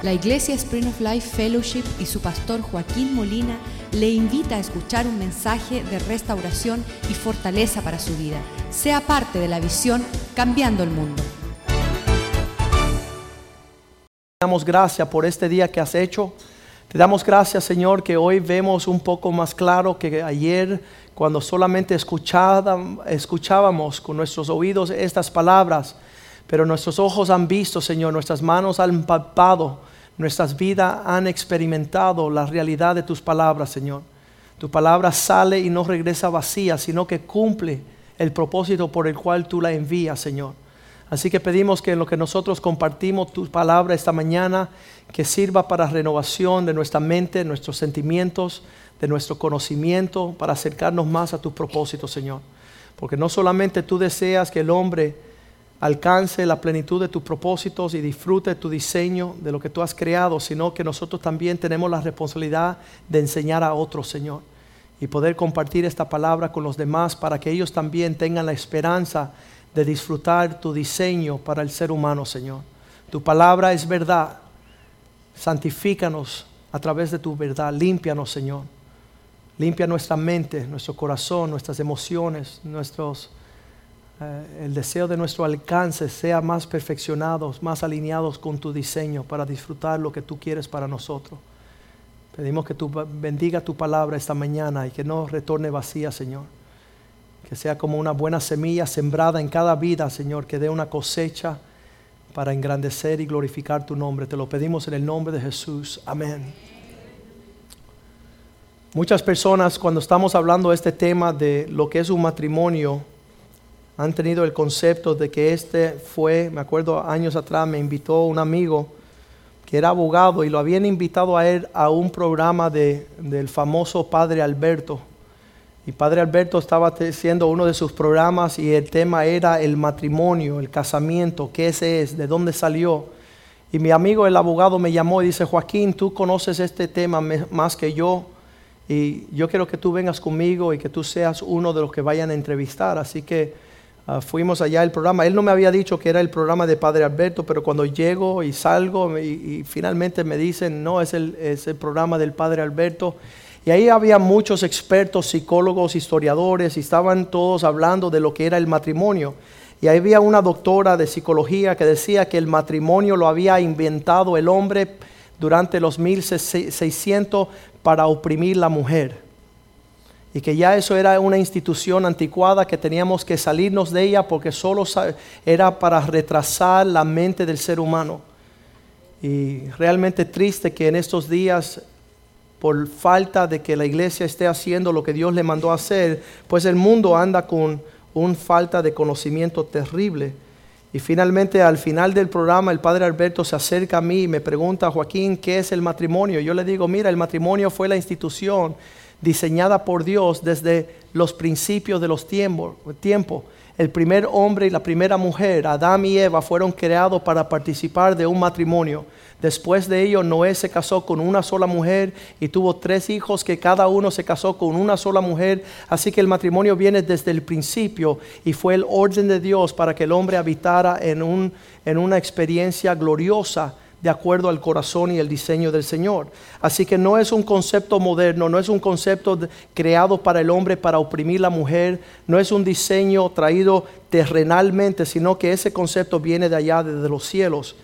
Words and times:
La 0.00 0.12
Iglesia 0.12 0.54
Spring 0.54 0.86
of 0.86 1.00
Life 1.00 1.28
Fellowship 1.28 1.82
y 1.98 2.06
su 2.06 2.20
pastor 2.20 2.60
Joaquín 2.60 3.16
Molina 3.16 3.58
le 3.90 4.08
invita 4.08 4.54
a 4.54 4.60
escuchar 4.60 5.08
un 5.08 5.18
mensaje 5.18 5.82
de 5.82 5.98
restauración 5.98 6.84
y 7.10 7.14
fortaleza 7.14 7.82
para 7.82 7.98
su 7.98 8.16
vida. 8.16 8.36
Sea 8.70 9.00
parte 9.00 9.40
de 9.40 9.48
la 9.48 9.58
visión 9.58 10.04
Cambiando 10.36 10.84
el 10.84 10.90
Mundo. 10.90 11.20
Te 14.06 14.44
damos 14.44 14.64
gracias 14.64 15.08
por 15.08 15.26
este 15.26 15.48
día 15.48 15.66
que 15.66 15.80
has 15.80 15.96
hecho. 15.96 16.32
Te 16.86 16.96
damos 16.96 17.24
gracias, 17.24 17.64
Señor, 17.64 18.04
que 18.04 18.16
hoy 18.16 18.38
vemos 18.38 18.86
un 18.86 19.00
poco 19.00 19.32
más 19.32 19.52
claro 19.52 19.98
que 19.98 20.22
ayer, 20.22 20.80
cuando 21.12 21.40
solamente 21.40 21.96
escuchábamos 21.96 24.00
con 24.00 24.16
nuestros 24.16 24.48
oídos 24.48 24.90
estas 24.90 25.28
palabras, 25.28 25.96
pero 26.46 26.64
nuestros 26.64 27.00
ojos 27.00 27.30
han 27.30 27.48
visto, 27.48 27.80
Señor, 27.80 28.12
nuestras 28.12 28.40
manos 28.40 28.78
han 28.78 29.02
palpado, 29.02 29.87
nuestras 30.18 30.56
vidas 30.56 31.00
han 31.06 31.26
experimentado 31.28 32.28
la 32.28 32.44
realidad 32.44 32.96
de 32.96 33.04
tus 33.04 33.22
palabras, 33.22 33.70
Señor. 33.70 34.02
Tu 34.58 34.68
palabra 34.68 35.12
sale 35.12 35.60
y 35.60 35.70
no 35.70 35.84
regresa 35.84 36.28
vacía, 36.28 36.76
sino 36.76 37.06
que 37.06 37.20
cumple 37.20 37.80
el 38.18 38.32
propósito 38.32 38.90
por 38.90 39.06
el 39.06 39.14
cual 39.14 39.46
tú 39.46 39.60
la 39.60 39.70
envías, 39.70 40.18
Señor. 40.18 40.54
Así 41.08 41.30
que 41.30 41.40
pedimos 41.40 41.80
que 41.80 41.92
en 41.92 42.00
lo 42.00 42.06
que 42.06 42.16
nosotros 42.16 42.60
compartimos 42.60 43.32
tu 43.32 43.46
palabra 43.46 43.94
esta 43.94 44.12
mañana, 44.12 44.68
que 45.12 45.24
sirva 45.24 45.66
para 45.68 45.86
renovación 45.86 46.66
de 46.66 46.74
nuestra 46.74 47.00
mente, 47.00 47.44
nuestros 47.44 47.76
sentimientos, 47.76 48.62
de 49.00 49.08
nuestro 49.08 49.38
conocimiento, 49.38 50.34
para 50.36 50.52
acercarnos 50.52 51.06
más 51.06 51.32
a 51.32 51.40
tu 51.40 51.54
propósito, 51.54 52.08
Señor. 52.08 52.40
Porque 52.96 53.16
no 53.16 53.28
solamente 53.28 53.84
tú 53.84 53.96
deseas 53.96 54.50
que 54.50 54.60
el 54.60 54.70
hombre 54.70 55.27
alcance 55.80 56.44
la 56.44 56.60
plenitud 56.60 57.00
de 57.00 57.08
tus 57.08 57.22
propósitos 57.22 57.94
y 57.94 58.00
disfrute 58.00 58.54
tu 58.54 58.68
diseño, 58.68 59.36
de 59.40 59.52
lo 59.52 59.60
que 59.60 59.70
tú 59.70 59.82
has 59.82 59.94
creado, 59.94 60.40
sino 60.40 60.74
que 60.74 60.84
nosotros 60.84 61.22
también 61.22 61.58
tenemos 61.58 61.90
la 61.90 62.00
responsabilidad 62.00 62.78
de 63.08 63.20
enseñar 63.20 63.62
a 63.62 63.74
otros, 63.74 64.08
Señor, 64.08 64.42
y 65.00 65.06
poder 65.06 65.36
compartir 65.36 65.84
esta 65.84 66.08
palabra 66.08 66.50
con 66.50 66.64
los 66.64 66.76
demás 66.76 67.14
para 67.14 67.38
que 67.38 67.50
ellos 67.50 67.72
también 67.72 68.16
tengan 68.16 68.46
la 68.46 68.52
esperanza 68.52 69.32
de 69.74 69.84
disfrutar 69.84 70.60
tu 70.60 70.72
diseño 70.72 71.38
para 71.38 71.62
el 71.62 71.70
ser 71.70 71.92
humano, 71.92 72.24
Señor. 72.24 72.62
Tu 73.10 73.22
palabra 73.22 73.72
es 73.72 73.86
verdad. 73.86 74.38
Santifícanos 75.34 76.46
a 76.72 76.78
través 76.78 77.10
de 77.12 77.18
tu 77.18 77.36
verdad. 77.36 77.72
Límpianos, 77.72 78.30
Señor. 78.30 78.62
Limpia 79.58 79.86
nuestra 79.86 80.16
mente, 80.16 80.66
nuestro 80.66 80.94
corazón, 80.94 81.50
nuestras 81.50 81.80
emociones, 81.80 82.60
nuestros, 82.64 83.30
eh, 84.20 84.64
el 84.64 84.74
deseo 84.74 85.08
de 85.08 85.16
nuestro 85.16 85.44
alcance 85.44 86.08
sea 86.08 86.40
más 86.40 86.66
perfeccionados, 86.66 87.62
más 87.62 87.82
alineados 87.82 88.38
con 88.38 88.58
tu 88.58 88.72
diseño 88.72 89.24
para 89.24 89.44
disfrutar 89.44 90.00
lo 90.00 90.12
que 90.12 90.22
tú 90.22 90.38
quieres 90.38 90.68
para 90.68 90.88
nosotros. 90.88 91.38
Pedimos 92.36 92.64
que 92.64 92.74
tú 92.74 92.90
bendiga 93.20 93.60
tu 93.60 93.74
palabra 93.74 94.16
esta 94.16 94.34
mañana 94.34 94.86
y 94.86 94.90
que 94.90 95.02
no 95.04 95.26
retorne 95.26 95.70
vacía, 95.70 96.12
Señor 96.12 96.44
que 97.48 97.56
sea 97.56 97.78
como 97.78 97.96
una 97.96 98.10
buena 98.12 98.40
semilla 98.40 98.86
sembrada 98.86 99.40
en 99.40 99.48
cada 99.48 99.74
vida, 99.74 100.10
Señor, 100.10 100.46
que 100.46 100.58
dé 100.58 100.68
una 100.68 100.90
cosecha 100.90 101.58
para 102.34 102.52
engrandecer 102.52 103.22
y 103.22 103.26
glorificar 103.26 103.86
tu 103.86 103.96
nombre. 103.96 104.26
Te 104.26 104.36
lo 104.36 104.46
pedimos 104.46 104.86
en 104.86 104.94
el 104.94 105.04
nombre 105.04 105.32
de 105.32 105.40
Jesús. 105.40 105.98
Amén. 106.04 106.52
Muchas 108.92 109.22
personas 109.22 109.78
cuando 109.78 110.00
estamos 110.00 110.34
hablando 110.34 110.68
de 110.68 110.74
este 110.74 110.92
tema 110.92 111.32
de 111.32 111.66
lo 111.70 111.88
que 111.88 112.00
es 112.00 112.10
un 112.10 112.20
matrimonio, 112.20 113.00
han 113.98 114.14
tenido 114.14 114.44
el 114.44 114.54
concepto 114.54 115.14
de 115.14 115.30
que 115.30 115.52
este 115.52 115.90
fue, 115.90 116.48
me 116.50 116.62
acuerdo 116.62 117.06
años 117.06 117.36
atrás, 117.36 117.68
me 117.68 117.78
invitó 117.78 118.24
un 118.24 118.38
amigo 118.38 118.88
que 119.66 119.76
era 119.76 119.90
abogado 119.90 120.44
y 120.44 120.48
lo 120.48 120.58
habían 120.58 120.86
invitado 120.86 121.36
a 121.36 121.46
él 121.46 121.68
a 121.74 121.90
un 121.90 122.10
programa 122.10 122.70
de, 122.70 123.06
del 123.18 123.50
famoso 123.50 124.08
padre 124.08 124.40
Alberto 124.40 125.00
y 125.88 125.92
Padre 125.92 126.20
Alberto 126.20 126.58
estaba 126.58 126.88
haciendo 126.88 127.46
uno 127.46 127.64
de 127.64 127.72
sus 127.72 127.92
programas 127.92 128.58
y 128.58 128.74
el 128.74 128.90
tema 128.90 129.24
era 129.24 129.58
el 129.58 129.78
matrimonio, 129.78 130.60
el 130.60 130.68
casamiento, 130.68 131.48
qué 131.50 131.68
ese 131.68 132.02
es, 132.02 132.14
de 132.14 132.26
dónde 132.26 132.52
salió. 132.52 133.06
Y 133.72 133.78
mi 133.78 133.90
amigo 133.90 134.26
el 134.26 134.36
abogado 134.36 134.78
me 134.78 134.92
llamó 134.92 135.22
y 135.22 135.26
dice, 135.28 135.46
Joaquín, 135.46 135.94
tú 135.94 136.12
conoces 136.12 136.60
este 136.60 136.88
tema 136.88 137.22
más 137.50 137.74
que 137.74 137.94
yo 137.94 138.26
y 138.86 139.34
yo 139.34 139.48
quiero 139.48 139.66
que 139.66 139.78
tú 139.78 139.90
vengas 139.90 140.20
conmigo 140.20 140.74
y 140.74 140.78
que 140.78 140.90
tú 140.90 141.02
seas 141.02 141.40
uno 141.40 141.72
de 141.72 141.80
los 141.80 141.90
que 141.90 142.02
vayan 142.02 142.28
a 142.28 142.34
entrevistar. 142.34 142.98
Así 142.98 143.22
que 143.22 143.54
ah, 144.08 144.20
fuimos 144.20 144.60
allá 144.60 144.82
al 144.82 144.90
programa. 144.90 145.24
Él 145.24 145.34
no 145.36 145.42
me 145.42 145.52
había 145.52 145.70
dicho 145.70 146.00
que 146.00 146.08
era 146.08 146.20
el 146.20 146.30
programa 146.30 146.66
de 146.66 146.76
Padre 146.76 147.04
Alberto, 147.04 147.44
pero 147.44 147.62
cuando 147.62 147.84
llego 147.84 148.42
y 148.42 148.52
salgo 148.52 149.16
y, 149.16 149.62
finalmente 149.64 150.24
me 150.24 150.36
dicen, 150.36 150.82
no, 150.82 151.00
es 151.00 151.14
el, 151.14 151.36
es 151.40 151.68
el 151.68 151.76
programa 151.76 152.18
del 152.18 152.32
Padre 152.32 152.62
Alberto. 152.62 153.14
Y 153.64 153.70
ahí 153.70 153.88
había 153.88 154.18
muchos 154.18 154.62
expertos, 154.62 155.26
psicólogos, 155.26 155.94
historiadores, 155.94 156.76
y 156.76 156.80
estaban 156.80 157.30
todos 157.30 157.62
hablando 157.62 158.10
de 158.10 158.18
lo 158.18 158.34
que 158.34 158.46
era 158.46 158.56
el 158.56 158.66
matrimonio. 158.66 159.34
Y 159.80 159.86
ahí 159.86 159.98
había 159.98 160.20
una 160.20 160.42
doctora 160.42 160.96
de 160.96 161.06
psicología 161.06 161.76
que 161.76 161.84
decía 161.84 162.28
que 162.28 162.38
el 162.38 162.46
matrimonio 162.46 163.14
lo 163.16 163.28
había 163.28 163.60
inventado 163.60 164.36
el 164.36 164.48
hombre 164.48 164.96
durante 165.38 165.80
los 165.80 165.98
1600 165.98 167.48
para 167.82 168.06
oprimir 168.06 168.56
la 168.56 168.68
mujer. 168.68 169.27
Y 170.34 170.40
que 170.40 170.56
ya 170.56 170.76
eso 170.76 170.96
era 170.96 171.18
una 171.20 171.38
institución 171.38 172.04
anticuada 172.04 172.66
que 172.66 172.76
teníamos 172.76 173.24
que 173.24 173.38
salirnos 173.38 173.90
de 173.90 174.02
ella 174.02 174.28
porque 174.28 174.52
solo 174.52 174.84
era 175.44 175.78
para 175.78 176.00
retrasar 176.00 176.86
la 176.86 177.04
mente 177.04 177.46
del 177.46 177.58
ser 177.58 177.80
humano. 177.80 178.20
Y 179.22 179.68
realmente 179.78 180.24
triste 180.24 180.72
que 180.72 180.88
en 180.88 180.96
estos 180.96 181.28
días 181.28 181.82
por 182.58 182.88
falta 182.88 183.46
de 183.46 183.62
que 183.62 183.76
la 183.76 183.84
iglesia 183.84 184.26
esté 184.26 184.46
haciendo 184.46 184.92
lo 184.92 185.02
que 185.02 185.12
Dios 185.12 185.32
le 185.32 185.42
mandó 185.42 185.72
hacer, 185.72 186.22
pues 186.48 186.64
el 186.64 186.74
mundo 186.74 187.16
anda 187.16 187.46
con 187.46 187.80
una 188.14 188.34
falta 188.34 188.82
de 188.82 188.92
conocimiento 188.92 189.64
terrible. 189.64 190.32
Y 190.92 190.98
finalmente 190.98 191.62
al 191.62 191.78
final 191.78 192.14
del 192.14 192.28
programa 192.28 192.72
el 192.72 192.80
padre 192.80 193.04
Alberto 193.04 193.44
se 193.44 193.54
acerca 193.54 193.98
a 193.98 194.00
mí 194.00 194.22
y 194.22 194.28
me 194.28 194.40
pregunta, 194.40 194.90
Joaquín, 194.90 195.36
¿qué 195.36 195.58
es 195.58 195.70
el 195.70 195.82
matrimonio? 195.82 196.40
Yo 196.40 196.54
le 196.54 196.64
digo, 196.64 196.88
mira, 196.88 197.10
el 197.10 197.16
matrimonio 197.16 197.70
fue 197.70 197.88
la 197.88 197.96
institución 197.96 198.74
diseñada 199.20 199.84
por 199.84 200.04
Dios 200.04 200.42
desde 200.44 200.96
los 201.12 201.32
principios 201.32 202.00
de 202.00 202.08
los 202.08 202.26
tiempos. 202.26 202.76
Tiempo. 203.00 203.44
El 203.76 203.90
primer 203.90 204.26
hombre 204.30 204.66
y 204.66 204.70
la 204.70 204.82
primera 204.82 205.16
mujer, 205.16 205.64
Adán 205.68 206.04
y 206.04 206.18
Eva, 206.18 206.42
fueron 206.42 206.72
creados 206.72 207.22
para 207.22 207.48
participar 207.48 208.16
de 208.16 208.26
un 208.26 208.40
matrimonio. 208.40 209.04
Después 209.40 209.88
de 209.88 210.02
ello, 210.02 210.24
Noé 210.24 210.52
se 210.56 210.68
casó 210.68 211.06
con 211.06 211.20
una 211.20 211.44
sola 211.44 211.66
mujer 211.68 212.12
y 212.40 212.48
tuvo 212.48 212.74
tres 212.74 213.08
hijos 213.08 213.44
que 213.44 213.60
cada 213.60 213.86
uno 213.86 214.10
se 214.10 214.24
casó 214.24 214.58
con 214.58 214.74
una 214.74 214.96
sola 214.96 215.20
mujer. 215.20 215.62
Así 215.88 216.10
que 216.10 216.20
el 216.20 216.26
matrimonio 216.26 216.74
viene 216.74 217.02
desde 217.02 217.30
el 217.30 217.42
principio 217.42 218.18
y 218.44 218.52
fue 218.52 218.74
el 218.74 218.84
orden 218.88 219.28
de 219.28 219.38
Dios 219.38 219.72
para 219.72 219.94
que 219.94 220.04
el 220.04 220.12
hombre 220.12 220.36
habitara 220.36 220.98
en, 221.00 221.22
un, 221.22 221.52
en 221.84 221.98
una 221.98 222.18
experiencia 222.18 222.96
gloriosa 222.96 223.76
de 224.00 224.10
acuerdo 224.10 224.48
al 224.48 224.60
corazón 224.60 225.10
y 225.10 225.18
el 225.18 225.28
diseño 225.28 225.72
del 225.72 225.84
Señor. 225.84 226.28
Así 226.60 226.86
que 226.86 226.98
no 226.98 227.18
es 227.18 227.32
un 227.32 227.42
concepto 227.42 227.98
moderno, 227.98 228.48
no 228.48 228.58
es 228.58 228.68
un 228.68 228.78
concepto 228.78 229.38
creado 229.74 230.22
para 230.22 230.40
el 230.40 230.50
hombre 230.50 230.76
para 230.76 230.98
oprimir 230.98 231.40
la 231.40 231.50
mujer, 231.50 232.00
no 232.26 232.38
es 232.38 232.52
un 232.52 232.64
diseño 232.64 233.28
traído 233.30 233.86
terrenalmente, 234.10 235.04
sino 235.04 235.38
que 235.38 235.52
ese 235.52 235.72
concepto 235.72 236.20
viene 236.20 236.48
de 236.48 236.56
allá, 236.56 236.82
desde 236.82 237.08
los 237.08 237.24
cielos 237.24 237.76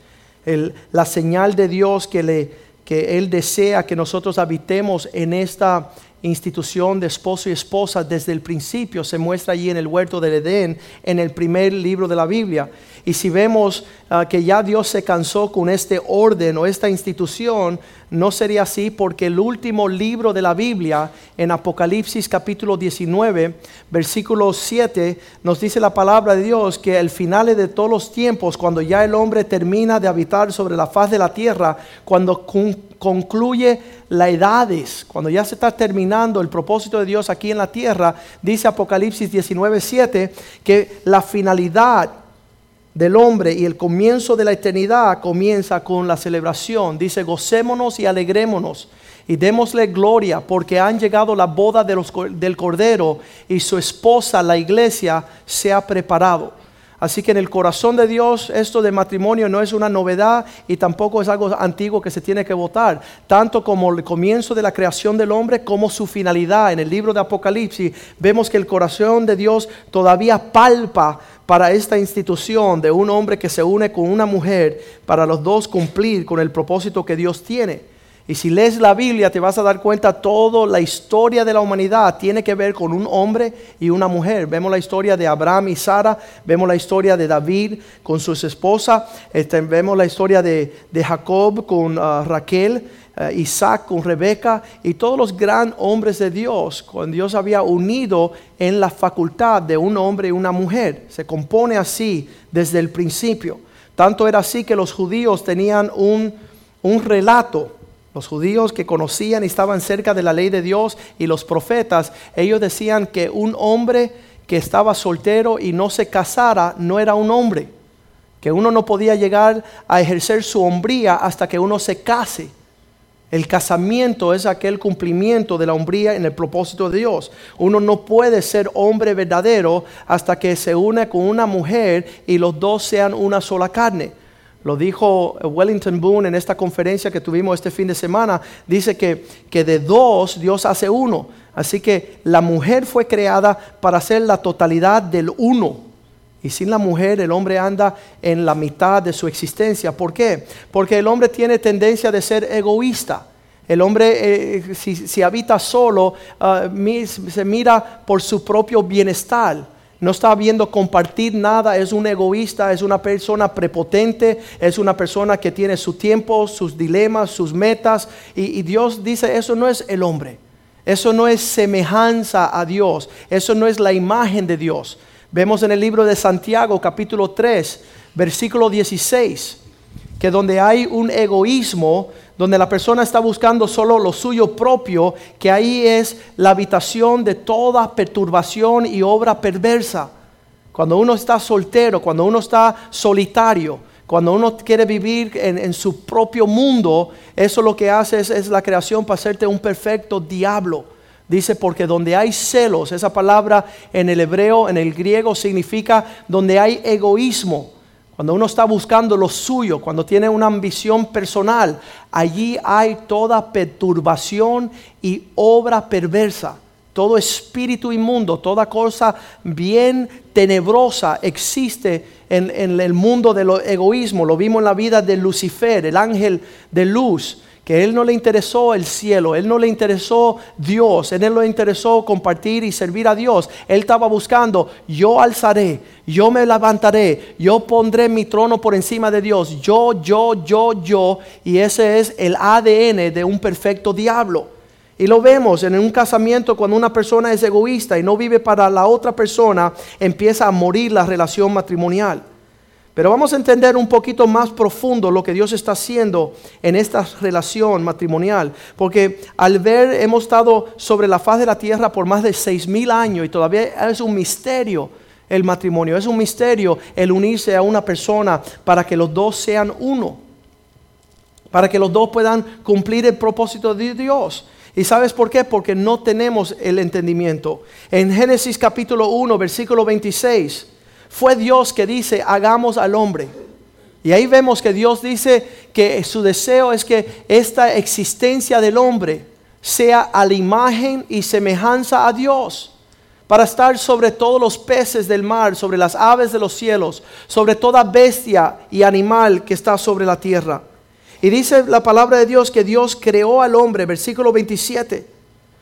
la 0.92 1.04
señal 1.04 1.54
de 1.54 1.68
Dios 1.68 2.06
que, 2.06 2.50
que 2.84 3.18
Él 3.18 3.30
desea 3.30 3.86
que 3.86 3.96
nosotros 3.96 4.38
habitemos 4.38 5.08
en 5.12 5.32
esta 5.32 5.90
institución 6.22 7.00
de 7.00 7.06
esposo 7.06 7.50
y 7.50 7.52
esposa 7.52 8.02
desde 8.02 8.32
el 8.32 8.40
principio 8.40 9.04
se 9.04 9.18
muestra 9.18 9.52
allí 9.52 9.68
en 9.68 9.76
el 9.76 9.86
huerto 9.86 10.20
del 10.20 10.34
Edén, 10.34 10.78
en 11.02 11.18
el 11.18 11.32
primer 11.32 11.72
libro 11.72 12.08
de 12.08 12.16
la 12.16 12.24
Biblia. 12.24 12.70
Y 13.06 13.12
si 13.12 13.28
vemos 13.28 13.84
ah, 14.08 14.26
que 14.26 14.42
ya 14.42 14.62
Dios 14.62 14.88
se 14.88 15.04
cansó 15.04 15.52
con 15.52 15.68
este 15.68 16.00
orden 16.06 16.56
o 16.56 16.64
esta 16.64 16.88
institución, 16.88 17.78
no 18.10 18.30
sería 18.30 18.62
así 18.62 18.90
porque 18.90 19.26
el 19.26 19.38
último 19.38 19.88
libro 19.88 20.32
de 20.32 20.40
la 20.40 20.54
Biblia, 20.54 21.10
en 21.36 21.50
Apocalipsis 21.50 22.28
capítulo 22.28 22.76
19, 22.76 23.54
versículo 23.90 24.52
7, 24.52 25.18
nos 25.42 25.60
dice 25.60 25.80
la 25.80 25.92
palabra 25.92 26.34
de 26.34 26.44
Dios 26.44 26.78
que 26.78 26.96
al 26.96 27.10
final 27.10 27.54
de 27.54 27.68
todos 27.68 27.90
los 27.90 28.10
tiempos, 28.10 28.56
cuando 28.56 28.80
ya 28.80 29.04
el 29.04 29.14
hombre 29.14 29.44
termina 29.44 30.00
de 30.00 30.08
habitar 30.08 30.50
sobre 30.52 30.76
la 30.76 30.86
faz 30.86 31.10
de 31.10 31.18
la 31.18 31.34
tierra, 31.34 31.76
cuando 32.04 32.46
concluye 32.98 33.80
la 34.08 34.30
edades, 34.30 35.04
cuando 35.06 35.28
ya 35.28 35.44
se 35.44 35.56
está 35.56 35.70
terminando 35.72 36.40
el 36.40 36.48
propósito 36.48 37.00
de 37.00 37.04
Dios 37.04 37.28
aquí 37.28 37.50
en 37.50 37.58
la 37.58 37.70
tierra, 37.70 38.14
dice 38.40 38.68
Apocalipsis 38.68 39.30
19, 39.30 39.80
7, 39.80 40.32
que 40.62 41.00
la 41.04 41.20
finalidad 41.20 42.23
del 42.94 43.16
hombre 43.16 43.52
y 43.52 43.64
el 43.64 43.76
comienzo 43.76 44.36
de 44.36 44.44
la 44.44 44.52
eternidad 44.52 45.20
comienza 45.20 45.82
con 45.82 46.06
la 46.06 46.16
celebración. 46.16 46.96
Dice, 46.96 47.24
gocémonos 47.24 47.98
y 47.98 48.06
alegrémonos 48.06 48.88
y 49.26 49.36
démosle 49.36 49.88
gloria 49.88 50.40
porque 50.40 50.78
han 50.78 50.98
llegado 50.98 51.34
la 51.34 51.46
boda 51.46 51.82
de 51.82 51.96
los, 51.96 52.12
del 52.30 52.56
Cordero 52.56 53.18
y 53.48 53.58
su 53.58 53.78
esposa, 53.78 54.42
la 54.42 54.56
iglesia, 54.56 55.24
se 55.44 55.72
ha 55.72 55.84
preparado. 55.84 56.64
Así 57.00 57.22
que 57.22 57.32
en 57.32 57.36
el 57.36 57.50
corazón 57.50 57.96
de 57.96 58.06
Dios 58.06 58.48
esto 58.48 58.80
de 58.80 58.90
matrimonio 58.90 59.46
no 59.48 59.60
es 59.60 59.74
una 59.74 59.90
novedad 59.90 60.46
y 60.66 60.76
tampoco 60.78 61.20
es 61.20 61.28
algo 61.28 61.54
antiguo 61.58 62.00
que 62.00 62.10
se 62.10 62.22
tiene 62.22 62.44
que 62.44 62.54
votar. 62.54 63.00
Tanto 63.26 63.62
como 63.62 63.92
el 63.92 64.02
comienzo 64.04 64.54
de 64.54 64.62
la 64.62 64.72
creación 64.72 65.18
del 65.18 65.32
hombre 65.32 65.64
como 65.64 65.90
su 65.90 66.06
finalidad. 66.06 66.72
En 66.72 66.78
el 66.78 66.88
libro 66.88 67.12
de 67.12 67.20
Apocalipsis 67.20 67.92
vemos 68.18 68.48
que 68.48 68.56
el 68.56 68.66
corazón 68.66 69.26
de 69.26 69.36
Dios 69.36 69.68
todavía 69.90 70.50
palpa 70.50 71.20
para 71.46 71.70
esta 71.72 71.98
institución 71.98 72.80
de 72.80 72.90
un 72.90 73.10
hombre 73.10 73.38
que 73.38 73.48
se 73.48 73.62
une 73.62 73.92
con 73.92 74.08
una 74.08 74.26
mujer 74.26 74.82
para 75.04 75.26
los 75.26 75.42
dos 75.42 75.68
cumplir 75.68 76.24
con 76.24 76.40
el 76.40 76.50
propósito 76.50 77.04
que 77.04 77.16
Dios 77.16 77.42
tiene. 77.42 77.94
Y 78.26 78.34
si 78.34 78.48
lees 78.48 78.78
la 78.78 78.94
Biblia 78.94 79.30
te 79.30 79.38
vas 79.38 79.58
a 79.58 79.62
dar 79.62 79.82
cuenta 79.82 80.10
toda 80.10 80.66
la 80.66 80.80
historia 80.80 81.44
de 81.44 81.52
la 81.52 81.60
humanidad 81.60 82.16
tiene 82.16 82.42
que 82.42 82.54
ver 82.54 82.72
con 82.72 82.90
un 82.94 83.06
hombre 83.10 83.52
y 83.78 83.90
una 83.90 84.08
mujer. 84.08 84.46
Vemos 84.46 84.70
la 84.70 84.78
historia 84.78 85.14
de 85.14 85.26
Abraham 85.26 85.68
y 85.68 85.76
Sara, 85.76 86.18
vemos 86.42 86.66
la 86.66 86.74
historia 86.74 87.18
de 87.18 87.28
David 87.28 87.80
con 88.02 88.18
su 88.18 88.32
esposa, 88.32 89.06
este, 89.30 89.60
vemos 89.60 89.94
la 89.98 90.06
historia 90.06 90.40
de, 90.40 90.72
Jacob 91.06 91.66
con 91.66 91.98
ah, 91.98 92.24
Raquel, 92.26 92.88
Isaac 93.34 93.86
con 93.86 94.02
Rebeca 94.02 94.62
y 94.82 94.94
todos 94.94 95.16
los 95.16 95.36
grandes 95.36 95.76
hombres 95.78 96.18
de 96.18 96.30
Dios, 96.30 96.82
cuando 96.82 97.14
Dios 97.14 97.34
había 97.34 97.62
unido 97.62 98.32
en 98.58 98.80
la 98.80 98.90
facultad 98.90 99.62
de 99.62 99.76
un 99.76 99.96
hombre 99.96 100.28
y 100.28 100.32
una 100.32 100.52
mujer. 100.52 101.06
Se 101.08 101.24
compone 101.24 101.76
así 101.76 102.28
desde 102.50 102.78
el 102.78 102.90
principio. 102.90 103.60
Tanto 103.94 104.26
era 104.26 104.40
así 104.40 104.64
que 104.64 104.74
los 104.74 104.92
judíos 104.92 105.44
tenían 105.44 105.90
un, 105.94 106.34
un 106.82 107.04
relato 107.04 107.70
los 108.14 108.28
judíos 108.28 108.72
que 108.72 108.86
conocían 108.86 109.42
y 109.42 109.48
estaban 109.48 109.80
cerca 109.80 110.14
de 110.14 110.22
la 110.22 110.32
ley 110.32 110.48
de 110.48 110.62
Dios 110.62 110.96
y 111.18 111.26
los 111.26 111.44
profetas, 111.44 112.12
ellos 112.36 112.60
decían 112.60 113.08
que 113.08 113.28
un 113.28 113.56
hombre 113.58 114.12
que 114.46 114.56
estaba 114.56 114.94
soltero 114.94 115.58
y 115.58 115.72
no 115.72 115.90
se 115.90 116.08
casara 116.08 116.76
no 116.78 117.00
era 117.00 117.16
un 117.16 117.30
hombre, 117.32 117.68
que 118.40 118.52
uno 118.52 118.70
no 118.70 118.84
podía 118.84 119.16
llegar 119.16 119.64
a 119.88 120.00
ejercer 120.00 120.44
su 120.44 120.62
hombría 120.62 121.16
hasta 121.16 121.48
que 121.48 121.58
uno 121.58 121.78
se 121.80 122.02
case. 122.02 122.50
El 123.30 123.48
casamiento 123.48 124.32
es 124.32 124.46
aquel 124.46 124.78
cumplimiento 124.78 125.58
de 125.58 125.66
la 125.66 125.74
hombría 125.74 126.14
en 126.14 126.24
el 126.24 126.32
propósito 126.32 126.88
de 126.88 126.98
Dios. 126.98 127.32
Uno 127.58 127.80
no 127.80 128.02
puede 128.04 128.42
ser 128.42 128.70
hombre 128.74 129.14
verdadero 129.14 129.84
hasta 130.06 130.38
que 130.38 130.54
se 130.54 130.74
une 130.74 131.08
con 131.08 131.22
una 131.22 131.46
mujer 131.46 132.22
y 132.26 132.38
los 132.38 132.58
dos 132.60 132.84
sean 132.84 133.12
una 133.12 133.40
sola 133.40 133.68
carne. 133.70 134.12
Lo 134.62 134.76
dijo 134.76 135.36
Wellington 135.42 136.00
Boone 136.00 136.28
en 136.28 136.34
esta 136.34 136.56
conferencia 136.56 137.10
que 137.10 137.20
tuvimos 137.20 137.54
este 137.54 137.70
fin 137.70 137.86
de 137.88 137.94
semana. 137.94 138.40
Dice 138.66 138.96
que, 138.96 139.26
que 139.50 139.64
de 139.64 139.78
dos 139.78 140.40
Dios 140.40 140.64
hace 140.64 140.88
uno. 140.88 141.28
Así 141.54 141.80
que 141.80 142.20
la 142.24 142.40
mujer 142.40 142.86
fue 142.86 143.06
creada 143.06 143.58
para 143.80 144.00
ser 144.00 144.22
la 144.22 144.38
totalidad 144.38 145.02
del 145.02 145.30
uno. 145.36 145.93
Y 146.44 146.50
sin 146.50 146.70
la 146.70 146.78
mujer 146.78 147.20
el 147.20 147.32
hombre 147.32 147.58
anda 147.58 147.96
en 148.22 148.44
la 148.44 148.54
mitad 148.54 149.02
de 149.02 149.12
su 149.12 149.26
existencia. 149.26 149.90
¿Por 149.90 150.12
qué? 150.12 150.46
Porque 150.70 150.98
el 150.98 151.08
hombre 151.08 151.28
tiene 151.28 151.58
tendencia 151.58 152.12
de 152.12 152.22
ser 152.22 152.44
egoísta. 152.44 153.26
El 153.66 153.80
hombre, 153.80 154.58
eh, 154.58 154.74
si, 154.74 155.22
habita 155.22 155.58
solo, 155.58 156.14
ah, 156.38 156.68
se 157.06 157.44
mira 157.44 158.02
por 158.06 158.20
su 158.20 158.44
propio 158.44 158.82
bienestar 158.82 159.74
no 160.04 160.10
está 160.10 160.34
viendo 160.34 160.70
compartir 160.70 161.34
nada, 161.34 161.78
es 161.78 161.90
un 161.90 162.06
egoísta, 162.06 162.70
es 162.72 162.82
una 162.82 163.00
persona 163.00 163.52
prepotente, 163.52 164.38
es 164.60 164.76
una 164.76 164.94
persona 164.94 165.38
que 165.38 165.50
tiene 165.50 165.78
su 165.78 165.94
tiempo, 165.94 166.46
sus 166.46 166.76
dilemas, 166.76 167.30
sus 167.30 167.54
metas. 167.54 168.06
Y, 168.34 168.60
Dios 168.60 169.02
dice, 169.02 169.34
eso 169.34 169.56
no 169.56 169.66
es 169.66 169.82
el 169.88 170.02
hombre, 170.02 170.38
eso 170.84 171.14
no 171.14 171.26
es 171.26 171.40
semejanza 171.40 172.58
a 172.58 172.66
Dios, 172.66 173.08
eso 173.30 173.54
no 173.54 173.66
es 173.66 173.80
la 173.80 173.94
imagen 173.94 174.46
de 174.46 174.58
Dios. 174.58 174.98
Vemos 175.34 175.64
en 175.64 175.72
el 175.72 175.80
libro 175.80 176.04
de 176.04 176.14
Santiago 176.14 176.80
capítulo 176.80 177.32
3, 177.32 177.80
versículo 178.14 178.70
16, 178.70 179.58
que 180.16 180.30
donde 180.30 180.60
hay 180.60 180.86
un 180.86 181.10
egoísmo, 181.10 182.10
donde 182.38 182.56
la 182.56 182.68
persona 182.68 183.02
está 183.02 183.18
buscando 183.18 183.66
solo 183.66 183.98
lo 183.98 184.12
suyo 184.12 184.54
propio, 184.54 185.12
que 185.40 185.50
ahí 185.50 185.88
es 185.88 186.18
la 186.36 186.50
habitación 186.50 187.24
de 187.24 187.34
toda 187.34 187.96
perturbación 187.96 188.86
y 188.86 189.02
obra 189.02 189.40
perversa. 189.40 190.08
Cuando 190.70 190.98
uno 190.98 191.14
está 191.14 191.40
soltero, 191.40 192.00
cuando 192.00 192.24
uno 192.24 192.38
está 192.38 192.88
solitario, 192.90 193.80
cuando 194.06 194.34
uno 194.34 194.56
quiere 194.56 194.84
vivir 194.84 195.32
en, 195.34 195.72
su 195.72 196.04
propio 196.04 196.46
mundo, 196.46 197.08
eso 197.34 197.60
lo 197.60 197.74
que 197.74 197.90
hace 197.90 198.20
es, 198.20 198.30
es 198.30 198.46
la 198.46 198.62
creación 198.62 199.04
para 199.04 199.16
hacerte 199.16 199.48
un 199.48 199.58
perfecto 199.58 200.20
diablo. 200.20 200.93
Dice, 201.26 201.56
porque 201.56 201.86
donde 201.86 202.14
hay 202.14 202.32
celos, 202.32 202.92
esa 202.92 203.12
palabra 203.12 203.64
en 203.92 204.08
el 204.08 204.20
hebreo, 204.20 204.68
en 204.68 204.76
el 204.76 204.92
griego, 204.92 205.34
significa 205.34 206.04
donde 206.28 206.58
hay 206.58 206.80
egoísmo 206.84 207.74
cuando 208.16 208.34
uno 208.34 208.46
está 208.46 208.64
buscando 208.64 209.16
lo 209.16 209.28
suyo, 209.28 209.80
cuando 209.80 210.06
tiene 210.06 210.28
una 210.28 210.46
ambición 210.46 211.06
personal, 211.06 211.80
allí 212.12 212.56
hay 212.62 212.98
toda 213.08 213.52
perturbación 213.52 214.70
y 215.02 215.24
obra 215.34 215.88
perversa. 215.88 216.56
Todo 216.92 217.18
espíritu 217.18 217.90
inmundo, 217.90 218.38
toda 218.38 218.66
cosa 218.66 219.16
bien 219.42 220.08
tenebrosa 220.32 221.18
existe 221.22 222.06
en, 222.28 222.52
en 222.54 222.80
el 222.80 222.92
mundo 222.92 223.34
del 223.34 223.50
egoísmo. 223.66 224.24
Lo 224.24 224.36
vimos 224.36 224.60
en 224.60 224.66
la 224.66 224.74
vida 224.74 225.02
de 225.02 225.16
Lucifer, 225.16 225.84
el 225.84 225.96
ángel 225.96 226.40
de 226.70 226.84
luz 226.84 227.42
que 227.64 227.82
él 227.82 227.94
no 227.94 228.04
le 228.04 228.12
interesó 228.12 228.74
el 228.74 228.84
cielo, 228.84 229.34
él 229.34 229.48
no 229.48 229.58
le 229.58 229.66
interesó 229.66 230.36
Dios, 230.58 231.12
él 231.12 231.34
no 231.34 231.40
le 231.40 231.46
interesó 231.46 232.04
compartir 232.04 232.62
y 232.62 232.70
servir 232.70 233.08
a 233.08 233.14
Dios. 233.14 233.48
Él 233.66 233.80
estaba 233.80 234.06
buscando, 234.06 234.70
yo 234.86 235.18
alzaré, 235.18 235.80
yo 236.06 236.30
me 236.30 236.44
levantaré, 236.44 237.34
yo 237.38 237.60
pondré 237.60 238.08
mi 238.08 238.26
trono 238.26 238.60
por 238.60 238.74
encima 238.74 239.10
de 239.10 239.22
Dios, 239.22 239.60
yo, 239.62 240.02
yo, 240.02 240.44
yo, 240.44 240.82
yo. 240.82 241.18
Y 241.42 241.56
ese 241.56 241.98
es 241.98 242.14
el 242.18 242.36
ADN 242.38 243.14
de 243.14 243.24
un 243.24 243.38
perfecto 243.38 243.94
diablo. 243.94 244.48
Y 244.98 245.06
lo 245.06 245.20
vemos 245.22 245.62
en 245.62 245.78
un 245.78 245.90
casamiento 245.90 246.56
cuando 246.56 246.76
una 246.76 246.92
persona 246.92 247.32
es 247.32 247.42
egoísta 247.42 247.98
y 247.98 248.02
no 248.02 248.16
vive 248.16 248.38
para 248.40 248.68
la 248.68 248.86
otra 248.86 249.16
persona, 249.16 249.72
empieza 249.98 250.46
a 250.46 250.50
morir 250.52 250.92
la 250.92 251.06
relación 251.06 251.52
matrimonial. 251.52 252.22
Pero 252.94 253.10
vamos 253.10 253.32
a 253.32 253.36
entender 253.36 253.76
un 253.76 253.88
poquito 253.88 254.28
más 254.28 254.50
profundo 254.50 255.10
lo 255.10 255.24
que 255.24 255.32
Dios 255.32 255.52
está 255.52 255.72
haciendo 255.72 256.32
en 256.62 256.76
esta 256.76 257.04
relación 257.20 257.82
matrimonial. 257.82 258.52
Porque 258.76 259.20
al 259.36 259.58
ver, 259.58 260.00
hemos 260.00 260.22
estado 260.22 260.68
sobre 260.76 261.08
la 261.08 261.18
faz 261.18 261.40
de 261.40 261.46
la 261.46 261.58
tierra 261.58 261.90
por 261.90 262.06
más 262.06 262.22
de 262.22 262.32
seis 262.32 262.68
mil 262.68 262.92
años 262.92 263.26
y 263.26 263.28
todavía 263.28 263.90
es 263.90 264.00
un 264.00 264.14
misterio 264.14 264.88
el 265.28 265.42
matrimonio. 265.42 265.96
Es 265.96 266.06
un 266.06 266.16
misterio 266.16 266.78
el 266.94 267.10
unirse 267.10 267.56
a 267.56 267.62
una 267.62 267.84
persona 267.84 268.40
para 268.62 268.86
que 268.86 268.96
los 268.96 269.12
dos 269.12 269.36
sean 269.36 269.72
uno. 269.80 270.18
Para 271.50 271.68
que 271.68 271.80
los 271.80 271.92
dos 271.92 272.10
puedan 272.12 272.42
cumplir 272.62 273.06
el 273.06 273.16
propósito 273.16 273.74
de 273.74 273.94
Dios. 273.94 274.46
¿Y 274.76 274.84
sabes 274.84 275.12
por 275.12 275.30
qué? 275.30 275.42
Porque 275.42 275.74
no 275.74 276.00
tenemos 276.00 276.54
el 276.60 276.78
entendimiento. 276.78 277.62
En 277.90 278.12
Génesis 278.12 278.56
capítulo 278.56 279.08
1, 279.08 279.36
versículo 279.36 279.84
26 279.84 280.73
fue 281.14 281.36
Dios 281.36 281.72
que 281.72 281.86
dice, 281.86 282.24
hagamos 282.26 282.76
al 282.76 282.96
hombre. 282.96 283.28
Y 284.02 284.10
ahí 284.10 284.26
vemos 284.26 284.60
que 284.60 284.72
Dios 284.72 285.00
dice 285.00 285.46
que 285.72 286.02
su 286.02 286.22
deseo 286.22 286.72
es 286.72 286.84
que 286.84 287.24
esta 287.28 287.72
existencia 287.76 288.60
del 288.60 288.76
hombre 288.76 289.24
sea 289.60 290.00
a 290.12 290.26
la 290.26 290.34
imagen 290.34 291.06
y 291.08 291.22
semejanza 291.22 292.08
a 292.08 292.12
Dios, 292.12 292.74
para 293.28 293.44
estar 293.44 293.78
sobre 293.78 294.10
todos 294.10 294.40
los 294.40 294.58
peces 294.58 295.06
del 295.06 295.22
mar, 295.22 295.54
sobre 295.54 295.78
las 295.78 295.94
aves 295.94 296.32
de 296.32 296.40
los 296.40 296.52
cielos, 296.52 297.04
sobre 297.28 297.54
toda 297.54 297.84
bestia 297.84 298.56
y 298.68 298.82
animal 298.82 299.44
que 299.44 299.54
está 299.54 299.78
sobre 299.78 300.04
la 300.04 300.18
tierra. 300.18 300.62
Y 301.22 301.30
dice 301.30 301.62
la 301.62 301.80
palabra 301.80 302.18
de 302.18 302.26
Dios 302.26 302.50
que 302.50 302.64
Dios 302.64 302.98
creó 303.00 303.40
al 303.40 303.54
hombre, 303.54 303.86
versículo 303.86 304.32
27. 304.32 305.06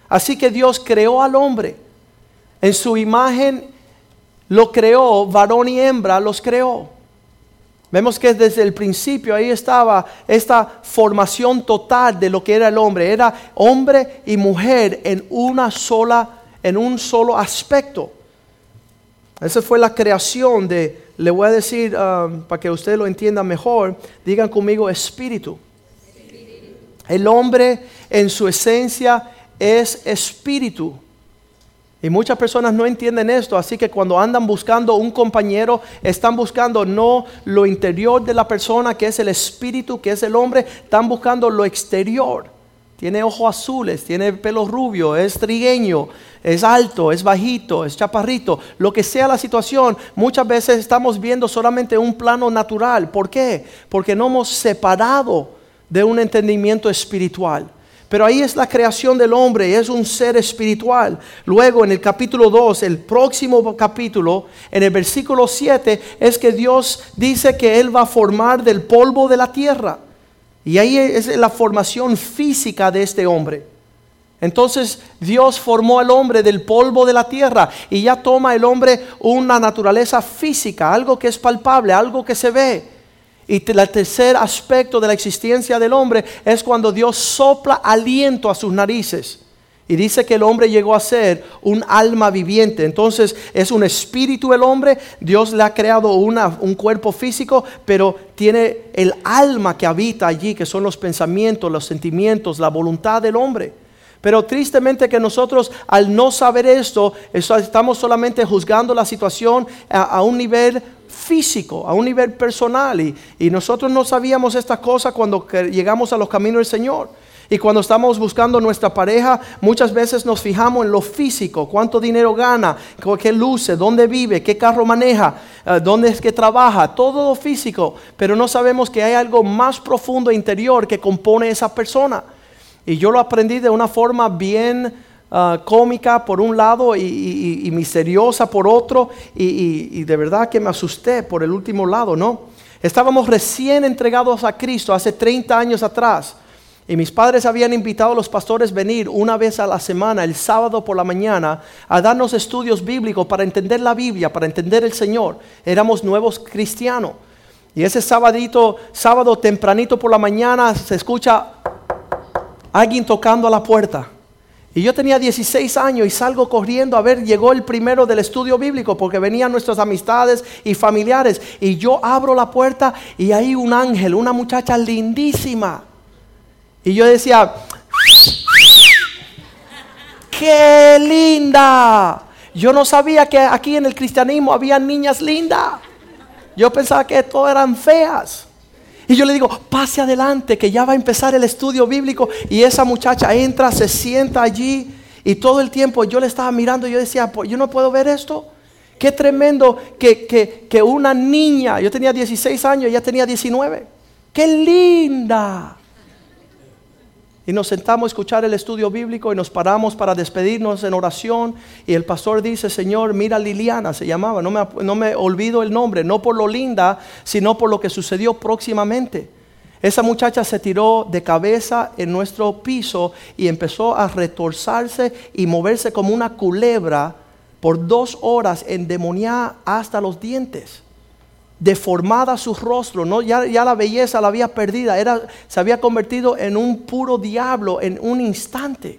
Así 0.08 0.38
que 0.38 0.50
Dios 0.50 0.80
creó 0.82 1.22
al 1.22 1.36
hombre 1.36 1.76
en 2.62 2.72
su 2.72 2.96
imagen 2.96 3.70
lo 4.52 4.70
creó, 4.70 5.26
varón 5.26 5.66
y 5.66 5.80
hembra 5.80 6.20
los 6.20 6.42
creó. 6.42 6.86
Vemos 7.90 8.18
que 8.18 8.34
desde 8.34 8.60
el 8.60 8.74
principio 8.74 9.34
ahí 9.34 9.48
estaba 9.48 10.04
esta 10.28 10.80
formación 10.82 11.64
total 11.64 12.20
de 12.20 12.28
lo 12.28 12.44
que 12.44 12.56
era 12.56 12.68
el 12.68 12.76
hombre. 12.76 13.10
Era 13.10 13.32
hombre 13.54 14.20
y 14.26 14.36
mujer 14.36 15.00
en 15.04 15.24
una 15.30 15.70
sola, 15.70 16.28
en 16.62 16.76
un 16.76 16.98
solo 16.98 17.38
aspecto. 17.38 18.12
Esa 19.40 19.62
fue 19.62 19.78
la 19.78 19.94
creación 19.94 20.68
de, 20.68 21.02
le 21.16 21.30
voy 21.30 21.48
a 21.48 21.50
decir 21.50 21.96
um, 21.96 22.42
para 22.42 22.60
que 22.60 22.70
usted 22.70 22.98
lo 22.98 23.06
entienda 23.06 23.42
mejor, 23.42 23.96
digan 24.22 24.50
conmigo 24.50 24.90
espíritu. 24.90 25.58
El 27.08 27.26
hombre 27.26 27.86
en 28.10 28.28
su 28.28 28.46
esencia 28.46 29.30
es 29.58 30.06
espíritu. 30.06 30.94
Y 32.02 32.10
muchas 32.10 32.36
personas 32.36 32.74
no 32.74 32.84
entienden 32.84 33.30
esto, 33.30 33.56
así 33.56 33.78
que 33.78 33.88
cuando 33.88 34.18
andan 34.18 34.44
buscando 34.44 34.96
un 34.96 35.12
compañero, 35.12 35.80
están 36.02 36.34
buscando 36.34 36.84
no 36.84 37.24
lo 37.44 37.64
interior 37.64 38.24
de 38.24 38.34
la 38.34 38.48
persona, 38.48 38.94
que 38.94 39.06
es 39.06 39.20
el 39.20 39.28
espíritu, 39.28 40.00
que 40.00 40.10
es 40.10 40.22
el 40.24 40.34
hombre, 40.34 40.66
están 40.82 41.08
buscando 41.08 41.48
lo 41.48 41.64
exterior. 41.64 42.50
tiene 42.96 43.22
ojos 43.22 43.56
azules, 43.56 44.04
tiene 44.04 44.32
pelo 44.32 44.64
rubio, 44.64 45.16
es 45.16 45.34
trigueño, 45.34 46.08
es 46.42 46.62
alto, 46.62 47.10
es 47.10 47.22
bajito, 47.22 47.84
es 47.84 47.96
chaparrito, 47.96 48.60
lo 48.78 48.92
que 48.92 49.02
sea 49.02 49.26
la 49.26 49.38
situación, 49.38 49.96
muchas 50.14 50.46
veces 50.46 50.78
estamos 50.78 51.20
viendo 51.20 51.48
solamente 51.48 51.98
un 51.98 52.14
plano 52.14 52.48
natural. 52.48 53.10
¿Por 53.10 53.28
qué? 53.28 53.64
Porque 53.88 54.14
no 54.14 54.26
hemos 54.26 54.48
separado 54.50 55.50
de 55.88 56.04
un 56.04 56.18
entendimiento 56.18 56.88
espiritual. 56.88 57.68
Pero 58.12 58.26
ahí 58.26 58.42
es 58.42 58.56
la 58.56 58.68
creación 58.68 59.16
del 59.16 59.32
hombre, 59.32 59.74
es 59.74 59.88
un 59.88 60.04
ser 60.04 60.36
espiritual. 60.36 61.18
Luego 61.46 61.82
en 61.82 61.92
el 61.92 61.98
capítulo 61.98 62.50
2, 62.50 62.82
el 62.82 62.98
próximo 62.98 63.74
capítulo, 63.74 64.48
en 64.70 64.82
el 64.82 64.90
versículo 64.90 65.48
7, 65.48 65.98
es 66.20 66.36
que 66.36 66.52
Dios 66.52 67.04
dice 67.16 67.56
que 67.56 67.80
Él 67.80 67.96
va 67.96 68.02
a 68.02 68.06
formar 68.06 68.62
del 68.62 68.82
polvo 68.82 69.28
de 69.28 69.38
la 69.38 69.50
tierra. 69.50 69.98
Y 70.62 70.76
ahí 70.76 70.98
es 70.98 71.26
la 71.38 71.48
formación 71.48 72.18
física 72.18 72.90
de 72.90 73.02
este 73.02 73.26
hombre. 73.26 73.64
Entonces 74.42 75.00
Dios 75.18 75.58
formó 75.58 75.98
al 75.98 76.10
hombre 76.10 76.42
del 76.42 76.60
polvo 76.66 77.06
de 77.06 77.14
la 77.14 77.26
tierra 77.26 77.70
y 77.88 78.02
ya 78.02 78.22
toma 78.22 78.54
el 78.54 78.64
hombre 78.66 79.06
una 79.20 79.58
naturaleza 79.58 80.20
física, 80.20 80.92
algo 80.92 81.18
que 81.18 81.28
es 81.28 81.38
palpable, 81.38 81.94
algo 81.94 82.22
que 82.22 82.34
se 82.34 82.50
ve. 82.50 83.01
Y 83.48 83.62
el 83.70 83.88
tercer 83.90 84.36
aspecto 84.36 85.00
de 85.00 85.08
la 85.08 85.12
existencia 85.12 85.78
del 85.78 85.92
hombre 85.92 86.24
es 86.44 86.62
cuando 86.62 86.92
Dios 86.92 87.16
sopla 87.16 87.74
aliento 87.74 88.48
a 88.48 88.54
sus 88.54 88.72
narices. 88.72 89.40
Y 89.88 89.96
dice 89.96 90.24
que 90.24 90.36
el 90.36 90.42
hombre 90.42 90.70
llegó 90.70 90.94
a 90.94 91.00
ser 91.00 91.44
un 91.60 91.84
alma 91.88 92.30
viviente. 92.30 92.84
Entonces 92.84 93.34
es 93.52 93.70
un 93.70 93.82
espíritu 93.82 94.52
el 94.52 94.62
hombre. 94.62 94.96
Dios 95.20 95.52
le 95.52 95.62
ha 95.62 95.74
creado 95.74 96.14
un 96.14 96.74
cuerpo 96.76 97.12
físico, 97.12 97.64
pero 97.84 98.16
tiene 98.34 98.84
el 98.94 99.12
alma 99.24 99.76
que 99.76 99.86
habita 99.86 100.28
allí, 100.28 100.54
que 100.54 100.64
son 100.64 100.82
los 100.82 100.96
pensamientos, 100.96 101.70
los 101.70 101.84
sentimientos, 101.84 102.58
la 102.58 102.68
voluntad 102.68 103.20
del 103.20 103.36
hombre. 103.36 103.72
Pero 104.22 104.44
tristemente 104.44 105.08
que 105.08 105.18
nosotros 105.18 105.70
al 105.88 106.14
no 106.14 106.30
saber 106.30 106.64
esto, 106.64 107.12
estamos 107.32 107.98
solamente 107.98 108.44
juzgando 108.44 108.94
la 108.94 109.04
situación 109.04 109.66
a, 109.90 110.22
un 110.22 110.38
nivel 110.38 110.80
físico, 111.12 111.86
a 111.86 111.92
un 111.92 112.04
nivel 112.04 112.32
personal. 112.32 113.00
Y, 113.00 113.50
nosotros 113.50 113.90
no 113.90 114.04
sabíamos 114.04 114.54
esta 114.54 114.80
cosa 114.80 115.12
cuando 115.12 115.46
llegamos 115.70 116.12
a 116.12 116.16
los 116.16 116.28
caminos 116.28 116.58
del 116.58 116.66
Señor. 116.66 117.10
Y 117.50 117.58
cuando 117.58 117.82
estamos 117.82 118.18
buscando 118.18 118.60
nuestra 118.60 118.94
pareja, 118.94 119.38
muchas 119.60 119.92
veces 119.92 120.24
nos 120.24 120.40
fijamos 120.40 120.86
en 120.86 120.92
lo 120.92 121.02
físico, 121.02 121.68
cuánto 121.68 122.00
dinero 122.00 122.34
gana, 122.34 122.76
qué 123.20 123.30
luce, 123.30 123.76
dónde 123.76 124.06
vive, 124.06 124.42
qué 124.42 124.56
carro 124.56 124.86
maneja, 124.86 125.34
eh, 125.66 125.78
dónde 125.82 126.08
es 126.08 126.20
que 126.20 126.32
trabaja, 126.32 126.94
todo 126.94 127.28
lo 127.28 127.34
físico, 127.34 127.94
pero 128.16 128.34
no 128.34 128.48
sabemos 128.48 128.88
que 128.88 129.02
hay 129.02 129.12
algo 129.12 129.42
más 129.42 129.78
profundo 129.78 130.30
e 130.30 130.34
interior 130.34 130.88
que 130.88 130.98
compone 130.98 131.50
esa 131.50 131.74
persona. 131.74 132.24
Y 132.86 132.96
yo 132.96 133.10
lo 133.10 133.18
aprendí 133.18 133.58
de 133.58 133.68
una 133.68 133.86
forma 133.86 134.30
bien 134.30 135.11
ah, 135.32 135.60
cómica 135.64 136.24
por 136.24 136.40
un 136.40 136.56
lado 136.56 136.94
y, 136.94 137.68
misteriosa 137.72 138.48
por 138.48 138.68
otro. 138.68 139.08
Y, 139.34 140.04
de 140.04 140.16
verdad 140.16 140.48
que 140.48 140.60
me 140.60 140.70
asusté 140.70 141.24
por 141.24 141.42
el 141.42 141.50
último 141.50 141.86
lado, 141.86 142.14
¿no? 142.14 142.52
Estábamos 142.80 143.26
recién 143.26 143.84
entregados 143.84 144.44
a 144.44 144.56
Cristo 144.56 144.94
hace 144.94 145.12
30 145.12 145.58
años 145.58 145.82
atrás. 145.82 146.36
Y 146.86 146.96
mis 146.96 147.12
padres 147.12 147.46
habían 147.46 147.72
invitado 147.72 148.12
a 148.12 148.14
los 148.14 148.28
pastores 148.28 148.72
a 148.72 148.74
venir 148.74 149.08
una 149.08 149.36
vez 149.36 149.60
a 149.60 149.66
la 149.66 149.78
semana, 149.78 150.24
el 150.24 150.34
sábado 150.34 150.84
por 150.84 150.96
la 150.96 151.04
mañana, 151.04 151.60
a 151.88 152.00
darnos 152.02 152.34
estudios 152.34 152.84
bíblicos 152.84 153.26
para 153.26 153.44
entender 153.44 153.80
la 153.80 153.94
Biblia, 153.94 154.32
para 154.32 154.46
entender 154.46 154.84
el 154.84 154.92
Señor. 154.92 155.38
Éramos 155.64 156.04
nuevos 156.04 156.38
cristianos. 156.38 157.12
Y 157.74 157.84
ese 157.84 158.02
sábado, 158.02 158.76
sábado 158.92 159.38
tempranito 159.38 159.98
por 159.98 160.10
la 160.10 160.18
mañana 160.18 160.74
se 160.74 160.96
escucha 160.96 161.52
alguien 162.72 163.04
tocando 163.04 163.46
a 163.46 163.50
la 163.50 163.62
puerta. 163.62 164.08
Y 164.74 164.82
yo 164.82 164.94
tenía 164.94 165.18
16 165.18 165.76
años 165.76 166.06
y 166.06 166.10
salgo 166.10 166.48
corriendo 166.48 166.96
a 166.96 167.02
ver, 167.02 167.24
llegó 167.24 167.52
el 167.52 167.62
primero 167.62 168.06
del 168.06 168.20
estudio 168.20 168.56
bíblico 168.56 168.96
porque 168.96 169.18
venían 169.18 169.52
nuestras 169.52 169.78
amistades 169.78 170.42
y 170.64 170.74
familiares. 170.74 171.40
Y 171.60 171.76
yo 171.76 172.02
abro 172.02 172.34
la 172.34 172.50
puerta 172.50 172.94
y 173.18 173.32
hay 173.32 173.54
un 173.54 173.72
ángel, 173.72 174.14
una 174.14 174.32
muchacha 174.32 174.78
lindísima. 174.78 175.84
Y 176.82 176.94
yo 176.94 177.04
decía, 177.04 177.52
¡qué 180.30 180.98
linda! 180.98 182.22
Yo 182.54 182.72
no 182.72 182.84
sabía 182.84 183.26
que 183.26 183.38
aquí 183.38 183.76
en 183.76 183.86
el 183.86 183.94
cristianismo 183.94 184.52
había 184.54 184.78
niñas 184.78 185.20
lindas. 185.20 185.74
Yo 186.56 186.72
pensaba 186.72 187.06
que 187.06 187.22
todas 187.22 187.52
eran 187.52 187.76
feas. 187.76 188.46
Y 189.08 189.14
yo 189.16 189.24
le 189.24 189.32
digo, 189.32 189.48
pase 189.68 190.00
adelante, 190.00 190.56
que 190.56 190.70
ya 190.70 190.84
va 190.84 190.92
a 190.92 190.96
empezar 190.96 191.34
el 191.34 191.44
estudio 191.44 191.86
bíblico. 191.86 192.28
Y 192.48 192.62
esa 192.62 192.84
muchacha 192.84 193.34
entra, 193.34 193.72
se 193.72 193.88
sienta 193.88 194.42
allí. 194.42 194.88
Y 195.24 195.36
todo 195.36 195.60
el 195.60 195.70
tiempo 195.70 196.04
yo 196.04 196.20
le 196.20 196.26
estaba 196.26 196.50
mirando 196.52 196.86
y 196.86 196.92
yo 196.92 196.98
decía, 196.98 197.30
pues 197.30 197.48
yo 197.48 197.56
no 197.56 197.68
puedo 197.68 197.90
ver 197.90 198.08
esto. 198.08 198.48
Qué 198.98 199.12
tremendo 199.12 199.76
que, 199.98 200.26
que, 200.26 200.66
que 200.68 200.82
una 200.82 201.12
niña, 201.12 201.80
yo 201.80 201.90
tenía 201.90 202.12
16 202.12 202.64
años, 202.64 202.86
ella 202.86 203.00
tenía 203.00 203.26
19. 203.26 203.86
Qué 204.32 204.46
linda. 204.46 205.76
Y 207.44 207.52
nos 207.52 207.66
sentamos 207.68 208.06
a 208.06 208.10
escuchar 208.12 208.44
el 208.44 208.54
estudio 208.54 208.88
bíblico 208.90 209.32
y 209.32 209.36
nos 209.36 209.50
paramos 209.50 209.96
para 209.96 210.14
despedirnos 210.14 210.84
en 210.84 210.94
oración. 210.94 211.56
Y 211.86 211.94
el 211.94 212.04
pastor 212.04 212.40
dice, 212.40 212.70
Señor, 212.70 213.14
mira 213.14 213.38
Liliana, 213.38 213.92
se 213.92 214.06
llamaba, 214.06 214.42
no 214.42 214.50
me, 214.50 214.66
no 214.82 214.94
me 214.94 215.16
olvido 215.16 215.62
el 215.62 215.72
nombre, 215.72 216.04
no 216.04 216.22
por 216.22 216.36
lo 216.36 216.46
linda, 216.46 217.00
sino 217.24 217.58
por 217.58 217.68
lo 217.68 217.80
que 217.80 217.90
sucedió 217.90 218.34
próximamente. 218.34 219.28
Esa 219.82 220.04
muchacha 220.04 220.44
se 220.44 220.60
tiró 220.60 221.08
de 221.10 221.24
cabeza 221.24 221.90
en 221.96 222.12
nuestro 222.12 222.62
piso 222.62 223.12
y 223.36 223.48
empezó 223.48 223.96
a 223.96 224.06
retorzarse 224.06 225.12
y 225.34 225.46
moverse 225.46 225.92
como 225.92 226.14
una 226.14 226.34
culebra 226.34 227.16
por 227.58 227.88
dos 227.88 228.16
horas 228.20 228.64
endemoniada 228.68 229.56
hasta 229.64 230.00
los 230.00 230.20
dientes 230.20 230.82
deformada 231.62 232.36
su 232.36 232.54
rostro, 232.54 233.04
¿no? 233.04 233.22
ya, 233.22 233.46
ya 233.46 233.64
la 233.64 233.76
belleza 233.76 234.20
la 234.20 234.28
había 234.28 234.48
perdida, 234.48 234.98
era, 234.98 235.22
se 235.46 235.60
había 235.60 235.80
convertido 235.80 236.36
en 236.36 236.56
un 236.56 236.78
puro 236.82 237.18
diablo 237.18 237.80
en 237.80 238.00
un 238.00 238.20
instante. 238.20 238.98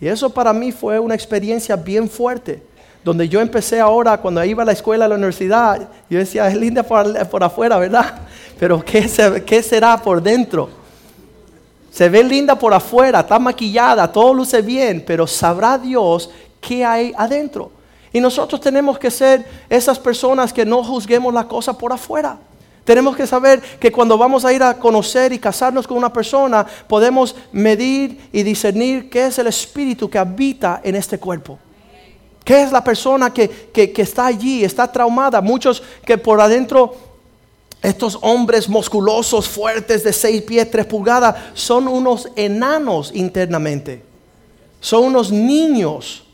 Y 0.00 0.08
eso 0.08 0.30
para 0.30 0.52
mí 0.52 0.72
fue 0.72 0.98
una 0.98 1.14
experiencia 1.14 1.76
bien 1.76 2.10
fuerte, 2.10 2.64
donde 3.04 3.28
yo 3.28 3.40
empecé 3.40 3.78
ahora, 3.78 4.18
cuando 4.18 4.44
iba 4.44 4.64
a 4.64 4.66
la 4.66 4.72
escuela, 4.72 5.04
a 5.04 5.08
la 5.08 5.14
universidad, 5.14 5.88
yo 6.10 6.18
decía, 6.18 6.48
es 6.48 6.56
linda 6.56 6.82
por, 6.82 7.44
afuera, 7.44 7.78
¿verdad? 7.78 8.22
Pero 8.58 8.84
¿qué, 8.84 9.08
¿qué 9.46 9.62
será 9.62 9.96
por 10.02 10.20
dentro? 10.20 10.68
Se 11.92 12.08
ve 12.08 12.24
linda 12.24 12.58
por 12.58 12.74
afuera, 12.74 13.20
está 13.20 13.38
maquillada, 13.38 14.10
todo 14.10 14.34
luce 14.34 14.62
bien, 14.62 15.02
pero 15.06 15.26
sabrá 15.26 15.78
Dios 15.78 16.28
qué 16.60 16.84
hay 16.84 17.14
adentro. 17.16 17.70
Y 18.16 18.20
nosotros 18.20 18.62
tenemos 18.62 18.98
que 18.98 19.10
ser 19.10 19.44
esas 19.68 19.98
personas 19.98 20.50
que 20.50 20.64
no 20.64 20.82
juzguemos 20.82 21.34
la 21.34 21.46
cosa 21.46 21.76
por 21.76 21.92
afuera. 21.92 22.38
Tenemos 22.82 23.14
que 23.14 23.26
saber 23.26 23.60
que 23.60 23.92
cuando 23.92 24.16
vamos 24.16 24.42
a 24.46 24.54
ir 24.54 24.62
a 24.62 24.78
conocer 24.78 25.34
y 25.34 25.38
casarnos 25.38 25.86
con 25.86 25.98
una 25.98 26.10
persona, 26.10 26.64
podemos 26.88 27.36
medir 27.52 28.30
y 28.32 28.42
discernir 28.42 29.10
qué 29.10 29.26
es 29.26 29.38
el 29.38 29.48
espíritu 29.48 30.08
que 30.08 30.16
habita 30.16 30.80
en 30.82 30.96
este 30.96 31.18
cuerpo. 31.18 31.58
¿Qué 32.42 32.62
es 32.62 32.72
la 32.72 32.82
persona 32.82 33.34
que, 33.34 33.50
que, 33.70 33.92
está 34.00 34.24
allí, 34.24 34.64
está 34.64 34.90
traumada? 34.90 35.42
Muchos 35.42 35.82
que 36.02 36.16
por 36.16 36.40
adentro 36.40 36.96
estos 37.82 38.18
hombres 38.22 38.66
musculosos, 38.66 39.46
fuertes, 39.46 40.04
de 40.04 40.14
seis 40.14 40.40
pies, 40.40 40.70
tres 40.70 40.86
pulgadas, 40.86 41.36
son 41.52 41.86
unos 41.86 42.30
enanos 42.34 43.12
internamente. 43.14 44.02
Son 44.80 45.04
unos 45.04 45.30
niños 45.30 46.25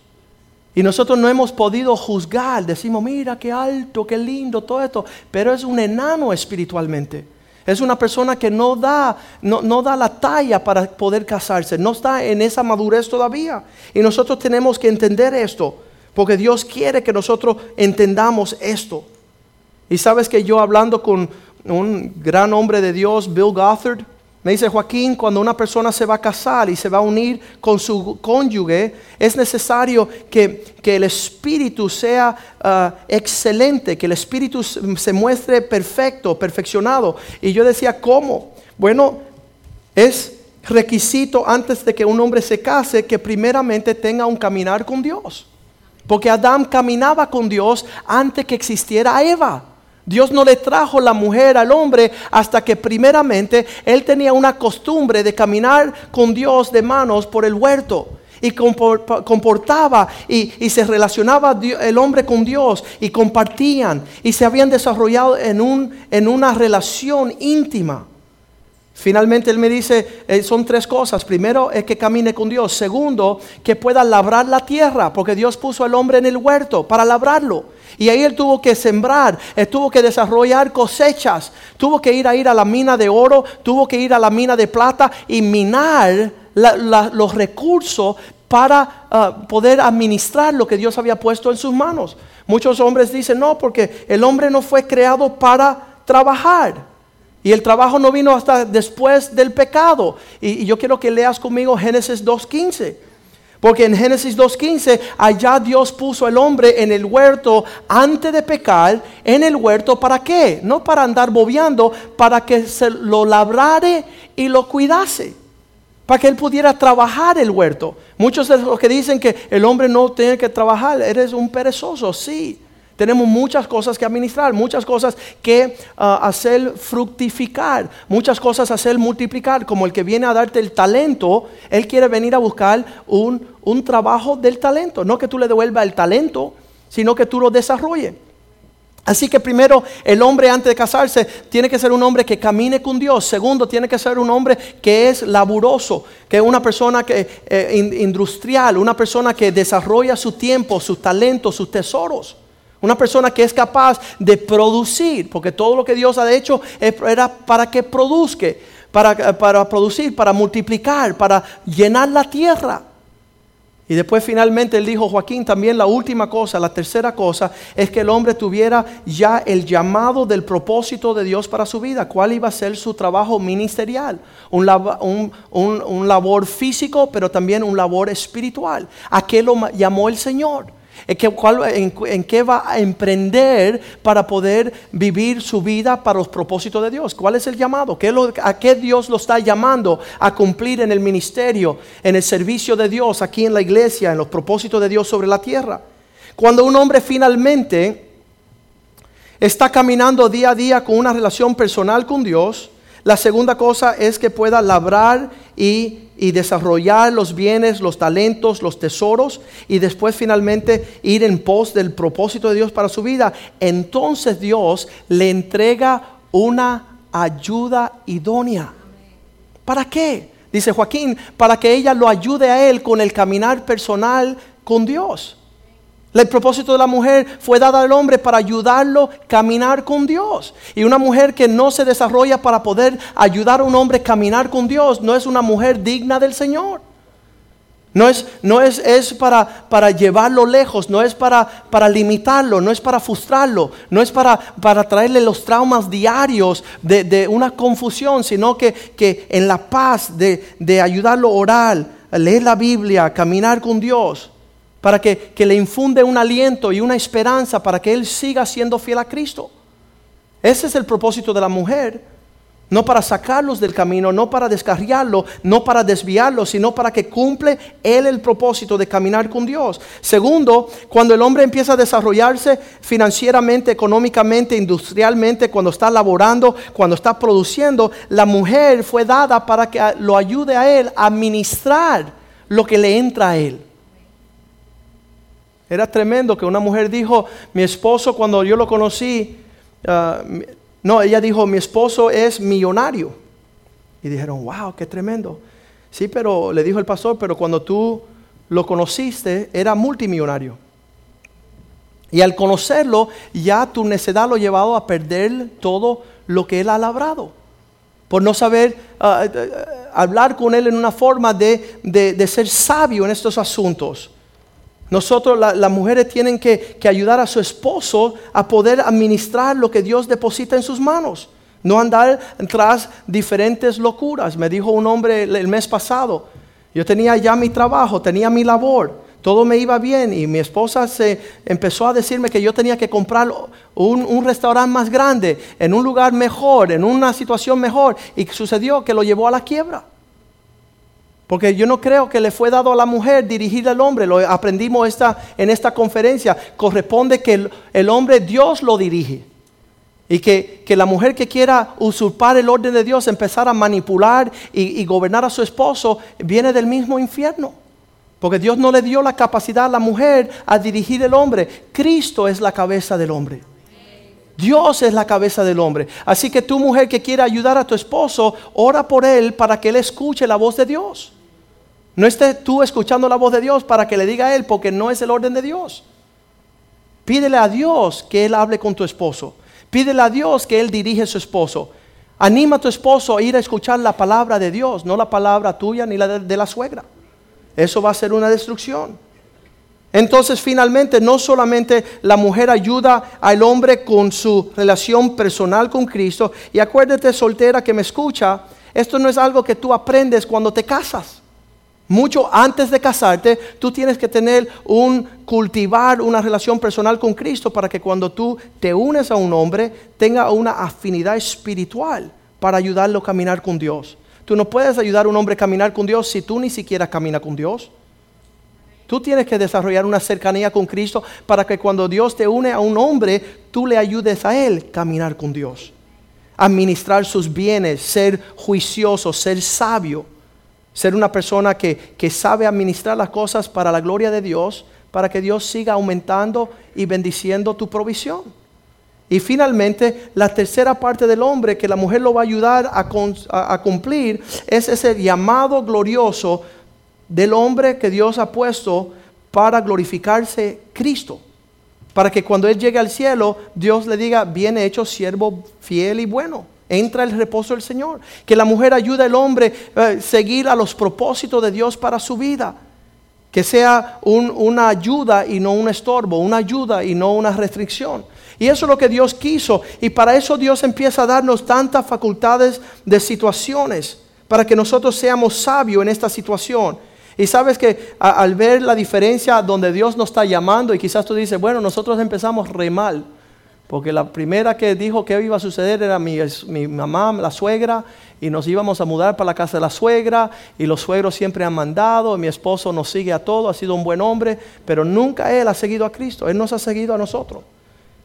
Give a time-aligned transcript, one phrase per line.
[0.74, 5.52] y nosotros no hemos podido juzgar, decimos, mira qué alto, qué lindo, todo esto, pero
[5.52, 7.26] es un enano espiritualmente.
[7.66, 12.24] Es una persona que no da, no, da la talla para poder casarse, no está
[12.24, 13.62] en esa madurez todavía.
[13.94, 15.76] Y nosotros tenemos que entender esto,
[16.14, 19.04] porque Dios quiere que nosotros entendamos esto.
[19.88, 21.28] Y sabes que yo hablando con
[21.64, 24.04] un gran hombre de Dios, Bill Gothard,
[24.42, 27.40] me dice Joaquín, cuando una persona se va a casar y se va a unir
[27.60, 35.12] con su cónyuge, es necesario que, el espíritu sea ah, excelente, que el espíritu se
[35.12, 37.16] muestre perfecto, perfeccionado.
[37.40, 38.52] Y yo decía, ¿cómo?
[38.76, 39.20] Bueno,
[39.94, 40.32] es
[40.64, 45.46] requisito antes de que un hombre se case que primeramente tenga un caminar con Dios.
[46.06, 49.71] Porque Adán caminaba con Dios antes que existiera Eva.
[50.04, 55.22] Dios no le trajo la mujer al hombre hasta que primeramente él tenía una costumbre
[55.22, 58.08] de caminar con Dios de manos por el huerto
[58.40, 65.38] y comportaba y, se relacionaba el hombre con Dios y compartían y se habían desarrollado
[65.38, 68.06] en, un, en una relación íntima.
[68.94, 71.24] Finalmente él me dice, eh, son tres cosas.
[71.24, 72.72] Primero es que camine con Dios.
[72.72, 77.04] Segundo, que pueda labrar la tierra, porque Dios puso al hombre en el huerto para
[77.04, 77.64] labrarlo.
[77.98, 82.34] Y ahí él tuvo que sembrar, él tuvo que desarrollar cosechas, tuvo que ir a
[82.34, 85.42] ir a la mina de oro, tuvo que ir a la mina de plata y
[85.42, 88.16] minar los recursos
[88.48, 92.16] para ah, poder administrar lo que Dios había puesto en sus manos.
[92.46, 96.91] Muchos hombres dicen, no, porque el hombre no fue creado para trabajar.
[97.42, 100.16] Y el trabajo no vino hasta después del pecado.
[100.40, 102.96] Y, yo quiero que leas conmigo Génesis 2.15.
[103.58, 109.00] Porque en Génesis 2.15, allá Dios puso al hombre en el huerto antes de pecar,
[109.22, 110.58] en el huerto, ¿para qué?
[110.64, 115.34] No para andar bobeando, para que se lo labrare y lo cuidase.
[116.06, 117.96] Para que él pudiera trabajar el huerto.
[118.18, 122.12] Muchos de los que dicen que el hombre no tiene que trabajar, eres un perezoso,
[122.12, 122.58] sí.
[123.02, 129.66] Tenemos muchas cosas que administrar, muchas cosas que ah, hacer fructificar, muchas cosas hacer multiplicar,
[129.66, 133.84] como el que viene a darte el talento, él quiere venir a buscar un, un
[133.84, 136.54] trabajo del talento, no que tú le devuelvas el talento,
[136.88, 138.14] sino que tú lo desarrolles.
[139.04, 142.80] Así que primero, el hombre antes de casarse tiene que ser un hombre que camine
[142.80, 143.24] con Dios.
[143.24, 147.96] Segundo, tiene que ser un hombre que es laburoso, que es una persona que, eh,
[147.98, 152.36] industrial, una persona que desarrolla su tiempo, sus talentos, sus tesoros.
[152.82, 157.28] Una persona que es capaz de producir, porque todo lo que Dios ha hecho era
[157.28, 158.48] para que produzca,
[158.90, 162.82] para, para producir, para multiplicar, para llenar la tierra.
[163.88, 168.00] Y después finalmente él dijo, Joaquín, también la última cosa, la tercera cosa, es que
[168.00, 172.08] el hombre tuviera ya el llamado del propósito de Dios para su vida.
[172.08, 174.18] ¿Cuál iba a ser su trabajo ministerial?
[174.50, 178.88] Un, un labor físico, pero también un labor espiritual.
[179.08, 180.81] ¿A qué lo llamó el Señor?
[181.06, 187.14] ¿En qué, va a emprender para poder vivir su vida para los propósitos de Dios?
[187.14, 187.98] ¿Cuál es el llamado?
[188.42, 192.88] ¿A qué Dios lo está llamando a cumplir en el ministerio, en el servicio de
[192.88, 195.80] Dios, aquí en la iglesia, en los propósitos de Dios sobre la tierra?
[196.36, 198.10] Cuando un hombre finalmente
[199.40, 202.70] está caminando día a día con una relación personal con Dios,
[203.04, 209.40] la segunda cosa es que pueda labrar y, desarrollar los bienes, los talentos, los tesoros
[209.66, 213.32] y después finalmente ir en pos del propósito de Dios para su vida.
[213.58, 218.72] Entonces Dios le entrega una ayuda idónea.
[219.64, 220.30] ¿Para qué?
[220.52, 225.36] Dice Joaquín, para que ella lo ayude a él con el caminar personal con Dios.
[226.14, 230.52] El propósito de la mujer fue dado al hombre para ayudarlo a caminar con Dios.
[230.74, 234.50] Y una mujer que no se desarrolla para poder ayudar a un hombre a caminar
[234.50, 236.82] con Dios no es una mujer digna del Señor.
[237.94, 242.70] No es, no es, es para, para, llevarlo lejos, no es para, para, limitarlo, no
[242.70, 248.24] es para frustrarlo, no es para, para traerle los traumas diarios de, de una confusión,
[248.24, 253.60] sino que, que, en la paz de, de ayudarlo a orar, leer la Biblia, caminar
[253.60, 254.31] con Dios
[254.82, 258.98] para que, le infunde un aliento y una esperanza para que él siga siendo fiel
[258.98, 259.48] a Cristo.
[260.42, 262.12] Ese es el propósito de la mujer.
[262.68, 267.58] No para sacarlos del camino, no para descarriarlo, no para desviarlo, sino para que cumple
[267.82, 269.80] él el propósito de caminar con Dios.
[270.00, 277.16] Segundo, cuando el hombre empieza a desarrollarse financieramente, económicamente, industrialmente, cuando está laborando, cuando está
[277.16, 282.06] produciendo, la mujer fue dada para que lo ayude a él a administrar
[282.48, 283.60] lo que le entra a él.
[285.72, 289.38] Era tremendo que una mujer dijo, mi esposo cuando yo lo conocí,
[289.88, 290.22] ah,
[290.82, 293.14] no, ella dijo, mi esposo es millonario.
[294.02, 295.40] Y dijeron, wow, qué tremendo.
[295.90, 298.02] Sí, pero le dijo el pastor, pero cuando tú
[298.50, 300.58] lo conociste, era multimillonario.
[302.10, 306.68] Y al conocerlo, ya tu necedad lo ha llevado a perder todo lo que él
[306.68, 307.32] ha labrado.
[308.08, 313.06] Por no saber ah, ah, hablar con él en una forma de, de ser sabio
[313.06, 314.10] en estos asuntos.
[314.92, 320.06] Nosotros, las mujeres, tienen que, ayudar a su esposo a poder administrar lo que Dios
[320.06, 321.30] deposita en sus manos.
[321.62, 324.36] No andar tras diferentes locuras.
[324.36, 326.28] Me dijo un hombre el, mes pasado,
[326.74, 330.86] yo tenía ya mi trabajo, tenía mi labor, todo me iba bien y mi esposa
[330.86, 333.32] se empezó a decirme que yo tenía que comprar
[333.74, 338.84] un, un restaurante más grande, en un lugar mejor, en una situación mejor y sucedió
[338.84, 339.84] que lo llevó a la quiebra.
[341.32, 344.06] Porque yo no creo que le fue dado a la mujer dirigir al hombre.
[344.06, 346.36] Lo aprendimos esta, en esta conferencia.
[346.58, 349.24] Corresponde que el, hombre Dios lo dirige.
[350.10, 354.30] Y que, que, la mujer que quiera usurpar el orden de Dios, empezar a manipular
[354.52, 357.54] y, y, gobernar a su esposo, viene del mismo infierno.
[358.18, 361.48] Porque Dios no le dio la capacidad a la mujer a dirigir el hombre.
[361.72, 363.40] Cristo es la cabeza del hombre.
[364.36, 365.88] Dios es la cabeza del hombre.
[366.04, 369.70] Así que tu mujer que quiere ayudar a tu esposo, ora por él para que
[369.70, 371.14] él escuche la voz de Dios.
[371.94, 374.72] No estés tú escuchando la voz de Dios para que le diga a él, porque
[374.72, 375.84] no es el orden de Dios.
[377.04, 379.34] Pídele a Dios que él hable con tu esposo.
[379.72, 381.70] Pídele a Dios que Él dirige a su esposo.
[382.18, 385.56] Anima a tu esposo a ir a escuchar la palabra de Dios, no la palabra
[385.56, 386.84] tuya ni la de, de la suegra.
[387.56, 388.98] Eso va a ser una destrucción.
[389.90, 396.32] Entonces finalmente no solamente la mujer ayuda al hombre con su relación personal con Cristo,
[396.52, 398.42] y acuérdate soltera que me escucha,
[398.74, 401.21] esto no es algo que tú aprendes cuando te casas.
[401.88, 407.52] Mucho antes de casarte, tú tienes que tener un cultivar una relación personal con Cristo
[407.52, 413.00] para que cuando tú te unes a un hombre tenga una afinidad espiritual para ayudarlo
[413.00, 413.98] a caminar con Dios.
[414.24, 416.88] Tú no puedes ayudar a un hombre a caminar con Dios si tú ni siquiera
[416.88, 417.70] caminas con Dios.
[418.86, 422.60] Tú tienes que desarrollar una cercanía con Cristo para que cuando Dios te une a
[422.60, 425.72] un hombre, tú le ayudes a él a caminar con Dios.
[426.36, 430.06] Administrar sus bienes, ser juicioso, ser sabio
[430.72, 435.20] ser una persona que, sabe administrar las cosas para la gloria de Dios, para que
[435.20, 438.22] Dios siga aumentando y bendiciendo tu provisión.
[439.08, 442.88] Y finalmente, la tercera parte del hombre que la mujer lo va a ayudar a,
[443.52, 446.42] a, cumplir es ese llamado glorioso
[447.08, 448.92] del hombre que Dios ha puesto
[449.30, 451.20] para glorificarse Cristo.
[451.92, 456.06] Para que cuando Él llegue al cielo, Dios le diga, bien hecho, siervo fiel y
[456.06, 458.00] bueno entra el reposo del Señor.
[458.24, 461.98] Que la mujer ayude al hombre a eh, seguir a los propósitos de Dios para
[461.98, 462.54] su vida.
[463.30, 468.04] Que sea una ayuda y no un estorbo, una ayuda y no una restricción.
[468.38, 469.62] Y eso es lo que Dios quiso.
[469.80, 475.36] Y para eso Dios empieza a darnos tantas facultades de situaciones, para que nosotros seamos
[475.36, 476.76] sabios en esta situación.
[477.16, 481.14] Y sabes que al ver la diferencia donde Dios nos está llamando, y quizás tú
[481.14, 483.04] dices, bueno, nosotros empezamos re mal.
[483.72, 486.18] Porque la primera que dijo que iba a suceder era mi,
[486.68, 487.82] mamá, la suegra,
[488.20, 491.42] y nos íbamos a mudar para la casa de la suegra, y los suegros siempre
[491.42, 495.32] han mandado, mi esposo nos sigue a todo, ha sido un buen hombre, pero nunca
[495.32, 497.44] él ha seguido a Cristo, él nos ha seguido a nosotros.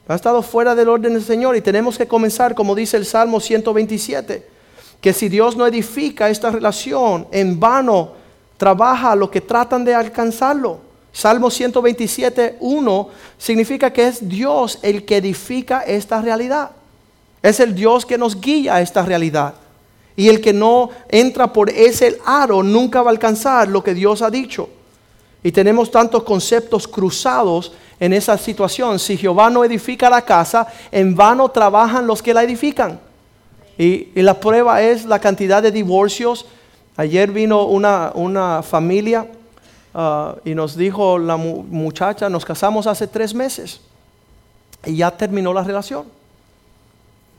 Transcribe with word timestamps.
Ha 0.07 0.15
estado 0.15 0.41
fuera 0.41 0.73
del 0.73 0.87
orden 0.87 1.11
del 1.15 1.21
Señor 1.21 1.57
y 1.57 1.59
tenemos 1.59 1.97
que 1.97 2.07
comenzar, 2.07 2.55
como 2.55 2.73
dice 2.73 2.95
el 2.95 3.05
Salmo 3.05 3.41
127, 3.41 4.47
que 5.01 5.11
si 5.11 5.27
Dios 5.27 5.57
no 5.57 5.67
edifica 5.67 6.29
esta 6.29 6.49
relación, 6.49 7.27
en 7.29 7.59
vano 7.59 8.13
trabaja 8.55 9.17
lo 9.17 9.29
que 9.29 9.41
tratan 9.41 9.83
de 9.83 9.93
alcanzarlo. 9.93 10.86
Salmo 11.17 11.49
127, 11.49 12.57
1 12.59 13.09
significa 13.39 13.91
que 13.91 14.07
es 14.07 14.29
Dios 14.29 14.77
el 14.83 15.03
que 15.03 15.17
edifica 15.17 15.81
esta 15.81 16.21
realidad. 16.21 16.69
Es 17.41 17.59
el 17.59 17.73
Dios 17.73 18.05
que 18.05 18.19
nos 18.19 18.39
guía 18.39 18.75
a 18.75 18.81
esta 18.81 19.01
realidad. 19.01 19.55
Y 20.15 20.29
el 20.29 20.39
que 20.39 20.53
no 20.53 20.91
entra 21.09 21.51
por 21.51 21.71
ese 21.71 22.19
aro 22.23 22.61
nunca 22.61 23.01
va 23.01 23.09
a 23.09 23.13
alcanzar 23.13 23.67
lo 23.67 23.83
que 23.83 23.95
Dios 23.95 24.21
ha 24.21 24.29
dicho. 24.29 24.69
Y 25.41 25.51
tenemos 25.51 25.89
tantos 25.89 26.21
conceptos 26.21 26.87
cruzados 26.87 27.71
en 27.99 28.13
esa 28.13 28.37
situación. 28.37 28.99
Si 28.99 29.17
Jehová 29.17 29.49
no 29.49 29.65
edifica 29.65 30.11
la 30.11 30.21
casa, 30.21 30.67
en 30.91 31.15
vano 31.15 31.49
trabajan 31.49 32.05
los 32.05 32.21
que 32.21 32.35
la 32.35 32.43
edifican. 32.43 32.99
Y, 33.75 34.09
y 34.13 34.21
la 34.21 34.39
prueba 34.39 34.83
es 34.83 35.03
la 35.03 35.17
cantidad 35.17 35.63
de 35.63 35.71
divorcios. 35.71 36.45
Ayer 36.95 37.31
vino 37.31 37.65
una, 37.65 38.11
una 38.13 38.61
familia 38.61 39.25
Ah, 39.99 40.35
y 40.45 40.53
nos 40.53 40.77
dijo 40.77 41.17
la 41.17 41.37
muchacha, 41.37 42.29
nos 42.29 42.45
casamos 42.45 42.85
hace 42.85 43.07
tres 43.07 43.33
meses 43.33 43.81
y 44.85 44.97
ya 44.97 45.09
terminó 45.09 45.51
la 45.53 45.63
relación. 45.63 46.05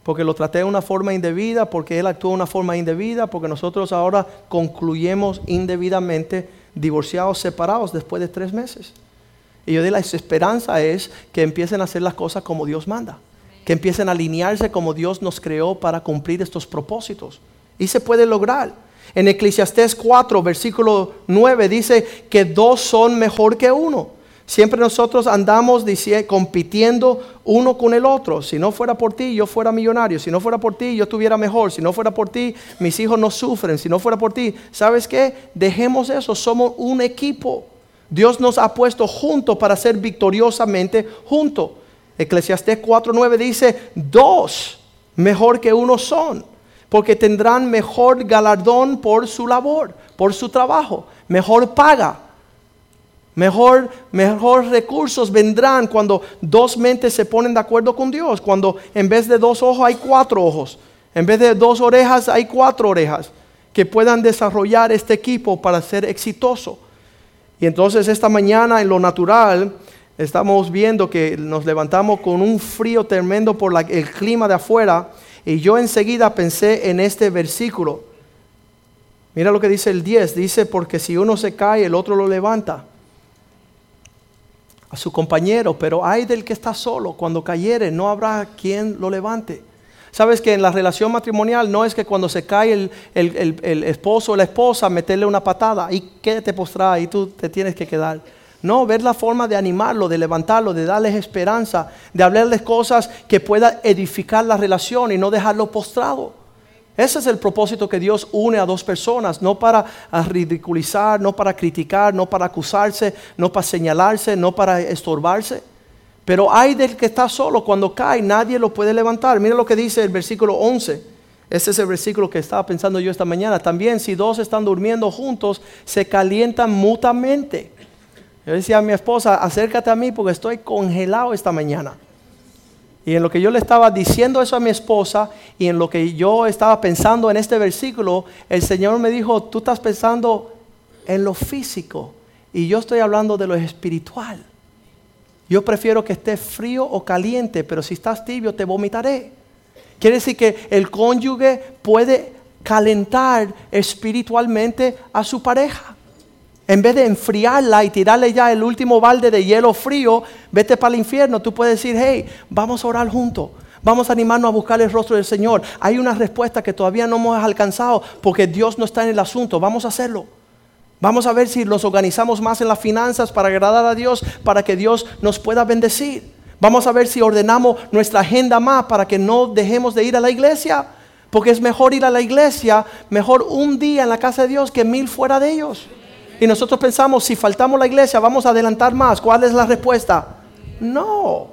Porque 0.02 0.24
lo 0.24 0.34
traté 0.34 0.58
de 0.58 0.64
una 0.64 0.82
forma 0.82 1.14
indebida, 1.14 1.70
porque 1.70 2.00
él 2.00 2.08
actuó 2.08 2.30
de 2.30 2.34
una 2.34 2.48
forma 2.48 2.76
indebida, 2.76 3.28
porque 3.28 3.46
nosotros 3.46 3.92
ahora 3.92 4.26
concluyemos 4.48 5.40
indebidamente 5.46 6.50
divorciados, 6.74 7.38
separados 7.38 7.92
después 7.92 8.18
de 8.18 8.26
tres 8.26 8.52
meses. 8.52 8.92
Y 9.64 9.74
yo 9.74 9.82
de 9.84 9.92
la 9.92 10.00
esperanza 10.00 10.82
es 10.82 11.12
que 11.30 11.42
empiecen 11.42 11.80
a 11.80 11.84
hacer 11.84 12.02
las 12.02 12.14
cosas 12.14 12.42
como 12.42 12.66
Dios 12.66 12.88
manda, 12.88 13.18
que 13.64 13.72
empiecen 13.72 14.08
a 14.08 14.12
alinearse 14.12 14.72
como 14.72 14.94
Dios 14.94 15.22
nos 15.22 15.40
creó 15.40 15.76
para 15.76 16.00
cumplir 16.00 16.42
estos 16.42 16.66
propósitos. 16.66 17.40
Y 17.78 17.86
se 17.86 18.00
puede 18.00 18.26
lograr. 18.26 18.87
En 19.18 19.26
Eclesiastés 19.26 19.96
4, 19.96 20.44
versículo 20.44 21.12
9 21.26 21.68
dice 21.68 22.06
que 22.30 22.44
dos 22.44 22.80
son 22.80 23.18
mejor 23.18 23.56
que 23.56 23.72
uno. 23.72 24.10
Siempre 24.46 24.78
nosotros 24.78 25.26
andamos 25.26 25.84
compitiendo 26.28 27.20
uno 27.44 27.76
con 27.76 27.94
el 27.94 28.06
otro. 28.06 28.42
Si 28.42 28.60
no 28.60 28.70
fuera 28.70 28.94
por 28.94 29.12
ti, 29.14 29.34
yo 29.34 29.44
fuera 29.44 29.72
millonario. 29.72 30.20
Si 30.20 30.30
no 30.30 30.38
fuera 30.38 30.58
por 30.58 30.76
ti, 30.76 30.94
yo 30.94 31.02
estuviera 31.02 31.36
mejor. 31.36 31.72
Si 31.72 31.82
no 31.82 31.92
fuera 31.92 32.12
por 32.12 32.28
ti, 32.28 32.54
mis 32.78 33.00
hijos 33.00 33.18
no 33.18 33.28
sufren. 33.28 33.76
Si 33.76 33.88
no 33.88 33.98
fuera 33.98 34.16
por 34.16 34.32
ti, 34.32 34.54
¿sabes 34.70 35.08
qué? 35.08 35.34
Dejemos 35.52 36.10
eso. 36.10 36.36
Somos 36.36 36.74
un 36.76 37.00
equipo. 37.00 37.66
Dios 38.08 38.38
nos 38.38 38.56
ha 38.56 38.72
puesto 38.72 39.08
juntos 39.08 39.58
para 39.58 39.74
ser 39.74 39.96
victoriosamente 39.96 41.08
juntos. 41.24 41.72
Eclesiastés 42.16 42.80
4.9 42.80 43.36
dice, 43.36 43.90
dos 43.96 44.78
mejor 45.16 45.58
que 45.58 45.72
uno 45.72 45.98
son 45.98 46.44
porque 46.88 47.16
tendrán 47.16 47.70
mejor 47.70 48.24
galardón 48.24 48.98
por 49.00 49.28
su 49.28 49.46
labor, 49.46 49.94
por 50.16 50.32
su 50.32 50.48
trabajo, 50.48 51.06
mejor 51.26 51.74
paga, 51.74 52.18
mejor, 53.34 53.90
mejor 54.10 54.66
recursos 54.66 55.30
vendrán 55.30 55.86
cuando 55.86 56.22
dos 56.40 56.76
mentes 56.76 57.12
se 57.12 57.24
ponen 57.24 57.54
de 57.54 57.60
acuerdo 57.60 57.94
con 57.94 58.10
Dios, 58.10 58.40
cuando 58.40 58.76
en 58.94 59.08
vez 59.08 59.28
de 59.28 59.38
dos 59.38 59.62
ojos 59.62 59.84
hay 59.84 59.96
cuatro 59.96 60.42
ojos, 60.42 60.78
en 61.14 61.26
vez 61.26 61.38
de 61.38 61.54
dos 61.54 61.80
orejas 61.80 62.28
hay 62.28 62.46
cuatro 62.46 62.88
orejas, 62.88 63.30
que 63.72 63.84
puedan 63.84 64.22
desarrollar 64.22 64.90
este 64.90 65.14
equipo 65.14 65.60
para 65.60 65.80
ser 65.82 66.04
exitoso. 66.04 66.78
Y 67.60 67.66
entonces 67.66 68.08
esta 68.08 68.28
mañana 68.28 68.80
en 68.80 68.88
lo 68.88 68.98
natural 68.98 69.74
estamos 70.16 70.70
viendo 70.70 71.10
que 71.10 71.36
nos 71.36 71.64
levantamos 71.64 72.20
con 72.20 72.40
un 72.40 72.58
frío 72.58 73.04
tremendo 73.04 73.54
por 73.54 73.72
el 73.88 74.10
clima 74.10 74.48
de 74.48 74.54
afuera 74.54 75.10
y 75.44 75.60
yo 75.60 75.78
enseguida 75.78 76.34
pensé 76.34 76.90
en 76.90 77.00
este 77.00 77.30
versículo. 77.30 78.04
Mira 79.34 79.50
lo 79.50 79.60
que 79.60 79.68
dice 79.68 79.90
el 79.90 80.02
10. 80.02 80.34
Dice, 80.34 80.66
porque 80.66 80.98
si 80.98 81.16
uno 81.16 81.36
se 81.36 81.54
cae, 81.54 81.84
el 81.84 81.94
otro 81.94 82.16
lo 82.16 82.26
levanta 82.26 82.84
a 84.90 84.96
su 84.96 85.12
compañero, 85.12 85.78
pero 85.78 86.04
hay 86.04 86.24
del 86.24 86.44
que 86.44 86.52
está 86.52 86.74
solo. 86.74 87.12
Cuando 87.12 87.44
cayere, 87.44 87.90
no 87.90 88.08
habrá 88.08 88.48
quien 88.60 88.96
lo 89.00 89.10
levante. 89.10 89.62
Sabes 90.10 90.40
que 90.40 90.54
en 90.54 90.62
la 90.62 90.72
relación 90.72 91.12
matrimonial 91.12 91.70
no 91.70 91.84
es 91.84 91.94
que 91.94 92.04
cuando 92.04 92.28
se 92.28 92.46
cae 92.46 92.72
el, 92.72 92.90
el 93.14 93.84
esposo 93.84 94.32
o 94.32 94.36
la 94.36 94.44
esposa, 94.44 94.88
meterle 94.88 95.26
una 95.26 95.44
patada 95.44 95.92
y 95.92 96.00
quédate 96.22 96.52
postrada 96.52 96.98
y 96.98 97.06
tú 97.06 97.28
te 97.28 97.48
tienes 97.48 97.74
que 97.74 97.86
quedar. 97.86 98.20
No, 98.60 98.86
ver 98.86 99.02
la 99.02 99.14
forma 99.14 99.46
de 99.46 99.56
animarlo, 99.56 100.08
de 100.08 100.18
levantarlo, 100.18 100.74
de 100.74 100.84
darles 100.84 101.14
esperanza, 101.14 101.92
de 102.12 102.24
hablarles 102.24 102.62
cosas 102.62 103.08
que 103.28 103.38
puedan 103.38 103.78
edificar 103.84 104.44
la 104.44 104.56
relación 104.56 105.12
y 105.12 105.18
no 105.18 105.30
dejarlo 105.30 105.70
postrado. 105.70 106.32
Ese 106.96 107.20
es 107.20 107.28
el 107.28 107.38
propósito 107.38 107.88
que 107.88 108.00
Dios 108.00 108.26
une 108.32 108.58
a 108.58 108.66
dos 108.66 108.82
personas, 108.82 109.40
no 109.40 109.56
para 109.56 109.84
ridiculizar, 110.28 111.20
no 111.20 111.32
para 111.34 111.54
criticar, 111.54 112.12
no 112.12 112.26
para 112.26 112.46
acusarse, 112.46 113.14
no 113.36 113.52
para 113.52 113.62
señalarse, 113.62 114.34
no 114.34 114.52
para 114.52 114.80
estorbarse. 114.80 115.62
Pero 116.24 116.52
hay 116.52 116.74
del 116.74 116.96
que 116.96 117.06
está 117.06 117.28
solo, 117.28 117.64
cuando 117.64 117.94
cae 117.94 118.20
nadie 118.20 118.58
lo 118.58 118.74
puede 118.74 118.92
levantar. 118.92 119.38
Mira 119.38 119.54
lo 119.54 119.64
que 119.64 119.76
dice 119.76 120.02
el 120.02 120.08
versículo 120.08 120.54
11. 120.54 121.00
Ese 121.48 121.70
es 121.70 121.78
el 121.78 121.86
versículo 121.86 122.28
que 122.28 122.40
estaba 122.40 122.66
pensando 122.66 122.98
yo 122.98 123.12
esta 123.12 123.24
mañana. 123.24 123.60
También 123.60 124.00
si 124.00 124.16
dos 124.16 124.40
están 124.40 124.64
durmiendo 124.64 125.08
juntos, 125.12 125.62
se 125.84 126.08
calientan 126.08 126.70
mutuamente. 126.72 127.70
Yo 128.48 128.54
decía 128.54 128.78
a 128.78 128.82
mi 128.82 128.94
esposa, 128.94 129.34
acércate 129.34 129.90
a 129.90 129.94
mí 129.94 130.10
porque 130.10 130.32
estoy 130.32 130.56
congelado 130.56 131.34
esta 131.34 131.52
mañana. 131.52 131.98
Y 133.04 133.14
en 133.14 133.22
lo 133.22 133.30
que 133.30 133.42
yo 133.42 133.50
le 133.50 133.58
estaba 133.58 133.90
diciendo 133.90 134.40
eso 134.40 134.56
a 134.56 134.60
mi 134.60 134.70
esposa 134.70 135.28
y 135.58 135.66
en 135.66 135.78
lo 135.78 135.90
que 135.90 136.14
yo 136.14 136.46
estaba 136.46 136.80
pensando 136.80 137.30
en 137.30 137.36
este 137.36 137.58
versículo, 137.58 138.24
el 138.48 138.62
Señor 138.62 138.98
me 139.00 139.10
dijo, 139.10 139.42
tú 139.42 139.58
estás 139.58 139.80
pensando 139.80 140.54
en 141.06 141.24
lo 141.24 141.34
físico 141.34 142.14
y 142.54 142.68
yo 142.68 142.78
estoy 142.78 143.00
hablando 143.00 143.36
de 143.36 143.48
lo 143.48 143.54
espiritual. 143.54 144.42
Yo 145.50 145.62
prefiero 145.62 146.02
que 146.02 146.14
esté 146.14 146.38
frío 146.38 146.86
o 146.86 147.04
caliente, 147.04 147.64
pero 147.64 147.82
si 147.82 147.92
estás 147.92 148.24
tibio 148.24 148.54
te 148.54 148.64
vomitaré. 148.64 149.30
Quiere 150.00 150.16
decir 150.16 150.38
que 150.38 150.68
el 150.70 150.90
cónyuge 150.90 151.62
puede 151.82 152.32
calentar 152.62 153.52
espiritualmente 153.70 154.96
a 155.12 155.22
su 155.22 155.42
pareja. 155.42 155.97
En 156.68 156.82
vez 156.82 156.94
de 156.94 157.06
enfriarla 157.06 157.82
y 157.82 157.88
tirarle 157.88 158.30
ya 158.30 158.52
el 158.52 158.62
último 158.62 159.00
balde 159.00 159.30
de 159.30 159.42
hielo 159.42 159.72
frío, 159.72 160.22
vete 160.52 160.76
para 160.76 160.92
el 160.92 161.00
infierno. 161.00 161.40
Tú 161.40 161.54
puedes 161.54 161.76
decir, 161.76 161.96
hey, 161.98 162.26
vamos 162.50 162.84
a 162.84 162.88
orar 162.88 163.08
juntos. 163.08 163.48
Vamos 163.82 164.10
a 164.10 164.12
animarnos 164.12 164.50
a 164.50 164.52
buscar 164.52 164.78
el 164.82 164.92
rostro 164.92 165.16
del 165.16 165.24
Señor. 165.24 165.62
Hay 165.80 165.98
una 165.98 166.12
respuesta 166.12 166.62
que 166.62 166.74
todavía 166.74 167.06
no 167.06 167.16
hemos 167.16 167.42
alcanzado 167.42 168.02
porque 168.20 168.46
Dios 168.46 168.78
no 168.78 168.84
está 168.84 169.02
en 169.04 169.08
el 169.08 169.18
asunto. 169.18 169.58
Vamos 169.58 169.86
a 169.86 169.88
hacerlo. 169.88 170.26
Vamos 171.00 171.26
a 171.26 171.32
ver 171.32 171.48
si 171.48 171.64
nos 171.64 171.86
organizamos 171.86 172.38
más 172.42 172.60
en 172.60 172.68
las 172.68 172.78
finanzas 172.78 173.32
para 173.32 173.48
agradar 173.48 173.86
a 173.86 173.94
Dios, 173.94 174.22
para 174.44 174.62
que 174.62 174.76
Dios 174.76 175.06
nos 175.22 175.38
pueda 175.38 175.64
bendecir. 175.64 176.34
Vamos 176.60 176.86
a 176.86 176.92
ver 176.92 177.06
si 177.06 177.22
ordenamos 177.22 177.78
nuestra 177.92 178.20
agenda 178.20 178.60
más 178.60 178.84
para 178.84 179.08
que 179.08 179.18
no 179.18 179.46
dejemos 179.46 179.94
de 179.94 180.04
ir 180.04 180.16
a 180.16 180.20
la 180.20 180.28
iglesia. 180.28 180.86
Porque 181.30 181.50
es 181.50 181.62
mejor 181.62 181.94
ir 181.94 182.04
a 182.04 182.10
la 182.10 182.20
iglesia, 182.20 182.84
mejor 183.08 183.46
un 183.48 183.78
día 183.78 184.02
en 184.02 184.10
la 184.10 184.18
casa 184.18 184.42
de 184.42 184.48
Dios 184.48 184.70
que 184.70 184.84
mil 184.84 185.08
fuera 185.08 185.40
de 185.40 185.52
ellos. 185.52 185.86
Y 186.40 186.46
nosotros 186.46 186.78
pensamos, 186.78 187.24
si 187.24 187.34
faltamos 187.34 187.78
la 187.78 187.86
iglesia, 187.86 188.20
vamos 188.20 188.46
a 188.46 188.50
adelantar 188.50 188.94
más. 188.94 189.20
¿Cuál 189.20 189.44
es 189.44 189.52
la 189.52 189.66
respuesta? 189.66 190.36
No. 190.80 191.48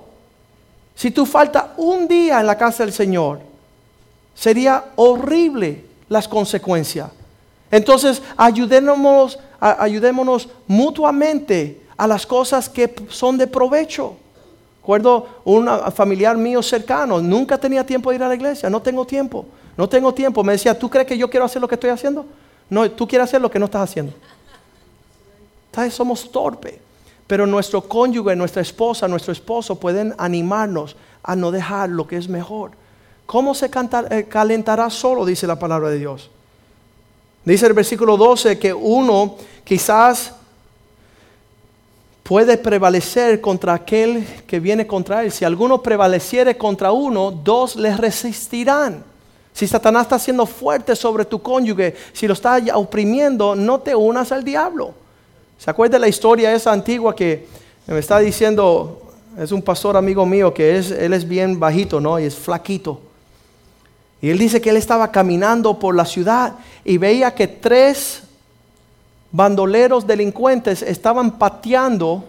Si 0.93 1.11
tú 1.11 1.25
faltas 1.25 1.65
un 1.77 2.07
día 2.07 2.39
en 2.39 2.47
la 2.47 2.57
casa 2.57 2.83
del 2.83 2.93
Señor, 2.93 3.39
sería 4.35 4.85
horrible 4.95 5.85
las 6.07 6.27
consecuencias. 6.27 7.09
Entonces, 7.71 8.21
ayudémonos, 8.37 9.39
ayudémonos 9.59 10.47
mutuamente 10.67 11.81
a 11.97 12.05
las 12.05 12.25
cosas 12.25 12.69
que 12.69 12.93
son 13.09 13.37
de 13.37 13.47
provecho. 13.47 14.15
Recuerdo 14.81 15.27
un 15.45 15.67
familiar 15.95 16.37
mío 16.37 16.61
cercano, 16.61 17.19
nunca 17.19 17.57
tenía 17.57 17.83
tiempo 17.83 18.11
de 18.11 18.17
ir 18.17 18.23
a 18.23 18.27
la 18.27 18.35
iglesia, 18.35 18.69
no 18.69 18.83
tengo 18.83 19.03
tiempo, 19.03 19.47
no 19.75 19.89
tengo 19.89 20.13
tiempo. 20.13 20.43
Me 20.43 20.53
decía, 20.53 20.77
¿tú 20.77 20.87
crees 20.91 21.07
que 21.07 21.17
yo 21.17 21.27
quiero 21.27 21.47
hacer 21.47 21.59
lo 21.59 21.67
que 21.67 21.73
estoy 21.73 21.89
haciendo? 21.89 22.23
No, 22.69 22.89
tú 22.91 23.07
quieres 23.07 23.27
hacer 23.27 23.41
lo 23.41 23.49
que 23.49 23.57
no 23.57 23.65
estás 23.65 23.89
haciendo 23.89 24.13
somos 25.91 26.31
torpe. 26.31 26.81
Pero 27.27 27.47
nuestro 27.47 27.81
cónyuge, 27.81 28.35
nuestra 28.35 28.61
esposa, 28.61 29.07
nuestro 29.07 29.31
esposo 29.31 29.75
pueden 29.79 30.13
animarnos 30.17 30.95
a 31.23 31.35
no 31.35 31.51
dejar 31.51 31.89
lo 31.89 32.07
que 32.07 32.17
es 32.17 32.29
mejor. 32.29 32.71
¿Cómo 33.25 33.55
se 33.55 33.65
eh, 34.09 34.25
calentará 34.29 34.89
solo? 34.89 35.25
Dice 35.25 35.47
la 35.47 35.57
palabra 35.57 35.89
de 35.89 35.97
Dios. 35.97 36.29
Dice 37.43 37.65
el 37.65 37.73
versículo 37.73 38.17
12 38.17 38.59
que 38.59 38.73
uno 38.73 39.35
quizás 39.63 40.33
puede 42.21 42.57
prevalecer 42.57 43.39
contra 43.41 43.73
aquel 43.73 44.25
que 44.47 44.59
viene 44.59 44.87
contra 44.87 45.23
él. 45.23 45.31
Si 45.31 45.45
alguno 45.45 45.81
prevaleciere 45.81 46.57
contra 46.57 46.91
uno, 46.91 47.31
dos 47.31 47.75
le 47.75 47.95
resistirán. 47.95 49.03
Si 49.53 49.67
Satanás 49.67 50.03
está 50.03 50.19
siendo 50.19 50.45
fuerte 50.45 50.95
sobre 50.95 51.25
tu 51.25 51.41
cónyuge, 51.41 51.95
si 52.13 52.27
lo 52.27 52.33
está 52.33 52.59
oprimiendo, 52.73 53.55
no 53.55 53.79
te 53.79 53.95
unas 53.95 54.31
al 54.31 54.43
diablo. 54.43 54.93
¿Se 55.57 55.69
acuerda 55.69 55.97
la 55.97 56.07
historia 56.07 56.53
esa 56.53 56.71
antigua 56.71 57.15
que 57.15 57.47
me 57.87 57.99
está 57.99 58.19
diciendo, 58.19 59.01
es 59.37 59.51
un 59.51 59.61
pastor 59.61 59.95
amigo 59.97 60.25
mío 60.25 60.53
que 60.53 60.77
es, 60.77 60.91
él 60.91 61.13
es 61.13 61.27
bien 61.27 61.59
bajito, 61.59 61.99
¿no? 61.99 62.19
Y 62.19 62.25
es 62.25 62.35
flaquito. 62.35 63.01
Y 64.21 64.29
él 64.29 64.37
dice 64.37 64.59
que 64.59 64.69
él 64.69 64.77
estaba 64.77 65.11
caminando 65.11 65.77
por 65.77 65.95
la 65.95 66.05
ciudad 66.05 66.55
y 66.83 66.97
veía 66.97 67.33
que 67.33 67.47
tres 67.47 68.23
bandoleros 69.31 70.07
delincuentes 70.07 70.81
estaban 70.81 71.31
pateando 71.37 72.23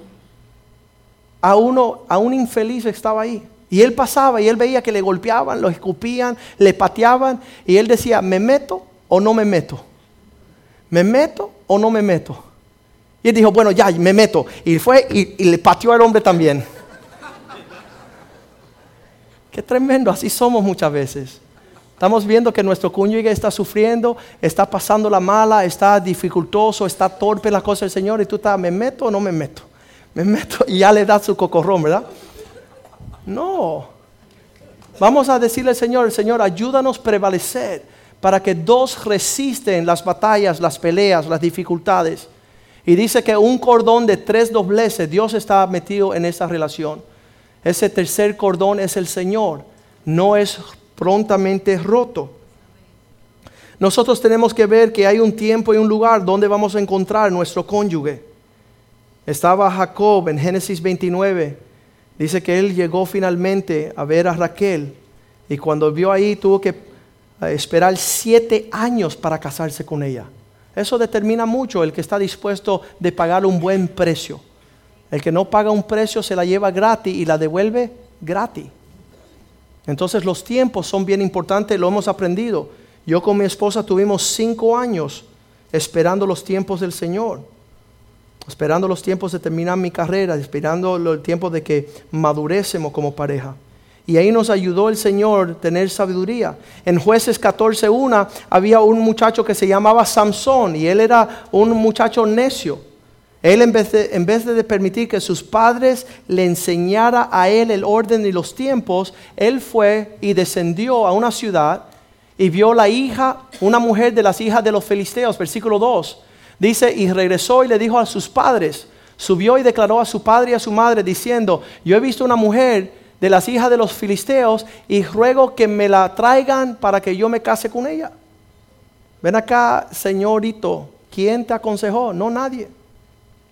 a 1.40 1.56
uno, 1.56 2.00
a 2.08 2.18
un 2.18 2.34
infeliz 2.34 2.84
que 2.84 2.90
estaba 2.90 3.22
ahí. 3.22 3.42
Y 3.70 3.82
él 3.82 3.94
pasaba 3.94 4.40
y 4.40 4.48
él 4.48 4.56
veía 4.56 4.82
que 4.82 4.92
le 4.92 5.00
golpeaban, 5.00 5.60
lo 5.60 5.68
escupían, 5.68 6.36
le 6.58 6.74
pateaban. 6.74 7.40
Y 7.64 7.76
él 7.76 7.86
decía, 7.86 8.20
¿me 8.20 8.40
meto 8.40 8.84
o 9.08 9.20
no 9.20 9.32
me 9.32 9.44
meto? 9.44 9.80
¿Me 10.90 11.02
meto 11.02 11.50
o 11.66 11.78
no 11.78 11.90
me 11.90 12.02
meto? 12.02 12.45
Y 13.22 13.28
él 13.28 13.34
dijo, 13.34 13.50
bueno, 13.50 13.70
ya, 13.70 13.90
me 13.90 14.12
meto. 14.12 14.46
Y 14.64 14.78
fue 14.78 15.06
y, 15.10 15.44
le 15.44 15.58
pateó 15.58 15.92
al 15.92 16.00
hombre 16.00 16.20
también. 16.20 16.64
Qué 19.50 19.62
tremendo, 19.62 20.10
así 20.10 20.28
somos 20.28 20.62
muchas 20.62 20.92
veces. 20.92 21.40
Estamos 21.94 22.26
viendo 22.26 22.52
que 22.52 22.62
nuestro 22.62 22.92
cónyuge 22.92 23.30
está 23.30 23.50
sufriendo, 23.50 24.18
está 24.42 24.68
pasando 24.68 25.08
la 25.08 25.18
mala, 25.18 25.64
está 25.64 25.98
dificultoso, 25.98 26.84
está 26.84 27.08
torpe 27.08 27.50
la 27.50 27.62
cosa 27.62 27.86
del 27.86 27.90
Señor 27.90 28.20
y 28.20 28.26
tú 28.26 28.36
estás, 28.36 28.58
¿me 28.58 28.70
meto 28.70 29.06
o 29.06 29.10
no 29.10 29.18
me 29.18 29.32
meto? 29.32 29.62
Me 30.12 30.22
meto 30.22 30.64
y 30.68 30.78
ya 30.80 30.92
le 30.92 31.06
das 31.06 31.24
su 31.24 31.34
cocorrón, 31.34 31.84
¿verdad? 31.84 32.04
No. 33.24 33.88
Vamos 34.98 35.28
a 35.28 35.38
decirle 35.38 35.70
al 35.70 35.76
Señor, 35.76 36.12
Señor, 36.12 36.40
ayúdanos 36.42 36.98
a 36.98 37.02
prevalecer 37.02 37.82
para 38.20 38.42
que 38.42 38.54
dos 38.54 39.04
resisten 39.04 39.84
las 39.84 40.04
batallas, 40.04 40.60
las 40.60 40.78
peleas, 40.78 41.26
las 41.26 41.40
dificultades. 41.40 42.28
Y 42.86 42.94
dice 42.94 43.24
que 43.24 43.36
un 43.36 43.58
cordón 43.58 44.06
de 44.06 44.16
tres 44.16 44.52
dobleces, 44.52 45.10
Dios 45.10 45.34
está 45.34 45.66
metido 45.66 46.14
en 46.14 46.24
esa 46.24 46.46
relación. 46.46 47.02
Ese 47.64 47.90
tercer 47.90 48.36
cordón 48.36 48.78
es 48.78 48.96
el 48.96 49.08
Señor, 49.08 49.64
no 50.04 50.36
es 50.36 50.56
prontamente 50.94 51.76
roto. 51.78 52.30
Nosotros 53.80 54.20
tenemos 54.20 54.54
que 54.54 54.66
ver 54.66 54.92
que 54.92 55.04
hay 55.04 55.18
un 55.18 55.34
tiempo 55.34 55.74
y 55.74 55.76
un 55.76 55.88
lugar 55.88 56.24
donde 56.24 56.46
vamos 56.46 56.76
a 56.76 56.80
encontrar 56.80 57.30
nuestro 57.32 57.66
cónyuge. 57.66 58.22
Estaba 59.26 59.68
Jacob 59.68 60.28
en 60.28 60.38
Génesis 60.38 60.80
29. 60.80 61.58
Dice 62.16 62.40
que 62.40 62.56
él 62.56 62.74
llegó 62.74 63.04
finalmente 63.04 63.92
a 63.96 64.04
ver 64.04 64.28
a 64.28 64.32
Raquel 64.32 64.94
y 65.48 65.58
cuando 65.58 65.92
vio 65.92 66.12
ahí 66.12 66.36
tuvo 66.36 66.60
que 66.60 66.68
eh, 66.70 66.74
esperar 67.52 67.96
siete 67.96 68.68
años 68.70 69.16
para 69.16 69.38
casarse 69.38 69.84
con 69.84 70.04
ella. 70.04 70.24
Eso 70.76 70.98
determina 70.98 71.46
mucho 71.46 71.82
el 71.82 71.92
que 71.92 72.02
está 72.02 72.18
dispuesto 72.18 72.82
de 73.00 73.10
pagar 73.10 73.46
un 73.46 73.58
buen 73.58 73.88
precio. 73.88 74.40
El 75.10 75.22
que 75.22 75.32
no 75.32 75.46
paga 75.46 75.70
un 75.70 75.82
precio 75.82 76.22
se 76.22 76.36
la 76.36 76.44
lleva 76.44 76.70
gratis 76.70 77.14
y 77.14 77.24
la 77.24 77.38
devuelve 77.38 77.90
gratis. 78.20 78.66
Entonces 79.86 80.24
los 80.24 80.44
tiempos 80.44 80.86
son 80.86 81.06
bien 81.06 81.22
importantes, 81.22 81.80
lo 81.80 81.88
hemos 81.88 82.08
aprendido. 82.08 82.68
Yo 83.06 83.22
con 83.22 83.38
mi 83.38 83.46
esposa 83.46 83.84
tuvimos 83.84 84.22
cinco 84.22 84.76
años 84.76 85.24
esperando 85.72 86.26
los 86.26 86.44
tiempos 86.44 86.80
del 86.80 86.92
Señor, 86.92 87.40
esperando 88.46 88.86
los 88.86 89.02
tiempos 89.02 89.32
de 89.32 89.38
terminar 89.38 89.78
mi 89.78 89.90
carrera, 89.90 90.34
esperando 90.34 90.96
el 90.96 91.22
tiempo 91.22 91.48
de 91.48 91.62
que 91.62 91.88
madurecemos 92.10 92.92
como 92.92 93.14
pareja. 93.14 93.54
Y 94.06 94.16
ahí 94.16 94.30
nos 94.30 94.50
ayudó 94.50 94.88
el 94.88 94.96
Señor 94.96 95.56
tener 95.56 95.90
sabiduría. 95.90 96.56
En 96.84 96.98
jueces 97.00 97.40
14.1 97.40 98.28
había 98.48 98.80
un 98.80 99.00
muchacho 99.00 99.44
que 99.44 99.54
se 99.54 99.66
llamaba 99.66 100.06
Samson 100.06 100.76
y 100.76 100.86
él 100.86 101.00
era 101.00 101.46
un 101.50 101.70
muchacho 101.70 102.24
necio. 102.24 102.78
Él 103.42 103.62
en 103.62 103.72
vez, 103.72 103.92
de, 103.92 104.10
en 104.12 104.24
vez 104.24 104.44
de 104.44 104.64
permitir 104.64 105.08
que 105.08 105.20
sus 105.20 105.42
padres 105.42 106.06
le 106.28 106.44
enseñara 106.44 107.28
a 107.32 107.48
él 107.48 107.70
el 107.70 107.84
orden 107.84 108.24
y 108.24 108.32
los 108.32 108.54
tiempos, 108.54 109.12
él 109.36 109.60
fue 109.60 110.16
y 110.20 110.32
descendió 110.34 111.06
a 111.06 111.12
una 111.12 111.32
ciudad 111.32 111.84
y 112.38 112.48
vio 112.48 112.74
la 112.74 112.88
hija, 112.88 113.42
una 113.60 113.78
mujer 113.78 114.14
de 114.14 114.22
las 114.22 114.40
hijas 114.40 114.62
de 114.62 114.72
los 114.72 114.84
filisteos, 114.84 115.36
versículo 115.36 115.78
2. 115.78 116.22
Dice, 116.58 116.92
y 116.94 117.10
regresó 117.10 117.64
y 117.64 117.68
le 117.68 117.78
dijo 117.78 117.98
a 117.98 118.06
sus 118.06 118.28
padres, 118.28 118.86
subió 119.16 119.58
y 119.58 119.62
declaró 119.62 120.00
a 120.00 120.04
su 120.04 120.22
padre 120.22 120.52
y 120.52 120.54
a 120.54 120.58
su 120.58 120.70
madre 120.70 121.02
diciendo, 121.02 121.62
yo 121.84 121.96
he 121.96 122.00
visto 122.00 122.24
una 122.24 122.36
mujer 122.36 123.05
de 123.20 123.30
las 123.30 123.48
hijas 123.48 123.70
de 123.70 123.76
los 123.76 123.92
filisteos 123.92 124.66
y 124.88 125.02
ruego 125.02 125.54
que 125.54 125.66
me 125.66 125.88
la 125.88 126.14
traigan 126.14 126.76
para 126.76 127.00
que 127.00 127.16
yo 127.16 127.28
me 127.28 127.40
case 127.40 127.70
con 127.70 127.86
ella. 127.86 128.12
Ven 129.22 129.34
acá, 129.34 129.88
señorito, 129.90 130.88
¿quién 131.10 131.44
te 131.44 131.54
aconsejó? 131.54 132.12
No 132.12 132.30
nadie. 132.30 132.68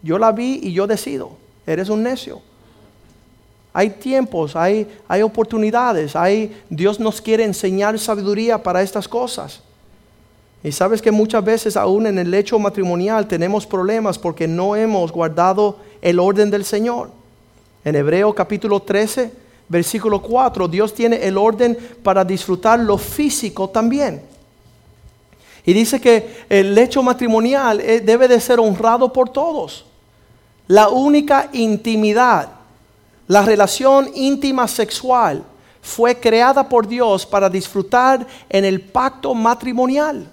Yo 0.03 0.19
la 0.19 0.33
vi 0.33 0.61
y 0.63 0.73
yo 0.73 0.87
decido. 0.87 1.31
Eres 1.67 1.89
un 1.89 2.03
necio. 2.03 2.43
Hay 3.73 3.91
tiempos, 3.91 4.55
hay, 4.55 4.87
hay 5.09 5.23
oportunidades, 5.23 6.15
hay, 6.15 6.57
Dios 6.71 7.01
nos 7.01 7.21
quiere 7.21 7.43
enseñar 7.43 7.99
sabiduría 7.99 8.63
para 8.63 8.83
estas 8.83 9.09
cosas. 9.09 9.63
Y 10.63 10.71
sabes 10.71 11.03
que 11.03 11.11
muchas 11.11 11.45
veces 11.45 11.77
aún 11.77 12.07
en 12.07 12.19
el 12.19 12.33
hecho 12.33 12.59
matrimonial 12.59 13.27
tenemos 13.27 13.67
problemas 13.67 14.19
porque 14.19 14.47
no 14.47 14.77
hemos 14.77 15.11
guardado 15.11 15.79
el 16.01 16.21
orden 16.21 16.51
del 16.51 16.65
Señor. 16.65 17.11
En 17.85 17.97
Hebreo 17.97 18.35
capítulo 18.35 18.81
13, 18.81 19.33
versículo 19.69 20.21
4, 20.21 20.69
Dios 20.69 20.95
tiene 20.95 21.17
el 21.25 21.37
orden 21.39 21.77
para 22.03 22.25
disfrutar 22.25 22.79
lo 22.81 22.99
físico 22.99 23.69
también. 23.69 24.23
Y 25.67 25.73
dice 25.73 26.01
que 26.01 26.45
el 26.49 26.77
hecho 26.77 27.03
matrimonial 27.03 27.81
eh, 27.81 28.01
debe 28.01 28.29
de 28.29 28.41
ser 28.41 28.61
honrado 28.61 29.13
por 29.13 29.31
todos. 29.31 29.87
La 30.67 30.89
única 30.89 31.49
intimidad 31.53 32.49
la 33.27 33.43
relación 33.43 34.11
íntima 34.15 34.69
sexual 34.69 35.43
fue 35.81 36.19
creada 36.19 36.69
por 36.69 36.87
Dios 36.87 37.25
para 37.25 37.49
disfrutar 37.49 38.27
en 38.49 38.65
el 38.65 38.81
pacto 38.81 39.35
matrimonial. 39.35 40.29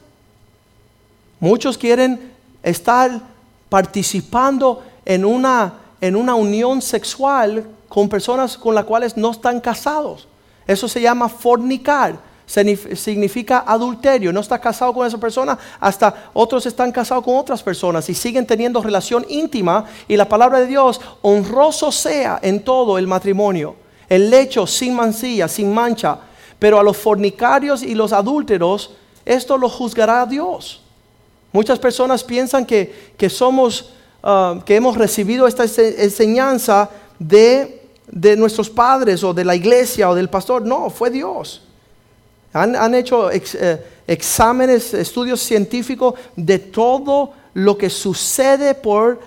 Muchos 1.40 1.78
quieren 1.78 2.32
estar 2.62 3.22
participando 3.70 4.84
en 5.06 5.24
una, 5.24 5.74
en 6.02 6.16
una 6.16 6.36
unión 6.36 6.82
sexual 6.82 7.66
con 7.92 8.08
personas 8.08 8.58
con 8.58 8.74
las 8.74 8.86
cuales 8.86 9.18
no 9.18 9.32
están 9.32 9.60
casados. 9.60 10.26
Eso 10.66 10.88
se 10.88 11.02
llama 11.02 11.28
fornicar 11.28 12.32
significa 12.46 13.64
adulterio. 13.68 14.32
No 14.32 14.40
está 14.40 14.60
casado 14.60 14.94
con 14.94 15.06
esa 15.06 15.18
persona, 15.18 15.58
hasta 15.78 16.32
otros 16.34 16.66
están 16.66 16.92
casados 16.92 17.26
con 17.26 17.36
otras 17.36 17.62
personas 17.62 18.10
y 18.10 18.14
siguen 18.14 18.48
teniendo 18.48 18.82
relación 18.82 19.26
íntima. 19.28 19.86
Y 20.08 20.16
la 20.16 20.28
palabra 20.28 20.60
de 20.60 20.68
Dios, 20.68 21.02
honroso 21.22 21.92
sea 21.92 22.40
en 22.42 22.64
todo 22.64 22.98
el 22.98 23.08
matrimonio, 23.08 23.76
el 24.08 24.30
lecho 24.30 24.66
sin 24.66 24.96
mancilla, 24.96 25.50
sin 25.50 25.74
mancha. 25.74 26.20
Pero 26.60 26.80
a 26.80 26.84
los 26.84 26.96
fornicarios 26.96 27.84
y 27.84 27.94
los 27.94 28.14
adúlteros, 28.14 28.92
esto 29.26 29.58
lo 29.58 29.68
juzgará 29.68 30.26
Dios. 30.26 30.82
Muchas 31.52 31.78
personas 31.78 32.24
piensan 32.24 32.66
que, 32.66 33.30
somos, 33.30 33.92
ah, 34.24 34.62
que 34.66 34.78
hemos 34.78 34.96
recibido 34.96 35.46
esta 35.46 35.64
enseñanza 35.64 36.90
de, 37.20 37.81
de 38.12 38.36
nuestros 38.36 38.70
padres 38.70 39.24
o 39.24 39.34
de 39.34 39.46
la 39.46 39.56
iglesia 39.56 40.10
o 40.10 40.16
del 40.16 40.30
pastor. 40.30 40.64
No, 40.64 40.90
fue 40.90 41.10
Dios. 41.10 41.64
Han, 42.54 42.94
hecho 42.96 43.32
eh, 43.32 43.86
exámenes, 44.06 44.94
estudios 44.94 45.40
científicos 45.40 46.16
de 46.36 46.60
todo 46.60 47.34
lo 47.54 47.78
que 47.78 47.90
sucede 47.90 48.76
por 48.76 49.20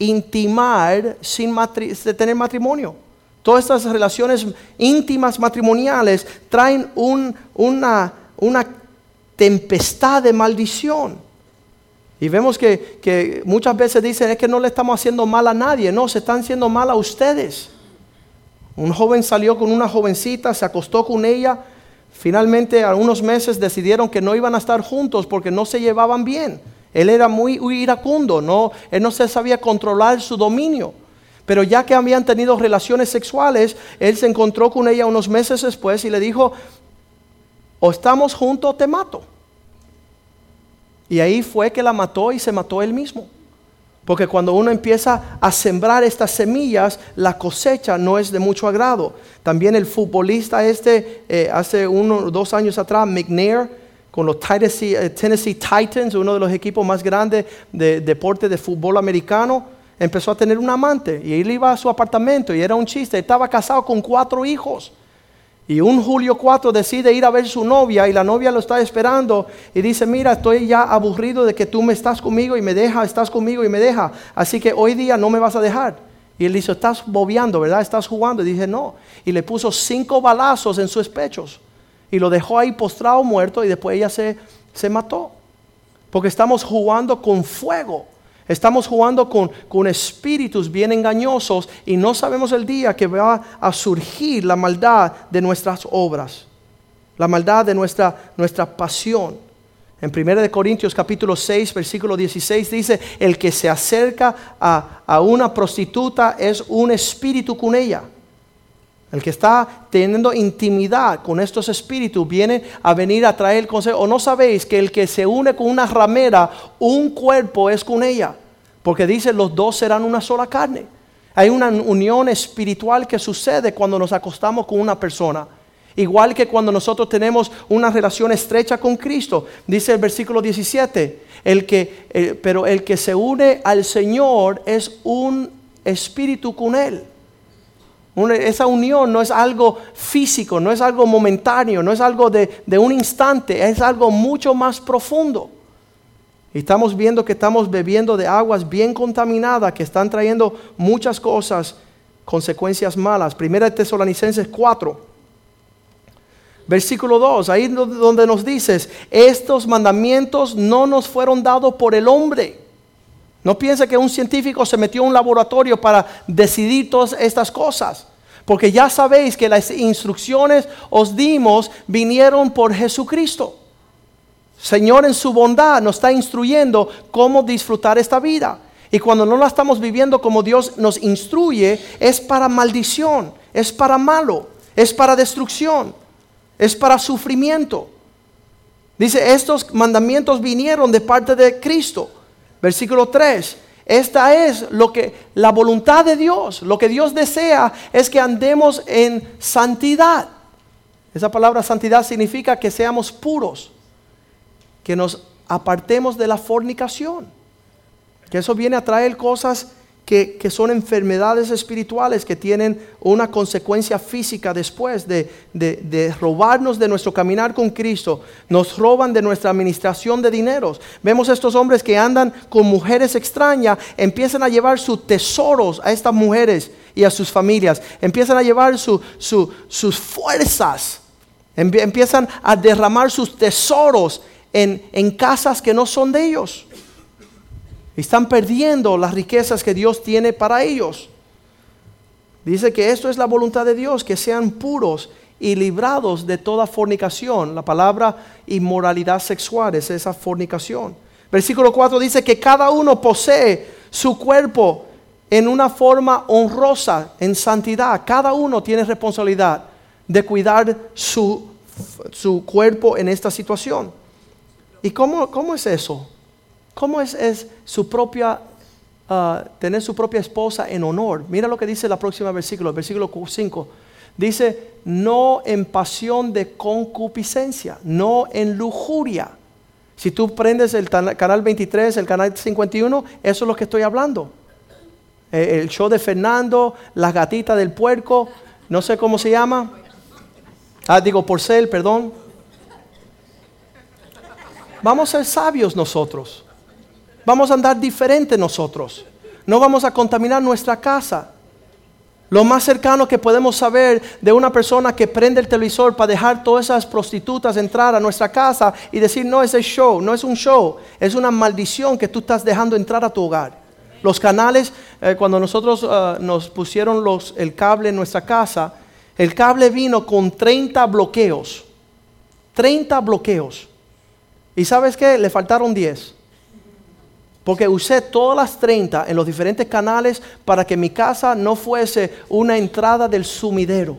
intimar 0.00 1.16
sin 1.20 1.54
tener 2.16 2.34
matrimonio. 2.34 2.96
Todas 3.42 3.64
estas 3.64 3.84
relaciones 3.84 4.46
íntimas 4.78 5.38
matrimoniales 5.38 6.26
traen 6.48 6.90
una, 6.94 8.12
una 8.36 8.66
tempestad 9.36 10.22
de 10.22 10.32
maldición. 10.32 11.18
Y 12.18 12.28
vemos 12.28 12.56
que, 12.56 12.98
que, 13.02 13.42
muchas 13.44 13.76
veces 13.76 14.02
dicen 14.02 14.30
es 14.30 14.38
que 14.38 14.48
no 14.48 14.58
le 14.58 14.68
estamos 14.68 14.98
haciendo 14.98 15.26
mal 15.26 15.46
a 15.46 15.54
nadie, 15.54 15.92
no, 15.92 16.08
se 16.08 16.18
están 16.18 16.40
haciendo 16.40 16.68
mal 16.68 16.90
a 16.90 16.94
ustedes. 16.94 17.73
Un 18.76 18.92
joven 18.92 19.22
salió 19.22 19.56
con 19.58 19.70
una 19.70 19.88
jovencita, 19.88 20.52
se 20.54 20.64
acostó 20.64 21.04
con 21.04 21.24
ella 21.24 21.60
Finalmente, 22.14 22.84
a 22.84 22.94
unos 22.94 23.22
meses 23.22 23.58
decidieron 23.58 24.08
que 24.08 24.22
no 24.22 24.34
iban 24.36 24.54
a 24.54 24.58
estar 24.58 24.80
juntos 24.80 25.26
porque 25.26 25.50
no 25.50 25.66
se 25.66 25.80
llevaban 25.80 26.24
bien. 26.24 26.60
Él 26.94 27.10
era 27.10 27.26
muy, 27.26 27.58
iracundo, 27.74 28.40
no, 28.40 28.70
él 28.92 29.02
no 29.02 29.10
se 29.10 29.26
sabía 29.26 29.60
controlar 29.60 30.22
su 30.22 30.36
dominio. 30.36 30.94
Pero 31.44 31.64
ya 31.64 31.84
que 31.84 31.92
habían 31.92 32.24
tenido 32.24 32.56
relaciones 32.56 33.10
sexuales, 33.10 33.76
él 33.98 34.16
se 34.16 34.26
encontró 34.26 34.70
con 34.70 34.88
ella 34.88 35.04
unos 35.06 35.28
meses 35.28 35.60
después 35.60 36.04
y 36.04 36.10
le 36.10 36.20
dijo, 36.20 36.52
o 37.80 37.90
estamos 37.90 38.32
juntos 38.32 38.70
o 38.70 38.74
te 38.74 38.86
mato. 38.86 39.22
Y 41.08 41.18
ahí 41.18 41.42
fue 41.42 41.72
que 41.72 41.82
la 41.82 41.92
mató 41.92 42.30
y 42.32 42.38
se 42.38 42.52
mató 42.52 42.80
él 42.80 42.94
mismo. 42.94 43.26
Porque 44.04 44.26
cuando 44.26 44.52
uno 44.52 44.70
empieza 44.70 45.38
a 45.40 45.50
sembrar 45.50 46.04
estas 46.04 46.30
semillas, 46.30 47.00
la 47.16 47.38
cosecha 47.38 47.96
no 47.96 48.18
es 48.18 48.30
de 48.30 48.38
mucho 48.38 48.68
agrado. 48.68 49.14
También 49.42 49.74
el 49.74 49.86
futbolista 49.86 50.64
este, 50.64 51.24
eh, 51.28 51.48
hace 51.52 51.88
uno 51.88 52.30
dos 52.30 52.52
años 52.52 52.76
atrás, 52.76 53.06
McNair, 53.06 53.68
con 54.10 54.26
los 54.26 54.36
eh, 54.48 55.10
Tennessee, 55.10 55.54
Titans, 55.54 56.14
uno 56.14 56.34
de 56.34 56.40
los 56.40 56.52
equipos 56.52 56.86
más 56.86 57.02
grandes 57.02 57.46
de 57.72 58.00
deporte 58.00 58.48
de 58.48 58.58
fútbol 58.58 58.96
americano, 58.96 59.64
empezó 59.98 60.30
a 60.30 60.36
tener 60.36 60.58
un 60.58 60.68
amante. 60.68 61.20
Y 61.24 61.40
él 61.40 61.50
iba 61.50 61.72
a 61.72 61.76
su 61.76 61.88
apartamento 61.88 62.54
y 62.54 62.60
era 62.60 62.74
un 62.74 62.84
chiste. 62.86 63.18
Estaba 63.18 63.48
casado 63.48 63.84
con 63.84 64.02
cuatro 64.02 64.44
hijos. 64.44 64.92
Y 65.66 65.80
un 65.80 66.02
Julio 66.02 66.36
4 66.36 66.72
decide 66.72 67.12
ir 67.12 67.24
a 67.24 67.30
ver 67.30 67.48
su 67.48 67.64
novia 67.64 68.06
y 68.06 68.12
la 68.12 68.22
novia 68.22 68.50
lo 68.50 68.58
está 68.60 68.80
esperando 68.80 69.46
y 69.74 69.80
dice, 69.80 70.04
mira, 70.04 70.32
estoy 70.32 70.66
ya 70.66 70.82
aburrido 70.82 71.46
de 71.46 71.54
que 71.54 71.64
tú 71.64 71.82
me 71.82 71.94
estás 71.94 72.20
conmigo 72.20 72.56
y 72.56 72.62
me 72.62 72.74
deja, 72.74 73.02
estás 73.02 73.30
conmigo 73.30 73.64
y 73.64 73.70
me 73.70 73.78
deja. 73.80 74.12
Así 74.34 74.60
que 74.60 74.74
hoy 74.74 74.94
día 74.94 75.16
no 75.16 75.30
me 75.30 75.38
vas 75.38 75.56
a 75.56 75.62
dejar. 75.62 75.96
Y 76.38 76.44
él 76.44 76.52
dice, 76.52 76.72
estás 76.72 77.04
bobeando, 77.06 77.60
¿verdad? 77.60 77.80
Estás 77.80 78.06
jugando. 78.06 78.42
Y 78.42 78.52
dice, 78.52 78.66
no. 78.66 78.94
Y 79.24 79.32
le 79.32 79.42
puso 79.42 79.72
cinco 79.72 80.20
balazos 80.20 80.78
en 80.78 80.88
sus 80.88 81.08
pechos. 81.08 81.60
Y 82.10 82.18
lo 82.18 82.28
dejó 82.28 82.58
ahí 82.58 82.72
postrado, 82.72 83.24
muerto, 83.24 83.64
y 83.64 83.68
después 83.68 83.96
ella 83.96 84.10
se, 84.10 84.36
se 84.74 84.90
mató. 84.90 85.30
Porque 86.10 86.28
estamos 86.28 86.62
jugando 86.62 87.22
con 87.22 87.42
fuego. 87.42 88.06
Estamos 88.46 88.86
jugando 88.86 89.28
con, 89.28 89.86
espíritus 89.86 90.70
bien 90.70 90.92
engañosos 90.92 91.68
y 91.86 91.96
no 91.96 92.12
sabemos 92.12 92.52
el 92.52 92.66
día 92.66 92.94
que 92.94 93.06
va 93.06 93.40
a 93.58 93.72
surgir 93.72 94.44
la 94.44 94.54
maldad 94.54 95.12
de 95.30 95.40
nuestras 95.40 95.86
obras, 95.90 96.46
la 97.16 97.26
maldad 97.26 97.64
de 97.64 97.74
nuestra, 97.74 98.32
nuestra 98.36 98.66
pasión. 98.66 99.36
En 100.00 100.12
1 100.14 100.50
Corintios 100.50 100.94
capítulo 100.94 101.34
6, 101.34 101.72
versículo 101.72 102.16
16 102.16 102.70
dice, 102.70 103.00
el 103.18 103.38
que 103.38 103.50
se 103.50 103.70
acerca 103.70 104.56
a, 104.60 105.00
a 105.06 105.20
una 105.20 105.54
prostituta 105.54 106.36
es 106.38 106.62
un 106.68 106.90
espíritu 106.90 107.56
con 107.56 107.74
ella. 107.74 108.02
El 109.14 109.22
que 109.22 109.30
está 109.30 109.86
teniendo 109.90 110.34
intimidad 110.34 111.22
con 111.22 111.38
estos 111.38 111.68
espíritus 111.68 112.26
viene 112.26 112.64
a 112.82 112.94
venir 112.94 113.24
a 113.24 113.36
traer 113.36 113.58
el 113.58 113.68
consejo. 113.68 113.98
¿O 114.00 114.08
no 114.08 114.18
sabéis 114.18 114.66
que 114.66 114.76
el 114.76 114.90
que 114.90 115.06
se 115.06 115.24
une 115.24 115.54
con 115.54 115.68
una 115.68 115.86
ramera, 115.86 116.50
un 116.80 117.10
cuerpo 117.10 117.70
es 117.70 117.84
con 117.84 118.02
ella? 118.02 118.34
Porque 118.82 119.06
dice, 119.06 119.32
los 119.32 119.54
dos 119.54 119.76
serán 119.76 120.02
una 120.02 120.20
sola 120.20 120.48
carne. 120.48 120.86
Hay 121.36 121.48
una 121.48 121.68
unión 121.68 122.28
espiritual 122.28 123.06
que 123.06 123.20
sucede 123.20 123.72
cuando 123.72 124.00
nos 124.00 124.12
acostamos 124.12 124.66
con 124.66 124.80
una 124.80 124.98
persona. 124.98 125.46
Igual 125.94 126.34
que 126.34 126.48
cuando 126.48 126.72
nosotros 126.72 127.08
tenemos 127.08 127.52
una 127.68 127.90
relación 127.90 128.32
estrecha 128.32 128.78
con 128.78 128.96
Cristo. 128.96 129.46
Dice 129.64 129.92
el 129.92 129.98
versículo 129.98 130.42
17, 130.42 131.22
el 131.44 131.64
que, 131.66 132.06
eh, 132.10 132.40
pero 132.42 132.66
el 132.66 132.82
que 132.82 132.96
se 132.96 133.14
une 133.14 133.60
al 133.62 133.84
Señor 133.84 134.60
es 134.66 134.98
un 135.04 135.48
espíritu 135.84 136.56
con 136.56 136.74
Él 136.74 137.13
esa 138.16 138.66
unión 138.66 139.12
no 139.12 139.20
es 139.20 139.30
algo 139.30 139.78
físico, 139.92 140.60
no 140.60 140.70
es 140.70 140.80
algo 140.80 141.04
momentáneo, 141.04 141.82
no 141.82 141.90
es 141.90 142.00
algo 142.00 142.30
de, 142.30 142.62
de 142.64 142.78
un 142.78 142.92
instante, 142.92 143.68
es 143.68 143.80
algo 143.80 144.10
mucho 144.10 144.54
más 144.54 144.80
profundo. 144.80 145.50
Y 146.52 146.58
estamos 146.58 146.96
viendo 146.96 147.24
que 147.24 147.32
estamos 147.32 147.68
bebiendo 147.68 148.16
de 148.16 148.28
aguas 148.28 148.68
bien 148.68 148.94
contaminadas 148.94 149.72
que 149.72 149.82
están 149.82 150.08
trayendo 150.08 150.54
muchas 150.76 151.18
cosas, 151.18 151.74
consecuencias 152.24 152.96
malas. 152.96 153.34
Primera 153.34 153.68
de 153.68 153.74
Tesalonicenses 153.74 154.46
4, 154.46 155.00
versículo 156.68 157.18
2, 157.18 157.48
ahí 157.48 157.66
donde 157.66 158.26
nos 158.28 158.44
dices, 158.44 158.88
estos 159.10 159.66
mandamientos 159.66 160.54
no 160.54 160.86
nos 160.86 161.08
fueron 161.08 161.42
dados 161.42 161.74
por 161.74 161.96
el 161.96 162.06
hombre 162.06 162.63
no 163.44 163.58
piense 163.58 163.86
que 163.86 163.98
un 163.98 164.08
científico 164.08 164.64
se 164.64 164.78
metió 164.78 165.02
en 165.02 165.08
un 165.08 165.14
laboratorio 165.14 165.78
para 165.78 166.24
decidir 166.26 166.88
todas 166.88 167.12
estas 167.12 167.52
cosas. 167.52 168.06
Porque 168.46 168.72
ya 168.72 168.88
sabéis 168.88 169.36
que 169.36 169.50
las 169.50 169.70
instrucciones 169.70 170.66
os 170.88 171.14
dimos 171.14 171.70
vinieron 171.86 172.50
por 172.50 172.72
Jesucristo. 172.74 173.58
Señor 174.58 175.04
en 175.04 175.12
su 175.12 175.34
bondad 175.34 175.82
nos 175.82 175.96
está 175.96 176.10
instruyendo 176.10 176.88
cómo 177.10 177.42
disfrutar 177.42 177.98
esta 177.98 178.18
vida. 178.18 178.58
Y 178.90 178.98
cuando 178.98 179.26
no 179.26 179.36
la 179.36 179.46
estamos 179.46 179.78
viviendo 179.78 180.22
como 180.22 180.42
Dios 180.42 180.78
nos 180.78 181.02
instruye, 181.02 181.78
es 182.00 182.20
para 182.20 182.48
maldición, 182.48 183.34
es 183.52 183.72
para 183.72 183.98
malo, 183.98 184.48
es 184.74 184.94
para 184.94 185.16
destrucción, 185.16 185.94
es 186.58 186.74
para 186.74 186.98
sufrimiento. 186.98 187.88
Dice, 188.96 189.34
estos 189.34 189.74
mandamientos 189.74 190.40
vinieron 190.40 190.90
de 190.90 191.00
parte 191.02 191.34
de 191.34 191.60
Cristo 191.60 192.23
Versículo 192.64 193.10
3. 193.10 193.58
Esta 193.84 194.46
es 194.46 194.70
lo 194.70 194.90
que 194.90 195.14
la 195.34 195.52
voluntad 195.52 196.02
de 196.02 196.16
Dios, 196.16 196.62
lo 196.62 196.78
que 196.78 196.88
Dios 196.88 197.14
desea 197.14 197.70
es 197.92 198.08
que 198.08 198.18
andemos 198.18 198.82
en 198.86 199.36
santidad. 199.38 200.28
Esa 201.12 201.30
palabra 201.30 201.62
santidad 201.62 202.06
significa 202.06 202.58
que 202.58 202.70
seamos 202.70 203.12
puros, 203.12 203.70
que 204.82 204.96
nos 204.96 205.24
apartemos 205.46 206.16
de 206.16 206.26
la 206.26 206.38
fornicación. 206.38 207.26
Que 208.30 208.38
eso 208.38 208.54
viene 208.54 208.76
a 208.76 208.84
traer 208.84 209.18
cosas 209.18 209.72
que, 210.04 210.50
son 210.50 210.70
enfermedades 210.70 211.50
espirituales 211.50 212.24
que 212.24 212.36
tienen 212.36 212.78
una 213.00 213.30
consecuencia 213.30 213.98
física 213.98 214.52
después 214.52 215.08
de, 215.08 215.30
de, 215.54 216.14
robarnos 216.20 216.78
de 216.78 216.88
nuestro 216.88 217.12
caminar 217.12 217.54
con 217.54 217.70
Cristo. 217.70 218.20
Nos 218.48 218.76
roban 218.76 219.14
de 219.14 219.22
nuestra 219.22 219.50
administración 219.50 220.20
de 220.20 220.30
dineros. 220.30 220.80
Vemos 221.02 221.28
estos 221.30 221.54
hombres 221.54 221.82
que 221.82 221.96
andan 221.96 222.32
con 222.50 222.66
mujeres 222.66 223.14
extrañas, 223.14 223.78
empiezan 223.96 224.42
a 224.42 224.48
llevar 224.48 224.78
sus 224.78 225.06
tesoros 225.06 225.80
a 225.82 225.90
estas 225.90 226.12
mujeres 226.12 226.70
y 226.94 227.04
a 227.04 227.10
sus 227.10 227.30
familias. 227.30 227.80
Empiezan 228.00 228.36
a 228.36 228.42
llevar 228.42 228.76
sus 228.78 229.98
fuerzas. 229.98 231.00
Empiezan 231.56 232.28
a 232.42 232.56
derramar 232.56 233.10
sus 233.10 233.36
tesoros 233.36 234.20
en, 234.52 234.82
en 234.92 235.10
casas 235.12 235.62
que 235.62 235.72
no 235.72 235.86
son 235.86 236.12
de 236.12 236.26
ellos. 236.26 236.66
Están 237.96 238.28
perdiendo 238.28 238.96
las 238.96 239.14
riquezas 239.14 239.62
que 239.62 239.74
Dios 239.74 240.02
tiene 240.02 240.32
para 240.32 240.62
ellos. 240.64 241.08
Dice 242.44 242.72
que 242.72 242.90
esto 242.90 243.08
es 243.08 243.16
la 243.16 243.26
voluntad 243.26 243.64
de 243.64 243.74
Dios, 243.74 244.04
que 244.04 244.16
sean 244.16 244.50
puros 244.50 245.10
y 245.38 245.54
librados 245.54 246.26
de 246.26 246.38
toda 246.38 246.66
fornicación. 246.66 247.54
La 247.54 247.62
palabra 247.62 248.16
inmoralidad 248.46 249.20
sexual 249.20 249.74
es 249.74 249.90
esa 249.90 250.12
fornicación. 250.12 250.94
Versículo 251.30 251.72
4 251.72 251.98
dice 251.98 252.22
que 252.22 252.38
cada 252.38 252.70
uno 252.70 253.00
posee 253.00 253.66
su 253.90 254.18
cuerpo 254.18 254.86
en 255.30 255.48
una 255.48 255.68
forma 255.68 256.24
honrosa, 256.28 257.12
en 257.18 257.34
santidad. 257.34 258.02
Cada 258.04 258.32
uno 258.32 258.62
tiene 258.62 258.84
responsabilidad 258.84 259.64
de 260.06 260.22
cuidar 260.24 260.76
su, 260.94 261.48
su 262.12 262.44
cuerpo 262.44 262.96
en 262.96 263.08
esta 263.08 263.30
situación. 263.30 263.90
¿Y 264.82 264.90
cómo, 264.90 265.30
cómo 265.30 265.54
es 265.54 265.66
eso? 265.66 266.08
¿Cómo 266.74 267.00
es, 267.00 267.46
su 267.64 267.88
propia, 267.88 268.40
ah, 269.08 269.44
tener 269.58 269.80
su 269.80 269.94
propia 269.94 270.20
esposa 270.20 270.68
en 270.68 270.82
honor? 270.82 271.24
Mira 271.28 271.48
lo 271.48 271.56
que 271.56 271.66
dice 271.66 271.88
la 271.88 271.98
próxima 271.98 272.32
versículo, 272.32 272.70
el 272.70 272.76
versículo 272.76 273.10
5. 273.26 273.68
Dice, 274.16 274.74
no 274.84 275.42
en 275.44 275.64
pasión 275.64 276.32
de 276.32 276.52
concupiscencia, 276.52 277.78
no 277.84 278.24
en 278.32 278.56
lujuria. 278.56 279.30
Si 279.96 280.10
tú 280.10 280.34
prendes 280.34 280.74
el 280.74 280.88
canal 280.90 281.42
23, 281.42 281.96
el 281.96 282.06
canal 282.06 282.36
51, 282.36 283.04
eso 283.22 283.44
es 283.44 283.48
lo 283.48 283.56
que 283.56 283.64
estoy 283.64 283.82
hablando. 283.82 284.30
Eh, 285.32 285.60
el 285.60 285.68
show 285.68 285.88
de 285.88 285.98
Fernando, 285.98 286.74
la 286.94 287.12
gatita 287.12 287.56
del 287.56 287.72
puerco, 287.72 288.28
no 288.68 288.82
sé 288.82 288.96
cómo 288.96 289.18
se 289.18 289.30
llama. 289.30 289.72
Ah, 290.86 291.00
digo 291.00 291.24
porcel, 291.24 291.68
perdón. 291.68 292.12
Vamos 294.82 295.08
a 295.08 295.18
ser 295.18 295.24
sabios 295.24 295.74
nosotros. 295.74 296.43
Vamos 297.24 297.50
a 297.50 297.54
andar 297.54 297.78
diferente 297.78 298.36
nosotros. 298.36 299.04
No 299.46 299.58
vamos 299.58 299.84
a 299.84 299.92
contaminar 299.92 300.42
nuestra 300.42 300.80
casa. 300.80 301.30
Lo 302.30 302.42
más 302.42 302.64
cercano 302.64 303.06
que 303.06 303.18
podemos 303.18 303.54
saber 303.54 304.02
de 304.20 304.32
una 304.32 304.50
persona 304.50 304.96
que 304.96 305.06
prende 305.06 305.40
el 305.40 305.48
televisor 305.48 305.94
para 305.94 306.08
dejar 306.08 306.42
todas 306.42 306.66
esas 306.66 306.86
prostitutas 306.86 307.56
entrar 307.56 307.94
a 307.94 308.00
nuestra 308.00 308.32
casa 308.32 308.72
y 308.90 308.98
decir, 308.98 309.24
no 309.24 309.42
es 309.42 309.54
el 309.54 309.62
show, 309.62 310.00
no 310.00 310.14
es 310.14 310.24
un 310.24 310.34
show, 310.34 310.78
es 310.98 311.14
una 311.14 311.30
maldición 311.30 311.96
que 311.96 312.08
tú 312.08 312.20
estás 312.20 312.44
dejando 312.44 312.74
entrar 312.74 313.04
a 313.04 313.10
tu 313.10 313.22
hogar. 313.22 313.62
Los 314.02 314.18
canales, 314.18 314.72
eh, 315.00 315.14
cuando 315.16 315.38
nosotros 315.38 315.86
eh, 315.88 316.16
nos 316.20 316.48
pusieron 316.48 317.04
los, 317.04 317.34
el 317.36 317.54
cable 317.54 317.90
en 317.90 317.96
nuestra 317.96 318.22
casa, 318.22 318.74
el 319.16 319.34
cable 319.34 319.70
vino 319.70 320.04
con 320.04 320.30
30 320.30 320.86
bloqueos. 320.86 321.64
30 322.54 323.00
bloqueos. 323.00 323.68
¿Y 324.56 324.64
sabes 324.64 324.96
qué? 324.96 325.18
Le 325.18 325.30
faltaron 325.30 325.72
10. 325.72 326.14
Porque 327.44 327.68
usé 327.68 328.00
todas 328.00 328.36
las 328.36 328.58
30 328.58 329.04
en 329.06 329.16
los 329.16 329.26
diferentes 329.26 329.66
canales 329.66 330.20
para 330.44 330.66
que 330.66 330.76
mi 330.76 330.90
casa 330.90 331.34
no 331.34 331.54
fuese 331.54 332.12
una 332.30 332.56
entrada 332.56 333.06
del 333.06 333.24
sumidero. 333.24 333.98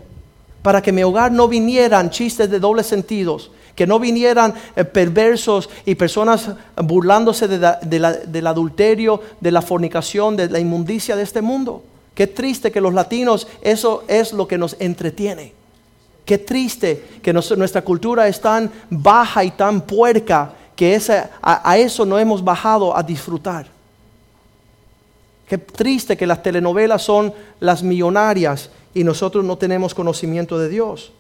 Para 0.63 0.81
que 0.81 0.91
mi 0.91 1.03
hogar 1.03 1.31
no 1.31 1.47
vinieran 1.47 2.09
chistes 2.09 2.49
de 2.49 2.59
dobles 2.59 2.87
sentidos. 2.87 3.51
Que 3.75 3.85
no 3.85 3.99
vinieran 3.99 4.53
eh, 4.75 4.83
perversos 4.83 5.69
y 5.85 5.93
personas 5.93 6.49
burlándose 6.75 7.47
del 7.47 8.47
adulterio, 8.47 9.21
de 9.39 9.51
la 9.51 9.61
fornicación, 9.61 10.35
de 10.35 10.49
la 10.49 10.59
inmundicia 10.59 11.15
de 11.15 11.23
este 11.23 11.41
mundo. 11.41 11.83
Qué 12.15 12.25
triste 12.25 12.71
que 12.71 12.81
los 12.81 12.93
latinos 12.93 13.47
eso 13.61 14.05
es 14.07 14.33
lo 14.33 14.47
que 14.47 14.57
nos 14.57 14.75
entretiene. 14.79 15.53
Qué 16.25 16.39
triste 16.39 17.19
que 17.21 17.33
nuestra 17.33 17.83
cultura 17.83 18.27
es 18.27 18.41
tan 18.41 18.71
baja 18.89 19.43
y 19.43 19.51
tan 19.51 19.81
puerca 19.81 20.53
que 20.75 20.99
a, 21.41 21.77
eso 21.77 22.05
no 22.05 22.19
hemos 22.19 22.43
bajado 22.43 22.95
a 22.95 23.01
disfrutar. 23.01 23.67
Qué 25.47 25.57
triste 25.57 26.17
que 26.17 26.27
las 26.27 26.41
telenovelas 26.43 27.01
son 27.01 27.33
las 27.59 27.83
millonarias 27.83 28.69
y 28.93 29.03
nosotros 29.03 29.45
no 29.45 29.57
tenemos 29.57 29.93
conocimiento 29.93 30.57
de 30.57 30.69
Dios. 30.69 31.11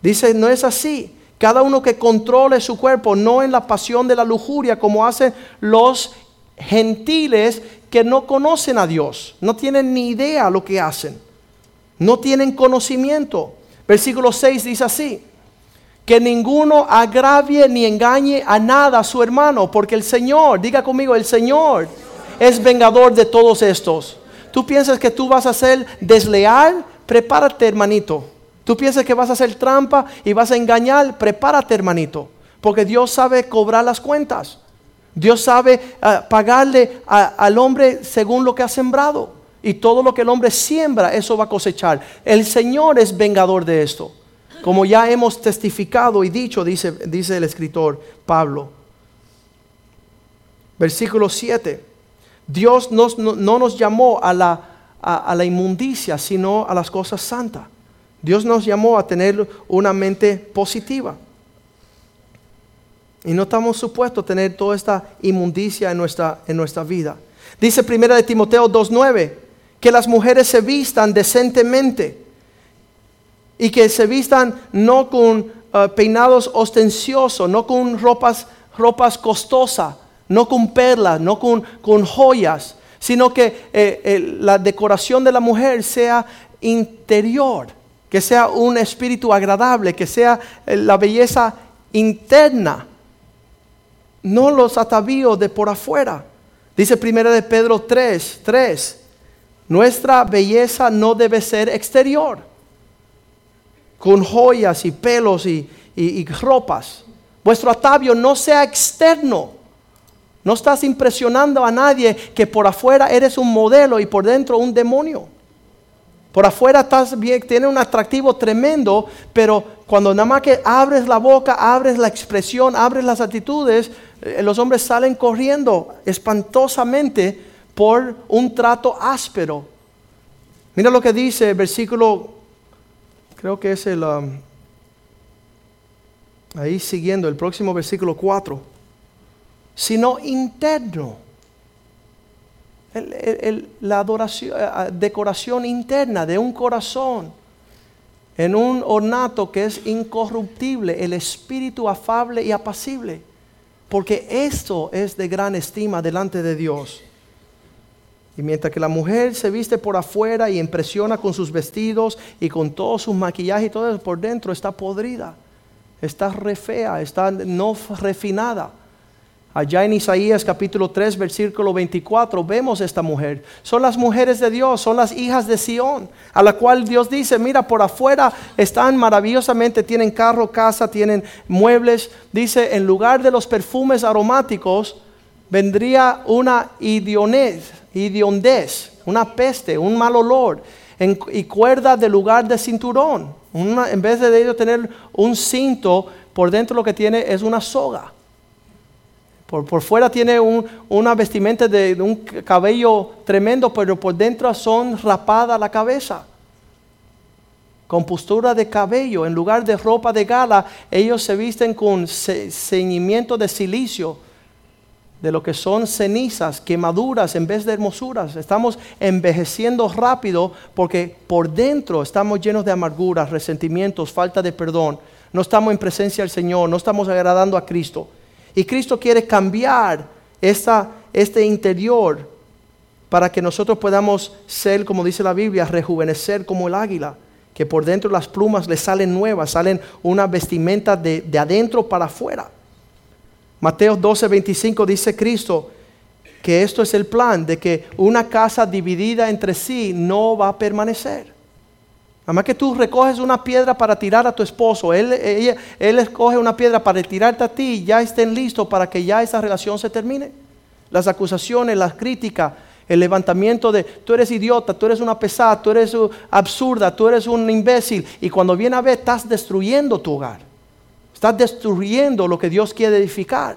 Dice, 0.00 0.32
no 0.34 0.48
es 0.48 0.64
así. 0.64 1.14
Cada 1.38 1.62
uno 1.62 1.82
que 1.82 1.98
controle 1.98 2.60
su 2.60 2.78
cuerpo, 2.78 3.16
no 3.16 3.42
en 3.42 3.50
la 3.50 3.66
pasión 3.66 4.06
de 4.06 4.14
la 4.14 4.24
lujuria, 4.24 4.78
como 4.78 5.04
hacen 5.04 5.34
los 5.60 6.12
gentiles 6.56 7.62
que 7.90 8.04
no 8.04 8.26
conocen 8.26 8.78
a 8.78 8.86
Dios, 8.86 9.34
no 9.40 9.56
tienen 9.56 9.92
ni 9.92 10.10
idea 10.10 10.48
lo 10.48 10.64
que 10.64 10.80
hacen, 10.80 11.20
no 11.98 12.18
tienen 12.20 12.52
conocimiento. 12.52 13.54
Versículo 13.88 14.30
6 14.30 14.64
dice 14.64 14.84
así, 14.84 15.24
que 16.04 16.18
ninguno 16.18 16.86
agravie 16.88 17.68
ni 17.68 17.84
engañe 17.86 18.42
a 18.46 18.58
nada 18.58 18.98
a 18.98 19.04
su 19.04 19.22
hermano, 19.22 19.70
porque 19.70 19.94
el 19.94 20.02
Señor, 20.02 20.60
diga 20.60 20.82
conmigo, 20.82 21.14
el 21.14 21.24
Señor 21.24 21.88
es 22.40 22.62
vengador 22.62 23.14
de 23.14 23.24
todos 23.24 23.62
estos. 23.62 24.18
Tú 24.50 24.66
piensas 24.66 24.98
que 24.98 25.10
tú 25.10 25.28
vas 25.28 25.46
a 25.46 25.54
ser 25.54 25.86
desleal, 26.00 26.84
prepárate 27.06 27.68
hermanito. 27.68 28.24
Tú 28.64 28.76
piensas 28.76 29.04
que 29.04 29.14
vas 29.14 29.30
a 29.30 29.34
hacer 29.34 29.54
trampa 29.54 30.06
y 30.24 30.32
vas 30.32 30.50
a 30.50 30.56
engañar, 30.56 31.18
prepárate 31.18 31.74
hermanito, 31.74 32.28
porque 32.60 32.84
Dios 32.84 33.10
sabe 33.10 33.48
cobrar 33.48 33.84
las 33.84 34.00
cuentas. 34.00 34.58
Dios 35.14 35.42
sabe 35.42 35.80
ah, 36.00 36.24
pagarle 36.28 37.02
al 37.06 37.58
hombre 37.58 38.02
según 38.02 38.44
lo 38.44 38.54
que 38.54 38.62
ha 38.62 38.68
sembrado. 38.68 39.34
Y 39.62 39.74
todo 39.74 40.02
lo 40.02 40.12
que 40.12 40.22
el 40.22 40.28
hombre 40.28 40.50
siembra, 40.50 41.14
eso 41.14 41.36
va 41.36 41.44
a 41.44 41.48
cosechar. 41.48 42.00
El 42.24 42.44
Señor 42.44 42.98
es 42.98 43.16
vengador 43.16 43.64
de 43.64 43.82
esto. 43.82 44.12
Como 44.62 44.84
ya 44.84 45.10
hemos 45.10 45.40
testificado 45.40 46.22
y 46.22 46.30
dicho, 46.30 46.64
dice, 46.64 46.92
dice 47.06 47.36
el 47.36 47.44
escritor 47.44 48.00
Pablo. 48.24 48.70
Versículo 50.78 51.28
7. 51.28 51.84
Dios 52.46 52.90
no, 52.92 53.08
nos 53.58 53.78
llamó 53.78 54.20
a 54.22 54.32
la, 54.32 54.60
a, 55.00 55.34
la 55.34 55.44
inmundicia, 55.44 56.16
sino 56.16 56.66
a 56.68 56.74
las 56.74 56.90
cosas 56.90 57.20
santas. 57.20 57.64
Dios 58.20 58.44
nos 58.44 58.64
llamó 58.64 58.98
a 58.98 59.06
tener 59.06 59.48
una 59.66 59.92
mente 59.92 60.36
positiva. 60.36 61.16
Y 63.24 63.32
no 63.32 63.42
estamos 63.42 63.76
supuestos 63.76 64.22
a 64.22 64.26
tener 64.26 64.56
toda 64.56 64.76
esta 64.76 65.02
inmundicia 65.22 65.90
en 65.90 65.98
nuestra, 65.98 66.40
en 66.46 66.56
nuestra 66.56 66.84
vida. 66.84 67.16
Dice 67.60 67.82
primera 67.82 68.14
de 68.14 68.22
Timoteo 68.22 68.68
2.9, 68.68 69.32
que 69.80 69.90
las 69.90 70.06
mujeres 70.06 70.46
se 70.46 70.60
vistan 70.60 71.12
decentemente 71.12 72.21
y 73.58 73.70
que 73.70 73.88
se 73.88 74.06
vistan 74.06 74.60
no 74.72 75.08
con 75.08 75.40
uh, 75.40 75.88
peinados 75.94 76.50
ostenciosos, 76.52 77.48
no 77.48 77.66
con 77.66 77.98
ropas, 77.98 78.46
ropas 78.76 79.18
costosas, 79.18 79.94
no 80.28 80.48
con 80.48 80.72
perlas, 80.72 81.20
no 81.20 81.38
con, 81.38 81.62
con 81.80 82.04
joyas, 82.04 82.76
sino 82.98 83.32
que 83.32 83.68
eh, 83.72 84.36
la 84.40 84.58
decoración 84.58 85.24
de 85.24 85.32
la 85.32 85.40
mujer 85.40 85.82
sea 85.82 86.24
interior, 86.60 87.68
que 88.08 88.20
sea 88.20 88.48
un 88.48 88.78
espíritu 88.78 89.32
agradable, 89.32 89.94
que 89.94 90.06
sea 90.06 90.38
eh, 90.66 90.76
la 90.76 90.96
belleza 90.96 91.54
interna, 91.92 92.86
no 94.22 94.50
los 94.50 94.78
atavíos 94.78 95.38
de 95.38 95.48
por 95.48 95.68
afuera. 95.68 96.24
Dice 96.76 96.96
primera 96.96 97.30
de 97.30 97.42
Pedro 97.42 97.82
3, 97.82 98.40
3, 98.44 99.00
nuestra 99.68 100.24
belleza 100.24 100.88
no 100.88 101.14
debe 101.14 101.40
ser 101.40 101.68
exterior 101.68 102.51
con 104.02 104.24
joyas 104.24 104.84
y 104.84 104.90
pelos 104.90 105.46
y, 105.46 105.68
ropas. 106.40 107.04
Vuestro 107.44 107.70
atavio 107.70 108.16
no 108.16 108.34
sea 108.34 108.64
externo. 108.64 109.52
No 110.42 110.54
estás 110.54 110.82
impresionando 110.82 111.64
a 111.64 111.70
nadie 111.70 112.12
que 112.34 112.44
por 112.44 112.66
afuera 112.66 113.08
eres 113.08 113.38
un 113.38 113.52
modelo 113.52 114.00
y 114.00 114.06
por 114.06 114.24
dentro 114.24 114.58
un 114.58 114.74
demonio. 114.74 115.28
Por 116.32 116.44
afuera 116.44 116.80
estás 116.80 117.16
bien, 117.16 117.42
tiene 117.42 117.68
un 117.68 117.78
atractivo 117.78 118.34
tremendo, 118.34 119.06
pero 119.32 119.62
cuando 119.86 120.12
nada 120.12 120.26
más 120.26 120.42
que 120.42 120.60
abres 120.64 121.06
la 121.06 121.18
boca, 121.18 121.52
abres 121.52 121.96
la 121.96 122.08
expresión, 122.08 122.74
abres 122.74 123.04
las 123.04 123.20
actitudes, 123.20 123.88
eh, 124.20 124.42
los 124.42 124.58
hombres 124.58 124.82
salen 124.82 125.14
corriendo 125.14 125.94
espantosamente 126.04 127.40
por 127.72 128.16
un 128.26 128.52
trato 128.52 129.00
áspero. 129.00 129.64
Mira 130.74 130.90
lo 130.90 131.00
que 131.00 131.12
dice 131.12 131.50
el 131.50 131.54
versículo 131.54 132.41
Creo 133.42 133.58
que 133.58 133.72
es 133.72 133.88
el... 133.88 134.04
Um, 134.04 134.38
ahí 136.54 136.78
siguiendo 136.78 137.26
el 137.26 137.34
próximo 137.34 137.74
versículo 137.74 138.16
4. 138.16 138.62
Sino 139.74 140.20
interno. 140.20 141.16
la 143.80 143.98
adoración, 143.98 144.56
eh, 144.56 144.90
decoración 144.92 145.64
interna 145.64 146.24
de 146.24 146.38
un 146.38 146.52
corazón 146.52 147.32
en 148.36 148.54
un 148.54 148.80
ornato 148.86 149.50
que 149.50 149.64
es 149.64 149.86
incorruptible, 149.88 151.02
el 151.04 151.12
espíritu 151.12 151.88
afable 151.88 152.44
y 152.44 152.52
apacible, 152.52 153.22
porque 153.88 154.24
esto 154.30 154.88
es 154.92 155.16
de 155.16 155.26
gran 155.26 155.56
estima 155.56 156.00
delante 156.00 156.44
de 156.44 156.54
Dios. 156.54 157.02
Y 158.36 158.42
mientras 158.42 158.72
que 158.72 158.80
la 158.80 158.88
mujer 158.88 159.34
se 159.34 159.50
viste 159.50 159.76
por 159.76 159.96
afuera 159.96 160.48
y 160.48 160.58
impresiona 160.58 161.18
con 161.18 161.34
sus 161.34 161.52
vestidos 161.52 162.18
y 162.40 162.48
con 162.48 162.70
todo 162.70 162.98
su 162.98 163.12
maquillaje 163.12 163.66
y 163.66 163.70
todo 163.70 163.90
eso, 163.90 163.98
por 163.98 164.18
dentro 164.18 164.52
está 164.52 164.72
podrida, 164.72 165.34
está 166.00 166.30
re 166.30 166.56
fea, 166.56 167.02
está 167.02 167.30
no 167.30 167.76
refinada. 168.00 168.70
Allá 169.54 169.84
en 169.84 169.92
Isaías 169.92 170.46
capítulo 170.46 170.90
3, 170.90 171.18
versículo 171.18 171.74
24, 171.74 172.42
vemos 172.42 172.80
esta 172.80 173.02
mujer. 173.02 173.44
Son 173.62 173.82
las 173.82 173.98
mujeres 173.98 174.40
de 174.40 174.50
Dios, 174.50 174.80
son 174.80 174.96
las 174.96 175.12
hijas 175.12 175.46
de 175.46 175.58
Sión, 175.58 176.08
a 176.32 176.42
la 176.42 176.54
cual 176.54 176.86
Dios 176.86 177.10
dice, 177.10 177.38
mira, 177.38 177.68
por 177.68 177.82
afuera 177.82 178.32
están 178.56 178.96
maravillosamente, 178.96 179.82
tienen 179.82 180.10
carro, 180.10 180.50
casa, 180.50 180.90
tienen 180.90 181.22
muebles. 181.48 182.10
Dice, 182.32 182.74
en 182.74 182.86
lugar 182.86 183.22
de 183.22 183.30
los 183.30 183.46
perfumes 183.46 184.04
aromáticos, 184.04 184.96
vendría 185.50 186.22
una 186.24 186.70
idionez, 186.80 187.81
idiondez, 187.94 188.92
una 189.06 189.34
peste, 189.34 189.76
un 189.78 189.96
mal 189.96 190.14
olor, 190.16 190.62
y 191.32 191.44
cuerda 191.44 191.96
de 191.96 192.08
lugar 192.08 192.46
de 192.46 192.56
cinturón. 192.56 193.34
En 193.54 194.00
vez 194.00 194.20
de 194.20 194.40
ello 194.40 194.54
tener 194.56 194.88
un 195.12 195.34
cinto, 195.36 196.06
por 196.32 196.50
dentro 196.50 196.74
lo 196.76 196.84
que 196.84 196.94
tiene 196.94 197.24
es 197.26 197.42
una 197.42 197.60
soga. 197.60 198.12
Por, 199.46 199.66
por 199.66 199.82
fuera 199.82 200.08
tiene 200.08 200.40
un- 200.40 200.64
una 200.88 201.14
vestimenta 201.14 201.68
de, 201.68 201.94
un 202.00 202.16
cabello 202.44 203.10
tremendo, 203.26 203.70
pero 203.72 203.98
por 204.00 204.14
dentro 204.14 204.52
son 204.54 204.96
rapada 205.02 205.58
la 205.58 205.68
cabeza. 205.70 206.24
Con 207.86 208.06
postura 208.06 208.54
de 208.54 208.70
cabello, 208.70 209.26
en 209.26 209.34
lugar 209.34 209.62
de 209.64 209.76
ropa 209.76 210.10
de 210.14 210.24
gala, 210.24 210.64
ellos 210.90 211.22
se 211.22 211.36
visten 211.36 211.74
con 211.74 212.06
ce- 212.06 212.50
ceñimiento 212.50 213.36
de 213.36 213.48
silicio, 213.48 214.16
de 215.22 215.30
lo 215.30 215.40
que 215.40 215.54
son 215.54 215.86
cenizas, 215.86 216.60
quemaduras 216.60 217.36
en 217.36 217.46
vez 217.46 217.64
de 217.64 217.72
hermosuras. 217.72 218.34
Estamos 218.34 218.76
envejeciendo 218.98 219.88
rápido 219.88 220.52
porque 220.74 221.16
por 221.28 221.48
dentro 221.48 222.02
estamos 222.02 222.40
llenos 222.40 222.64
de 222.64 222.72
amarguras, 222.72 223.30
resentimientos, 223.30 224.12
falta 224.12 224.42
de 224.42 224.52
perdón. 224.52 224.98
No 225.32 225.40
estamos 225.40 225.70
en 225.70 225.78
presencia 225.78 226.22
del 226.22 226.30
Señor, 226.30 226.68
no 226.68 226.76
estamos 226.76 227.08
agradando 227.08 227.56
a 227.56 227.64
Cristo. 227.64 228.08
Y 228.52 228.64
Cristo 228.64 228.98
quiere 228.98 229.24
cambiar 229.24 230.06
esta, 230.40 230.90
este 231.12 231.46
interior 231.46 232.28
para 233.08 233.30
que 233.30 233.40
nosotros 233.40 233.78
podamos 233.78 234.32
ser, 234.48 234.84
como 234.84 235.04
dice 235.04 235.22
la 235.22 235.34
Biblia, 235.34 235.66
rejuvenecer 235.66 236.44
como 236.44 236.66
el 236.66 236.74
águila, 236.74 237.14
que 237.54 237.64
por 237.64 237.84
dentro 237.84 238.10
las 238.10 238.26
plumas 238.26 238.66
le 238.66 238.76
salen 238.76 239.14
nuevas, 239.14 239.50
salen 239.50 239.80
una 240.02 240.26
vestimenta 240.26 240.96
de, 240.96 241.20
de 241.20 241.38
adentro 241.38 241.88
para 241.88 242.06
afuera. 242.06 242.50
Mateo 243.62 243.96
12, 243.96 244.26
25 244.26 244.84
dice 244.84 245.14
Cristo 245.14 245.70
que 246.42 246.64
esto 246.64 246.82
es 246.82 246.92
el 246.94 247.06
plan, 247.06 247.46
de 247.46 247.56
que 247.56 247.84
una 247.96 248.28
casa 248.28 248.66
dividida 248.66 249.30
entre 249.30 249.54
sí 249.54 249.92
no 249.94 250.36
va 250.36 250.48
a 250.48 250.58
permanecer. 250.58 251.32
Además 252.26 252.42
que 252.42 252.54
tú 252.56 252.74
recoges 252.74 253.20
una 253.20 253.44
piedra 253.44 253.78
para 253.78 253.96
tirar 253.96 254.26
a 254.26 254.32
tu 254.34 254.42
esposo, 254.42 254.92
él, 254.92 255.12
ella- 255.12 255.56
él 255.78 256.00
escoge 256.00 256.36
una 256.36 256.56
piedra 256.56 256.82
para 256.82 257.00
tirarte 257.04 257.44
a 257.44 257.48
ti 257.48 257.84
ya 257.84 258.02
estén 258.02 258.34
listos 258.34 258.66
para 258.66 258.90
que 258.90 259.04
ya 259.04 259.22
esa 259.22 259.40
relación 259.40 259.78
se 259.78 259.88
termine. 259.88 260.32
Las 260.90 261.06
acusaciones, 261.06 261.76
las 261.76 261.94
críticas, 261.94 262.52
el 262.88 262.98
levantamiento 262.98 263.70
de 263.70 263.84
tú 263.84 264.12
eres 264.14 264.28
idiota, 264.32 264.74
tú 264.74 264.86
eres 264.86 265.00
una 265.00 265.16
pesada, 265.16 265.62
tú 265.62 265.70
eres 265.70 265.94
uh, 265.94 266.10
absurda, 266.32 266.94
tú 266.94 267.06
eres 267.06 267.28
un 267.28 267.48
imbécil. 267.48 268.04
Y 268.20 268.28
cuando 268.28 268.56
viene 268.56 268.74
a 268.74 268.80
ver, 268.80 268.98
estás 268.98 269.28
destruyendo 269.28 270.00
tu 270.00 270.14
hogar. 270.14 270.40
Estás 271.22 271.38
destruyendo 271.38 272.26
lo 272.26 272.36
que 272.36 272.50
Dios 272.50 272.74
quiere 272.74 272.96
edificar. 272.96 273.56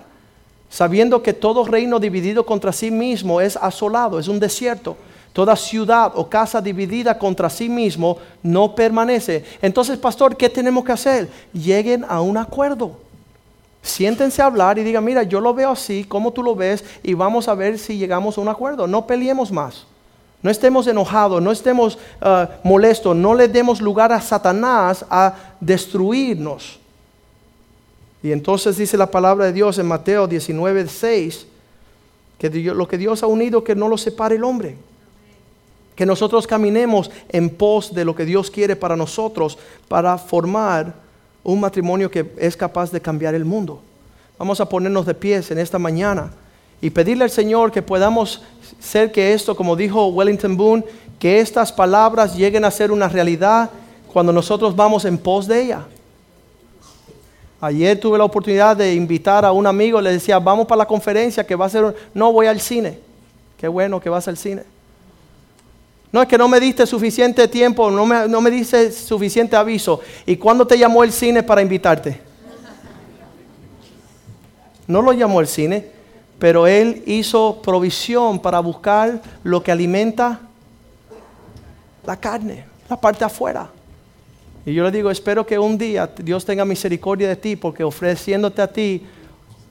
Sabiendo 0.69 1.23
que 1.23 1.33
todo 1.33 1.65
reino 1.65 1.99
dividido 1.99 2.45
contra 2.45 2.71
sí 2.71 2.91
mismo 2.91 3.41
es 3.41 3.57
asolado, 3.57 4.19
es 4.19 4.27
un 4.27 4.39
desierto. 4.39 4.95
Toda 5.33 5.55
ciudad 5.55 6.11
o 6.13 6.29
casa 6.29 6.61
dividida 6.61 7.17
contra 7.17 7.49
sí 7.49 7.67
mismo 7.67 8.19
no 8.43 8.75
permanece. 8.75 9.43
Entonces, 9.63 9.97
pastor, 9.97 10.37
¿qué 10.37 10.47
tenemos 10.47 10.85
que 10.85 10.91
hacer? 10.91 11.27
Lleguen 11.53 12.05
a 12.07 12.21
un 12.21 12.37
acuerdo. 12.37 12.99
Siéntense 13.81 14.43
a 14.43 14.45
hablar 14.45 14.77
y 14.77 14.83
digan, 14.83 15.03
mira, 15.03 15.23
yo 15.23 15.41
lo 15.41 15.51
veo 15.51 15.71
así, 15.71 16.03
¿cómo 16.03 16.31
tú 16.31 16.43
lo 16.43 16.53
ves? 16.53 16.85
Y 17.01 17.15
vamos 17.15 17.47
a 17.47 17.55
ver 17.55 17.79
si 17.79 17.97
llegamos 17.97 18.37
a 18.37 18.41
un 18.41 18.47
acuerdo. 18.47 18.85
No 18.85 19.07
peleemos 19.07 19.51
más. 19.51 19.87
No 20.43 20.51
estemos 20.51 20.85
enojados, 20.85 21.41
no 21.41 21.51
estemos 21.51 21.97
ah, 22.21 22.47
molestos, 22.63 23.15
no 23.15 23.33
le 23.33 23.47
demos 23.47 23.81
lugar 23.81 24.11
a 24.11 24.21
Satanás 24.21 25.03
a 25.09 25.33
destruirnos. 25.59 26.84
Y 28.25 28.31
entonces 28.31 28.77
dice 28.77 28.97
la 28.97 29.11
palabra 29.11 29.45
de 29.45 29.53
Dios 29.53 29.77
en 29.77 29.85
Mateo 29.85 30.25
19, 30.25 30.87
6, 30.87 31.45
que 32.39 32.49
lo 32.49 32.87
que 32.87 32.97
Dios 32.97 33.21
ha 33.21 33.27
unido, 33.27 33.63
que 33.63 33.75
no 33.75 33.87
lo 33.87 33.99
separe 33.99 34.37
el 34.37 34.43
hombre. 34.43 34.77
Que 35.95 36.07
nosotros 36.07 36.47
caminemos 36.47 37.11
en 37.29 37.51
pos 37.51 37.93
de 37.93 38.03
lo 38.03 38.15
que 38.15 38.25
Dios 38.25 38.49
quiere 38.49 38.75
para 38.75 38.95
nosotros, 38.95 39.59
para 39.87 40.17
formar 40.17 40.95
un 41.43 41.59
matrimonio 41.59 42.09
que 42.09 42.33
es 42.39 42.57
capaz 42.57 42.89
de 42.89 42.99
cambiar 42.99 43.35
el 43.35 43.45
mundo. 43.45 43.79
Vamos 44.39 44.59
a 44.59 44.67
ponernos 44.67 45.05
de 45.05 45.13
pies 45.13 45.51
en 45.51 45.59
esta 45.59 45.77
mañana 45.77 46.31
y 46.81 46.89
pedirle 46.89 47.25
al 47.25 47.29
Señor 47.29 47.71
que 47.71 47.83
podamos 47.83 48.41
ser 48.79 49.11
que 49.11 49.33
esto, 49.33 49.55
como 49.55 49.75
dijo 49.75 50.07
Wellington 50.07 50.57
Boone, 50.57 50.83
que 51.19 51.41
estas 51.41 51.71
palabras 51.71 52.35
lleguen 52.35 52.65
a 52.65 52.71
ser 52.71 52.91
una 52.91 53.07
realidad 53.07 53.69
cuando 54.11 54.33
nosotros 54.33 54.75
vamos 54.75 55.05
en 55.05 55.19
pos 55.19 55.45
de 55.45 55.61
ella. 55.61 55.85
Ayer 57.61 57.99
tuve 57.99 58.17
la 58.17 58.25
oportunidad 58.25 58.75
de 58.75 58.93
invitar 58.93 59.45
a 59.45 59.51
un 59.51 59.65
amigo, 59.65 60.01
le 60.01 60.11
decía, 60.11 60.39
vamos 60.39 60.67
para 60.67 60.79
la 60.79 60.85
conferencia 60.87 61.45
que 61.45 61.55
va 61.55 61.65
a 61.65 61.69
ser, 61.69 61.83
un- 61.85 61.95
no 62.13 62.31
voy 62.31 62.47
al 62.47 62.59
cine. 62.59 62.99
Qué 63.57 63.67
bueno 63.67 63.99
que 63.99 64.09
vas 64.09 64.27
al 64.27 64.37
cine. 64.37 64.63
No 66.11 66.21
es 66.21 66.27
que 66.27 66.37
no 66.37 66.47
me 66.47 66.59
diste 66.59 66.85
suficiente 66.85 67.47
tiempo, 67.47 67.89
no 67.91 68.05
me, 68.05 68.27
no 68.27 68.39
me 68.41 68.51
diste 68.51 68.91
suficiente 68.91 69.55
aviso. 69.55 69.99
¿Y 70.25 70.35
cuándo 70.37 70.65
te 70.67 70.77
llamó 70.77 71.03
el 71.03 71.11
cine 71.11 71.43
para 71.43 71.61
invitarte? 71.61 72.21
No 74.87 75.01
lo 75.01 75.13
llamó 75.13 75.41
el 75.41 75.47
cine, 75.47 75.87
pero 76.37 76.67
él 76.67 77.03
hizo 77.05 77.61
provisión 77.61 78.39
para 78.39 78.59
buscar 78.59 79.21
lo 79.43 79.63
que 79.63 79.71
alimenta 79.71 80.39
la 82.05 82.17
carne, 82.17 82.65
la 82.89 82.95
parte 82.99 83.23
afuera. 83.25 83.69
Y 84.65 84.73
yo 84.73 84.83
le 84.83 84.91
digo, 84.91 85.11
espero 85.11 85.45
que 85.45 85.59
un 85.59 85.77
día 85.77 86.09
Dios 86.17 86.43
tenga 86.43 86.65
misericordia 86.65 87.27
de 87.27 87.35
ti, 87.35 87.55
porque 87.55 87.83
ofreciéndote 87.83 88.61
a 88.61 88.67
ti 88.67 89.03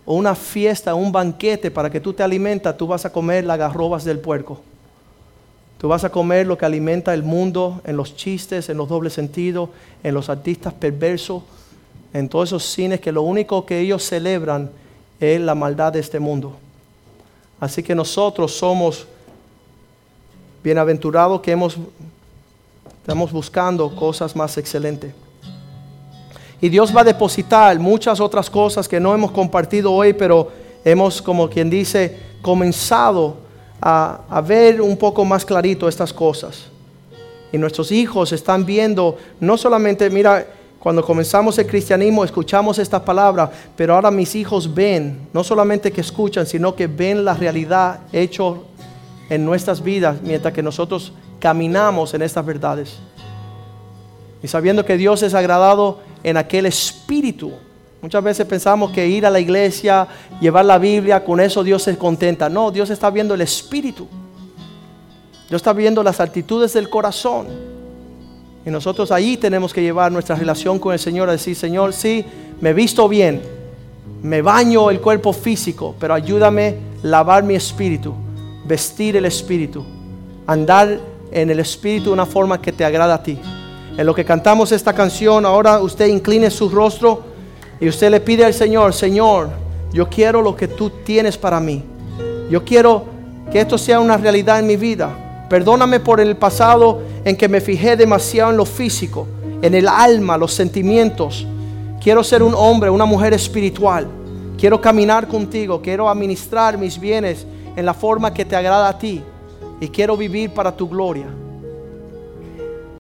una 0.06 0.34
fiesta, 0.34 0.94
un 0.94 1.10
banquete 1.10 1.70
para 1.70 1.90
que 1.90 2.00
tú 2.00 2.12
te 2.12 2.22
alimentas, 2.22 2.76
tú 2.76 2.86
vas 2.86 3.04
a 3.04 3.12
comer 3.12 3.44
las 3.44 3.58
garrobas 3.58 4.04
del 4.04 4.20
puerco. 4.20 4.60
Tú 5.78 5.88
vas 5.88 6.04
a 6.04 6.10
comer 6.10 6.46
lo 6.46 6.56
que 6.56 6.64
alimenta 6.64 7.12
el 7.12 7.22
mundo 7.22 7.82
en 7.84 7.96
los 7.96 8.16
chistes, 8.16 8.68
en 8.68 8.76
los 8.76 8.88
dobles 8.88 9.12
sentidos, 9.12 9.70
en 10.02 10.14
los 10.14 10.28
artistas 10.28 10.72
perversos, 10.72 11.42
en 12.12 12.28
todos 12.28 12.50
esos 12.50 12.64
cines 12.64 13.00
que 13.00 13.12
lo 13.12 13.22
único 13.22 13.66
que 13.66 13.80
ellos 13.80 14.02
celebran 14.04 14.70
es 15.18 15.40
la 15.40 15.54
maldad 15.54 15.92
de 15.92 16.00
este 16.00 16.20
mundo. 16.20 16.56
Así 17.58 17.82
que 17.82 17.94
nosotros 17.94 18.52
somos 18.52 19.06
bienaventurados 20.62 21.40
que 21.40 21.52
hemos, 21.52 21.76
estamos 23.04 23.32
buscando 23.32 23.94
cosas 23.94 24.34
más 24.34 24.56
excelentes. 24.56 25.12
Y 26.58 26.70
Dios 26.70 26.96
va 26.96 27.02
a 27.02 27.04
depositar 27.04 27.78
muchas 27.78 28.18
otras 28.18 28.48
cosas 28.48 28.88
que 28.88 28.98
no 28.98 29.14
hemos 29.14 29.30
compartido 29.30 29.92
hoy, 29.92 30.14
pero 30.14 30.50
hemos, 30.86 31.20
como 31.20 31.50
quien 31.50 31.68
dice, 31.68 32.18
comenzado 32.40 33.36
a, 33.78 34.20
a 34.30 34.40
ver 34.40 34.80
un 34.80 34.96
poco 34.96 35.22
más 35.22 35.44
clarito 35.44 35.86
estas 35.86 36.14
cosas. 36.14 36.64
Y 37.52 37.58
nuestros 37.58 37.92
hijos 37.92 38.32
están 38.32 38.64
viendo, 38.64 39.18
no 39.38 39.58
solamente, 39.58 40.08
mira, 40.08 40.46
cuando 40.78 41.04
comenzamos 41.04 41.58
el 41.58 41.66
cristianismo 41.66 42.24
escuchamos 42.24 42.78
estas 42.78 43.02
palabras, 43.02 43.50
pero 43.76 43.96
ahora 43.96 44.10
mis 44.10 44.34
hijos 44.34 44.74
ven, 44.74 45.28
no 45.34 45.44
solamente 45.44 45.92
que 45.92 46.00
escuchan, 46.00 46.46
sino 46.46 46.74
que 46.74 46.86
ven 46.86 47.22
la 47.22 47.34
realidad 47.34 48.00
hecho 48.14 48.64
en 49.28 49.44
nuestras 49.44 49.82
vidas 49.82 50.22
mientras 50.22 50.54
que 50.54 50.62
nosotros 50.62 51.12
caminamos 51.44 52.14
en 52.14 52.22
estas 52.22 52.46
verdades. 52.46 52.96
Y 54.42 54.48
sabiendo 54.48 54.82
que 54.82 54.96
Dios 54.96 55.22
es 55.22 55.34
agradado 55.34 56.00
en 56.22 56.38
aquel 56.38 56.64
espíritu. 56.64 57.52
Muchas 58.00 58.24
veces 58.24 58.46
pensamos 58.46 58.92
que 58.92 59.06
ir 59.06 59.26
a 59.26 59.30
la 59.30 59.40
iglesia, 59.40 60.08
llevar 60.40 60.64
la 60.64 60.78
Biblia, 60.78 61.22
con 61.22 61.40
eso 61.40 61.62
Dios 61.62 61.82
se 61.82 61.98
contenta. 61.98 62.48
No, 62.48 62.70
Dios 62.70 62.88
está 62.88 63.10
viendo 63.10 63.34
el 63.34 63.42
espíritu. 63.42 64.08
Dios 65.50 65.60
está 65.60 65.74
viendo 65.74 66.02
las 66.02 66.18
actitudes 66.18 66.72
del 66.72 66.88
corazón. 66.88 67.48
Y 68.64 68.70
nosotros 68.70 69.12
ahí 69.12 69.36
tenemos 69.36 69.74
que 69.74 69.82
llevar 69.82 70.10
nuestra 70.10 70.36
relación 70.36 70.78
con 70.78 70.94
el 70.94 70.98
Señor 70.98 71.28
a 71.28 71.32
decir, 71.32 71.54
Señor, 71.54 71.92
sí, 71.92 72.24
me 72.62 72.72
visto 72.72 73.06
bien, 73.06 73.42
me 74.22 74.40
baño 74.40 74.88
el 74.88 75.02
cuerpo 75.02 75.34
físico, 75.34 75.94
pero 76.00 76.14
ayúdame 76.14 76.78
a 77.02 77.06
lavar 77.06 77.42
mi 77.42 77.54
espíritu 77.54 78.14
vestir 78.64 79.14
el 79.16 79.26
Espíritu, 79.26 79.84
andar 80.46 80.98
en 81.34 81.50
el 81.50 81.58
Espíritu 81.58 82.06
de 82.06 82.12
una 82.12 82.24
forma 82.24 82.62
que 82.62 82.72
te 82.72 82.84
agrada 82.84 83.14
a 83.14 83.22
ti. 83.22 83.38
En 83.98 84.06
lo 84.06 84.14
que 84.14 84.24
cantamos 84.24 84.72
esta 84.72 84.92
canción, 84.92 85.44
ahora 85.44 85.80
usted 85.80 86.06
incline 86.06 86.48
su 86.48 86.68
rostro 86.68 87.22
y 87.80 87.88
usted 87.88 88.10
le 88.10 88.20
pide 88.20 88.44
al 88.44 88.54
Señor, 88.54 88.94
Señor, 88.94 89.50
yo 89.92 90.08
quiero 90.08 90.40
lo 90.40 90.56
que 90.56 90.68
tú 90.68 90.90
tienes 91.04 91.36
para 91.36 91.58
mí. 91.60 91.82
Yo 92.48 92.64
quiero 92.64 93.04
que 93.50 93.60
esto 93.60 93.76
sea 93.76 93.98
una 93.98 94.16
realidad 94.16 94.60
en 94.60 94.66
mi 94.66 94.76
vida. 94.76 95.46
Perdóname 95.50 96.00
por 96.00 96.20
el 96.20 96.36
pasado 96.36 97.02
en 97.24 97.36
que 97.36 97.48
me 97.48 97.60
fijé 97.60 97.96
demasiado 97.96 98.50
en 98.50 98.56
lo 98.56 98.64
físico, 98.64 99.26
en 99.60 99.74
el 99.74 99.88
alma, 99.88 100.38
los 100.38 100.54
sentimientos. 100.54 101.46
Quiero 102.00 102.22
ser 102.22 102.42
un 102.42 102.54
hombre, 102.54 102.90
una 102.90 103.04
mujer 103.04 103.34
espiritual. 103.34 104.06
Quiero 104.56 104.80
caminar 104.80 105.26
contigo, 105.26 105.82
quiero 105.82 106.08
administrar 106.08 106.78
mis 106.78 106.98
bienes 106.98 107.44
en 107.74 107.84
la 107.84 107.94
forma 107.94 108.32
que 108.32 108.44
te 108.44 108.54
agrada 108.54 108.88
a 108.88 108.98
ti 108.98 109.22
y 109.80 109.88
quiero 109.88 110.16
vivir 110.16 110.50
para 110.50 110.76
tu 110.76 110.88
gloria. 110.88 111.26